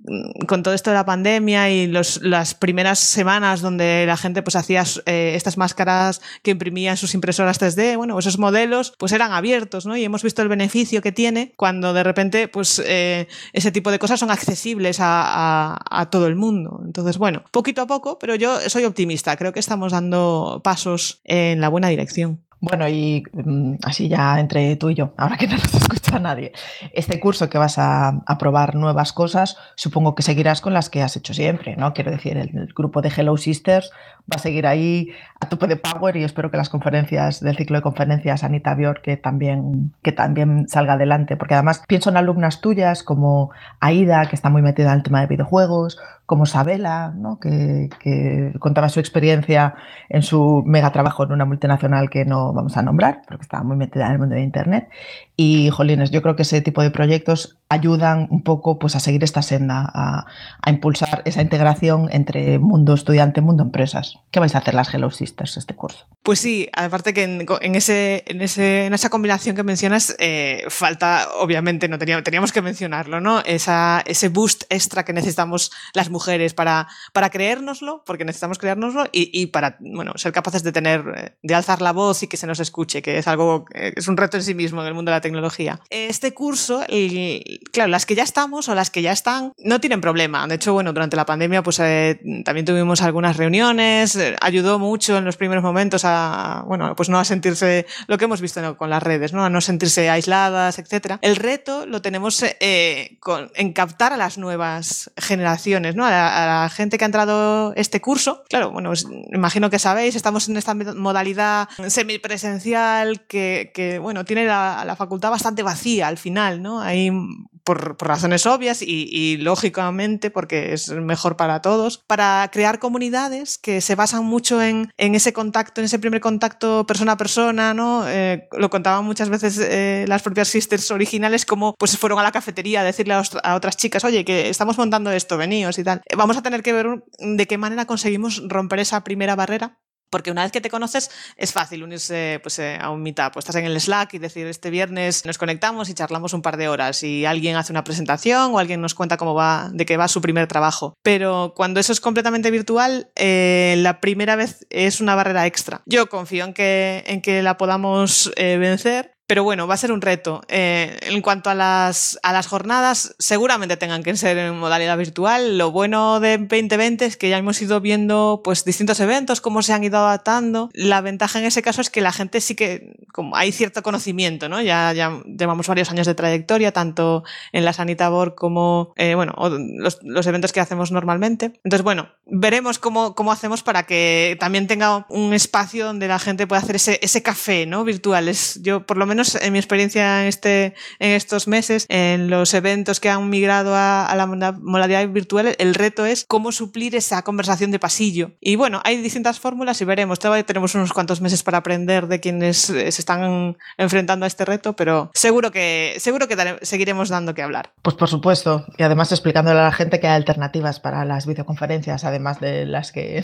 con 0.48 0.64
todo 0.64 0.74
esto 0.74 0.90
de 0.90 0.96
la 0.98 1.06
pandemia 1.06 1.70
y 1.70 1.88
los, 1.88 2.22
las 2.22 2.54
primeras 2.56 3.00
semanas 3.00 3.62
donde 3.62 4.06
la 4.06 4.18
gente 4.18 4.42
pues 4.42 4.56
hacía 4.56 4.84
eh, 5.06 5.34
estas 5.36 5.58
máscaras 5.64 6.22
que 6.42 6.52
imprimían 6.52 6.98
sus 6.98 7.14
impresoras 7.14 7.58
3D, 7.62 7.96
bueno, 7.96 8.20
esos 8.20 8.38
modelos 8.38 8.94
pues 8.98 9.14
eran 9.14 9.32
abiertos, 9.32 9.86
¿no? 9.86 9.96
Y 9.96 10.04
hemos 10.04 10.22
visto 10.22 10.42
el 10.42 10.50
beneficio 10.50 11.02
que 11.02 11.14
tiene 11.14 11.54
cuando 11.56 11.94
de 11.94 12.04
repente 12.04 12.50
pues 12.50 12.82
eh, 12.86 13.28
ese 13.54 13.72
tipo 13.72 13.90
de 13.92 14.00
cosas 14.00 14.20
son 14.20 14.30
accesibles 14.30 14.98
a, 15.00 15.78
a, 15.90 16.10
todo 16.10 16.28
el 16.28 16.36
mundo. 16.36 16.82
Entonces, 16.86 17.18
bueno, 17.18 17.44
poquito 17.52 17.82
a 17.82 17.88
poco, 17.88 18.20
pero 18.20 18.36
yo 18.36 18.60
soy 18.68 18.84
optimista, 18.84 19.38
creo 19.38 19.54
que 19.54 19.62
estamos 19.62 19.94
dando 19.94 20.62
pasos 20.64 21.22
en 21.24 21.62
la 21.62 21.70
buena 21.70 21.88
dirección. 21.88 22.42
Bueno, 22.64 22.88
y 22.88 23.26
mm, 23.34 23.74
así 23.84 24.08
ya 24.08 24.40
entre 24.40 24.78
tú 24.78 24.90
y 24.90 24.96
yo, 24.96 25.14
ahora 25.18 25.36
que 25.36 25.48
no 25.48 25.56
nos 25.56 25.74
escucha 25.74 26.18
nadie, 26.18 26.54
este 26.94 27.20
curso 27.20 27.50
que 27.50 27.58
vas 27.58 27.76
a, 27.78 28.24
probar 28.40 28.76
nuevas 28.76 29.12
cosas, 29.12 29.58
supongo 29.76 30.16
que 30.16 30.24
seguirás 30.24 30.62
con 30.62 30.74
las 30.74 30.90
que 30.90 31.02
has 31.02 31.18
hecho 31.18 31.34
siempre, 31.34 31.76
¿no? 31.76 31.94
Quiero 31.94 32.12
decir, 32.12 32.38
el, 32.38 32.74
grupo 32.74 33.02
de 33.02 33.10
Hello 33.10 33.36
Sisters 33.36 33.92
va 34.32 34.38
a 34.38 34.40
seguir 34.40 34.66
ahí 34.66 35.10
a 35.42 35.50
tope 35.50 35.68
de 35.68 35.76
power 35.76 36.16
y 36.16 36.24
espero 36.24 36.52
que 36.52 36.56
las 36.56 36.70
conferencias 36.70 37.42
del 37.42 37.58
ciclo 37.58 37.76
de 37.78 37.82
conferencias 37.82 38.46
Anita 38.46 38.76
Bior 38.76 39.02
que 39.02 39.18
también, 39.18 39.94
que 40.02 40.14
también 40.14 40.70
salga 40.70 40.94
adelante, 40.94 41.36
porque 41.36 41.56
además 41.56 41.84
pienso 41.86 42.12
en 42.12 42.18
alumnas 42.18 42.62
tuyas 42.62 43.04
como 43.04 43.52
Aida, 43.82 44.26
que 44.28 44.38
está 44.38 44.50
muy 44.50 44.62
metida 44.62 44.92
en 44.94 45.00
el 45.00 45.04
tema 45.04 45.20
de 45.20 45.28
videojuegos, 45.28 46.00
como 46.34 46.48
Sabela, 46.48 47.14
¿no? 47.16 47.40
que, 47.40 47.90
contaba 48.58 48.90
su 48.90 49.00
experiencia 49.00 49.76
en 50.10 50.24
su 50.24 50.64
mega 50.66 50.92
trabajo 50.92 51.24
en 51.26 51.32
una 51.32 51.46
multinacional 51.46 52.10
que 52.10 52.26
no 52.26 52.54
vamos 52.54 52.76
a 52.76 52.82
nombrar, 52.82 53.22
pero 53.28 53.38
que 53.38 53.44
estaba 53.44 53.64
muy 53.64 53.78
metida 53.78 54.08
en 54.08 54.14
el 54.14 54.18
mundo 54.18 54.34
de 54.34 54.42
Internet. 54.42 54.90
Y, 55.36 55.70
jolines, 55.72 56.12
yo 56.12 56.22
creo 56.22 56.36
que 56.36 56.44
ese 56.44 56.62
tipo 56.62 56.84
de 56.84 56.92
proyectos 56.92 57.58
ayudan 57.68 58.28
un 58.30 58.44
poco 58.44 58.78
pues, 58.78 58.96
a 58.96 59.00
seguir 59.00 59.24
esta 59.24 59.42
senda, 59.42 59.90
a, 59.92 60.28
impulsar 60.68 61.24
esa 61.26 61.42
integración 61.42 62.08
entre 62.12 62.60
mundo 62.60 62.94
estudiante, 62.94 63.42
mundo 63.42 63.64
empresas. 63.64 64.20
¿Qué 64.30 64.40
vais 64.40 64.54
a 64.54 64.60
hacer 64.60 64.76
las 64.76 64.94
Hello 64.94 65.10
Sisters 65.10 65.58
este 65.58 65.76
curso? 65.76 66.06
Pues 66.22 66.40
sí, 66.40 66.70
aparte 66.74 67.14
que 67.14 67.24
en, 67.24 67.76
ese, 67.76 68.24
en, 68.28 68.42
ese, 68.42 68.86
en 68.86 68.94
esa 68.94 69.10
combinación 69.10 69.56
que 69.56 69.64
mencionas, 69.64 70.16
eh, 70.20 70.66
falta, 70.70 71.28
obviamente, 71.40 71.88
no 71.88 71.98
teníamos, 71.98 72.24
teníamos 72.24 72.52
que 72.52 72.62
mencionarlo, 72.62 73.20
¿no? 73.20 73.42
Esa, 73.42 74.04
ese 74.06 74.30
boost 74.30 74.64
extra 74.70 75.04
que 75.04 75.14
necesitamos 75.14 75.72
las 75.96 76.12
mujeres 76.12 76.54
para, 76.54 76.88
para 77.12 77.32
creérnoslo, 77.32 78.04
porque 78.06 78.24
necesitamos 78.24 78.60
creérnoslo, 78.60 79.06
y, 79.12 79.48
para 79.48 79.78
bueno, 79.80 80.14
ser 80.16 80.32
capaces 80.32 80.62
de 80.62 80.72
tener, 80.72 81.04
eh, 81.16 81.36
de 81.42 81.56
alzar 81.56 81.82
la 81.82 81.92
voz 81.92 82.22
y 82.22 82.28
que 82.28 82.38
se 82.38 82.46
nos 82.46 82.60
escuche, 82.60 83.02
que 83.02 83.18
es 83.18 83.28
algo, 83.28 83.66
es 83.74 84.08
un 84.08 84.18
reto 84.18 84.38
en 84.38 84.44
sí 84.44 84.54
mismo 84.54 84.82
en 84.82 84.88
el 84.88 84.94
mundo 84.94 85.10
de 85.10 85.18
la 85.18 85.23
tecnología. 85.24 85.80
Este 85.90 86.36
curso, 86.36 86.84
claro, 87.72 87.90
las 87.90 88.06
que 88.06 88.14
ya 88.14 88.22
estamos 88.22 88.70
o 88.70 88.76
las 88.76 88.92
que 88.92 89.02
ya 89.02 89.12
están, 89.12 89.54
no 89.58 89.80
tienen 89.80 90.02
problema. 90.02 90.46
De 90.48 90.56
hecho, 90.56 90.74
bueno, 90.74 90.94
durante 90.94 91.16
la 91.16 91.26
pandemia, 91.26 91.64
pues 91.64 91.80
eh, 91.80 92.20
también 92.46 92.66
tuvimos 92.66 93.02
algunas 93.02 93.38
reuniones, 93.38 94.16
eh, 94.16 94.36
ayudó 94.42 94.78
mucho 94.78 95.18
en 95.18 95.26
los 95.26 95.38
primeros 95.38 95.64
momentos 95.64 96.04
a, 96.06 96.64
bueno, 96.68 96.96
pues 96.96 97.10
no 97.10 97.18
a 97.18 97.26
sentirse, 97.26 97.88
lo 98.08 98.20
que 98.20 98.26
hemos 98.26 98.42
visto 98.42 98.78
con 98.78 98.92
las 98.92 99.02
redes, 99.02 99.34
¿no? 99.34 99.44
A 99.44 99.50
no 99.50 99.62
sentirse 99.62 100.10
aisladas, 100.10 100.78
etc. 100.78 101.18
El 101.22 101.38
reto 101.38 101.88
lo 101.88 102.02
tenemos 102.02 102.44
con, 103.20 103.52
en 103.56 103.74
captar 103.74 104.14
a 104.14 104.18
las 104.18 104.38
nuevas 104.38 105.12
generaciones, 105.18 105.96
¿no? 105.96 106.06
A 106.06 106.12
la, 106.12 106.70
gente 106.70 106.98
que 106.98 107.06
ha 107.06 107.08
entrado 107.08 107.74
este 107.76 108.02
curso. 108.02 108.44
Claro, 108.50 108.72
bueno, 108.72 108.92
imagino 109.32 109.70
que 109.70 109.80
sabéis, 109.80 110.16
estamos 110.16 110.50
en 110.50 110.58
esta 110.58 110.74
modalidad 110.74 111.70
semipresencial 111.88 113.26
que, 113.28 113.72
que 113.74 114.00
bueno, 114.00 114.26
tiene 114.26 114.46
la, 114.46 114.84
la, 114.86 114.96
facultad 114.96 115.13
bastante 115.20 115.64
vacía 115.64 116.08
al 116.08 116.18
final, 116.18 116.62
¿no? 116.62 116.82
Hay 116.82 117.12
por, 117.64 117.98
razones 118.02 118.46
obvias 118.46 118.82
y, 118.82 119.38
lógicamente 119.38 120.30
porque 120.32 120.74
es 120.74 120.90
mejor 120.90 121.38
para 121.38 121.62
todos, 121.62 122.04
para 122.08 122.50
crear 122.52 122.80
comunidades 122.80 123.58
que 123.58 123.82
se 123.82 123.96
basan 123.96 124.26
mucho 124.26 124.62
en, 124.62 124.92
ese 124.98 125.34
contacto, 125.34 125.82
en 125.82 125.86
ese 125.86 126.00
primer 126.00 126.22
contacto 126.22 126.86
persona 126.86 127.14
a 127.14 127.18
persona, 127.18 127.74
¿no? 127.74 128.08
Eh, 128.08 128.48
lo 128.58 128.70
contaban 128.70 129.06
muchas 129.06 129.30
veces 129.30 129.60
eh, 129.60 130.06
las 130.08 130.22
propias 130.22 130.48
sisters 130.48 130.92
originales 130.92 131.46
como 131.46 131.74
pues 131.78 131.98
fueron 131.98 132.20
a 132.20 132.24
la 132.24 132.32
cafetería 132.32 132.82
a 132.82 132.84
decirle 132.84 133.14
a, 133.14 133.56
otras 133.56 133.78
chicas, 133.78 134.04
oye, 134.04 134.26
que 134.26 134.50
estamos 134.50 134.78
montando 134.78 135.12
esto, 135.12 135.38
veníos 135.38 135.78
y 135.80 135.84
tal. 135.84 136.02
Vamos 136.16 136.38
a 136.38 136.42
tener 136.42 136.64
que 136.64 136.74
ver 136.74 137.04
de 137.20 137.48
qué 137.48 137.58
manera 137.58 137.86
conseguimos 137.86 138.42
romper 138.48 138.80
esa 138.80 139.04
primera 139.04 139.36
barrera 139.36 139.80
porque 140.14 140.30
una 140.30 140.44
vez 140.44 140.52
que 140.52 140.62
te 140.62 140.70
conoces 140.70 141.10
es 141.38 141.54
fácil 141.54 141.82
unirse 141.82 142.40
pues, 142.44 142.60
eh, 142.60 142.78
a 142.80 142.92
un 142.92 143.02
meetup. 143.02 143.34
Pues 143.34 143.46
estás 143.46 143.56
en 143.56 143.66
el 143.66 143.82
Slack 143.82 144.14
y 144.14 144.20
decir 144.20 144.46
este 144.46 144.70
viernes 144.70 145.26
nos 145.26 145.40
conectamos 145.40 145.90
y 145.90 145.96
charlamos 145.96 146.34
un 146.34 146.44
par 146.44 146.56
de 146.56 146.68
horas 146.68 147.02
y 147.02 147.26
alguien 147.26 147.56
hace 147.56 147.74
una 147.74 147.84
presentación 147.84 148.54
o 148.54 148.60
alguien 148.60 148.80
nos 148.80 148.94
cuenta 148.94 149.18
cómo 149.18 149.34
va, 149.34 149.72
de 149.74 149.88
qué 149.88 149.98
va 149.98 150.08
su 150.08 150.22
primer 150.22 150.46
trabajo. 150.46 150.94
Pero 151.02 151.54
cuando 151.56 151.80
eso 151.80 151.92
es 151.92 152.00
completamente 152.00 152.52
virtual, 152.52 153.10
eh, 153.16 153.74
la 153.80 154.02
primera 154.02 154.36
vez 154.36 154.68
es 154.70 155.02
una 155.02 155.16
barrera 155.16 155.48
extra. 155.48 155.82
Yo 155.88 156.08
confío 156.10 156.46
en 156.46 156.54
que, 156.54 157.04
en 157.08 157.24
que 157.24 157.42
la 157.42 157.58
podamos 157.58 158.32
eh, 158.36 158.58
vencer 158.58 159.13
pero 159.28 159.44
bueno, 159.44 159.68
va 159.68 159.76
a 159.76 159.78
ser 159.78 159.92
un 159.92 160.02
reto. 160.02 160.42
Eh, 160.48 160.98
en 161.04 161.22
cuanto 161.22 161.50
a 161.50 161.56
las, 161.56 162.20
a 162.24 162.34
las 162.34 162.48
jornadas, 162.48 163.16
seguramente 163.20 163.78
tengan 163.78 164.04
que 164.04 164.16
ser 164.16 164.38
en 164.38 164.58
modalidad 164.60 164.98
virtual. 164.98 165.58
Lo 165.58 165.72
bueno 165.72 166.20
de 166.20 166.38
2020 166.38 167.06
es 167.06 167.18
que 167.18 167.30
ya 167.30 167.38
hemos 167.38 167.62
ido 167.62 167.80
viendo 167.80 168.42
pues, 168.44 168.66
distintos 168.66 169.00
eventos, 169.00 169.40
cómo 169.40 169.62
se 169.62 169.74
han 169.74 169.84
ido 169.84 169.98
adaptando. 169.98 170.70
La 170.74 171.02
ventaja 171.02 171.40
en 171.40 171.46
ese 171.46 171.62
caso 171.62 171.82
es 171.82 171.90
que 171.90 172.02
la 172.02 172.12
gente 172.12 172.42
sí 172.42 172.56
que, 172.56 172.98
como 173.14 173.36
hay 173.36 173.52
cierto 173.52 173.82
conocimiento, 173.82 174.50
¿no? 174.50 174.62
Ya, 174.62 174.92
ya 174.94 175.22
llevamos 175.26 175.68
varios 175.68 175.90
años 175.90 176.06
de 176.06 176.16
trayectoria, 176.16 176.74
tanto 176.74 177.24
en 177.54 177.64
la 177.64 177.72
Sanitabor 177.72 178.36
como, 178.36 178.94
eh, 178.98 179.16
bueno, 179.16 179.34
los, 179.78 180.00
los, 180.04 180.28
eventos 180.28 180.52
que 180.52 180.60
hacemos 180.60 180.92
normalmente. 180.92 181.54
Entonces, 181.64 181.84
bueno, 181.84 182.10
veremos 182.26 182.78
cómo, 182.78 183.16
cómo 183.16 183.32
hacemos 183.32 183.64
para 183.64 183.84
que 183.84 184.36
también 184.40 184.68
tenga 184.68 185.06
un 185.10 185.34
espacio 185.34 185.86
donde 185.86 186.08
la 186.08 186.20
gente 186.20 186.46
pueda 186.46 186.62
hacer 186.62 186.76
ese, 186.76 187.00
ese 187.02 187.24
café, 187.24 187.66
¿no? 187.66 187.84
Virtual. 187.84 188.28
Es, 188.28 188.60
yo, 188.62 188.86
por 188.86 188.98
lo 188.98 189.06
menos, 189.06 189.13
menos 189.14 189.36
en 189.36 189.54
mi 189.54 189.60
experiencia 189.60 190.22
en, 190.22 190.28
este, 190.28 190.74
en 190.98 191.12
estos 191.12 191.48
meses, 191.48 191.86
en 191.90 192.30
los 192.30 192.54
eventos 192.54 193.00
que 193.00 193.10
han 193.10 193.30
migrado 193.30 193.76
a, 193.76 194.12
la 194.16 194.26
modalidad 194.26 195.08
virtual, 195.08 195.56
el 195.58 195.76
reto 195.76 196.06
es 196.06 196.26
cómo 196.28 196.52
suplir 196.52 196.96
esa 196.96 197.22
conversación 197.22 197.70
de 197.70 197.78
pasillo. 197.78 198.32
Y 198.42 198.56
bueno, 198.56 198.82
hay 198.84 198.98
distintas 198.98 199.40
fórmulas 199.40 199.80
y 199.82 199.86
veremos. 199.86 200.18
Todavía 200.18 200.46
tenemos 200.46 200.74
unos 200.74 200.94
cuantos 200.94 201.22
meses 201.22 201.44
para 201.44 201.60
aprender 201.60 202.08
de 202.08 202.20
quienes 202.20 202.58
se 202.58 202.88
están 202.88 203.56
enfrentando 203.78 204.26
a 204.26 204.28
este 204.28 204.46
reto, 204.46 204.76
pero 204.76 205.12
seguro 205.14 205.52
que, 205.52 205.96
seguro 206.00 206.28
que 206.28 206.58
seguiremos 206.64 207.10
dando 207.10 207.36
que 207.36 207.44
hablar. 207.44 207.72
Pues 207.84 207.96
por 207.96 208.10
supuesto. 208.10 208.66
Y 208.78 208.84
además 208.84 209.12
explicándole 209.12 209.60
a 209.60 209.64
la 209.66 209.72
gente 209.72 210.00
que 210.00 210.08
hay 210.08 210.16
alternativas 210.16 210.80
para 210.80 211.06
las 211.06 211.28
videoconferencias, 211.28 212.04
además 212.04 212.40
de 212.40 212.66
las 212.66 212.92
que 212.92 213.24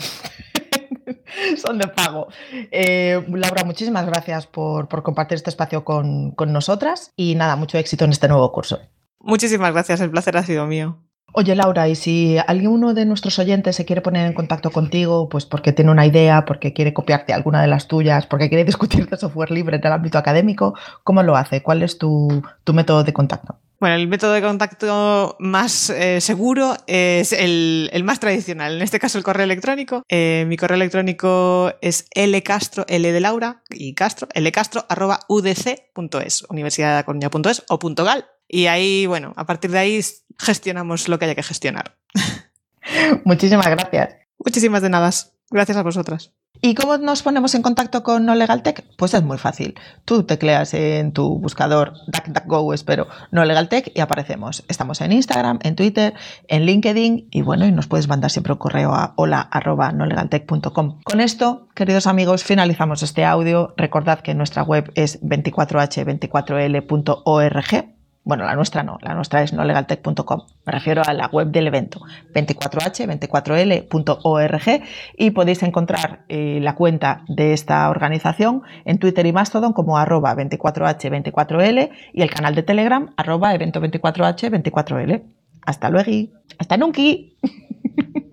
son 1.56 1.78
de 1.78 1.88
pago. 1.88 2.28
Eh, 2.70 3.24
Laura, 3.28 3.64
muchísimas 3.64 4.06
gracias 4.06 4.46
por, 4.46 4.88
compartir 5.02 5.36
este 5.36 5.50
espacio 5.50 5.84
con, 5.84 6.34
nosotras 6.48 7.12
y 7.16 7.34
nada, 7.34 7.56
mucho 7.56 7.78
éxito 7.78 8.04
en 8.04 8.10
este 8.10 8.28
nuevo 8.28 8.50
curso. 8.52 8.80
Muchísimas 9.20 9.72
gracias, 9.72 10.00
el 10.00 10.10
placer 10.10 10.36
ha 10.36 10.42
sido 10.42 10.66
mío. 10.66 10.98
Oye 11.32 11.54
Laura, 11.54 11.88
y 11.88 11.94
si 11.94 12.38
alguno 12.44 12.92
de 12.92 13.06
nuestros 13.06 13.38
oyentes 13.38 13.76
se 13.76 13.84
quiere 13.84 14.00
poner 14.00 14.26
en 14.26 14.32
contacto 14.32 14.72
contigo, 14.72 15.28
pues 15.28 15.46
porque 15.46 15.72
tiene 15.72 15.92
una 15.92 16.04
idea, 16.04 16.44
porque 16.44 16.72
quiere 16.72 16.92
copiarte 16.92 17.32
alguna 17.32 17.62
de 17.62 17.68
las 17.68 17.86
tuyas, 17.86 18.26
porque 18.26 18.48
quiere 18.48 18.64
discutir 18.66 19.08
de 19.08 19.16
software 19.16 19.52
libre 19.52 19.76
en 19.76 19.86
el 19.86 19.92
ámbito 19.92 20.18
académico, 20.18 20.74
¿cómo 21.04 21.22
lo 21.22 21.36
hace? 21.36 21.62
¿Cuál 21.62 21.82
es 21.82 21.98
tu 21.98 22.42
método 22.72 23.04
de 23.04 23.12
contacto? 23.12 23.58
Bueno, 23.80 23.96
el 23.96 24.08
método 24.08 24.34
de 24.34 24.42
contacto 24.42 25.36
más 25.38 25.88
eh, 25.88 26.20
seguro 26.20 26.76
es 26.86 27.32
el, 27.32 27.90
más 28.04 28.20
tradicional, 28.20 28.76
en 28.76 28.82
este 28.82 29.00
caso 29.00 29.16
el 29.16 29.24
correo 29.24 29.44
electrónico. 29.44 30.02
Eh, 30.06 30.44
mi 30.46 30.58
correo 30.58 30.76
electrónico 30.76 31.72
es 31.80 32.06
lcastro, 32.14 32.84
l 32.88 33.10
de 33.10 33.20
Laura 33.20 33.62
y 33.70 33.94
castro, 33.94 34.28
lcastro 34.34 34.84
arroba 34.90 35.20
udc.es, 35.28 36.44
universidadacoruña.es 36.50 37.64
o 37.70 37.78
.gal. 38.04 38.26
Y 38.46 38.66
ahí, 38.66 39.06
bueno, 39.06 39.32
a 39.36 39.46
partir 39.46 39.70
de 39.70 39.78
ahí 39.78 40.00
gestionamos 40.38 41.08
lo 41.08 41.18
que 41.18 41.24
haya 41.24 41.34
que 41.34 41.42
gestionar. 41.42 41.96
Muchísimas 43.24 43.66
gracias. 43.66 44.16
Muchísimas 44.38 44.82
de 44.82 44.90
nada. 44.90 45.10
Gracias 45.50 45.78
a 45.78 45.82
vosotras. 45.82 46.34
¿Y 46.62 46.74
cómo 46.74 46.98
nos 46.98 47.22
ponemos 47.22 47.54
en 47.54 47.62
contacto 47.62 48.02
con 48.02 48.26
No 48.26 48.34
Legal 48.34 48.62
Tech? 48.62 48.84
Pues 48.98 49.14
es 49.14 49.22
muy 49.22 49.38
fácil. 49.38 49.76
Tú 50.04 50.24
tecleas 50.24 50.74
en 50.74 51.12
tu 51.12 51.38
buscador 51.38 51.94
DuckDuckGo, 52.06 52.74
espero, 52.74 53.08
No 53.30 53.46
Legal 53.46 53.70
Tech 53.70 53.90
y 53.94 54.00
aparecemos. 54.00 54.62
Estamos 54.68 55.00
en 55.00 55.12
Instagram, 55.12 55.58
en 55.62 55.74
Twitter, 55.74 56.12
en 56.48 56.66
LinkedIn 56.66 57.28
y 57.30 57.40
bueno, 57.40 57.66
y 57.66 57.72
nos 57.72 57.86
puedes 57.86 58.08
mandar 58.08 58.30
siempre 58.30 58.52
un 58.52 58.58
correo 58.58 58.92
a 58.92 59.14
hola@nolegaltech.com. 59.16 61.00
Con 61.02 61.20
esto, 61.22 61.68
queridos 61.74 62.06
amigos, 62.06 62.44
finalizamos 62.44 63.02
este 63.02 63.24
audio. 63.24 63.72
Recordad 63.78 64.20
que 64.20 64.34
nuestra 64.34 64.62
web 64.62 64.92
es 64.96 65.18
24h24l.org 65.22 67.99
bueno, 68.22 68.44
la 68.44 68.54
nuestra 68.54 68.82
no, 68.82 68.98
la 69.00 69.14
nuestra 69.14 69.42
es 69.42 69.50
nolegaltech.com. 69.52 70.42
Me 70.66 70.72
refiero 70.72 71.02
a 71.04 71.12
la 71.14 71.26
web 71.28 71.48
del 71.48 71.66
evento, 71.66 72.00
24h24l.org 72.34 74.82
y 75.16 75.30
podéis 75.30 75.62
encontrar 75.62 76.24
eh, 76.28 76.58
la 76.60 76.74
cuenta 76.74 77.24
de 77.28 77.54
esta 77.54 77.88
organización 77.88 78.62
en 78.84 78.98
Twitter 78.98 79.24
y 79.26 79.32
Mastodon 79.32 79.72
como 79.72 79.96
arroba 79.98 80.36
24h24l 80.36 81.90
y 82.12 82.22
el 82.22 82.30
canal 82.30 82.54
de 82.54 82.62
Telegram 82.62 83.12
arroba 83.16 83.54
evento24h24l. 83.54 85.22
Hasta 85.62 85.90
luego. 85.90 86.32
Hasta 86.58 86.76
nunca. 86.76 87.02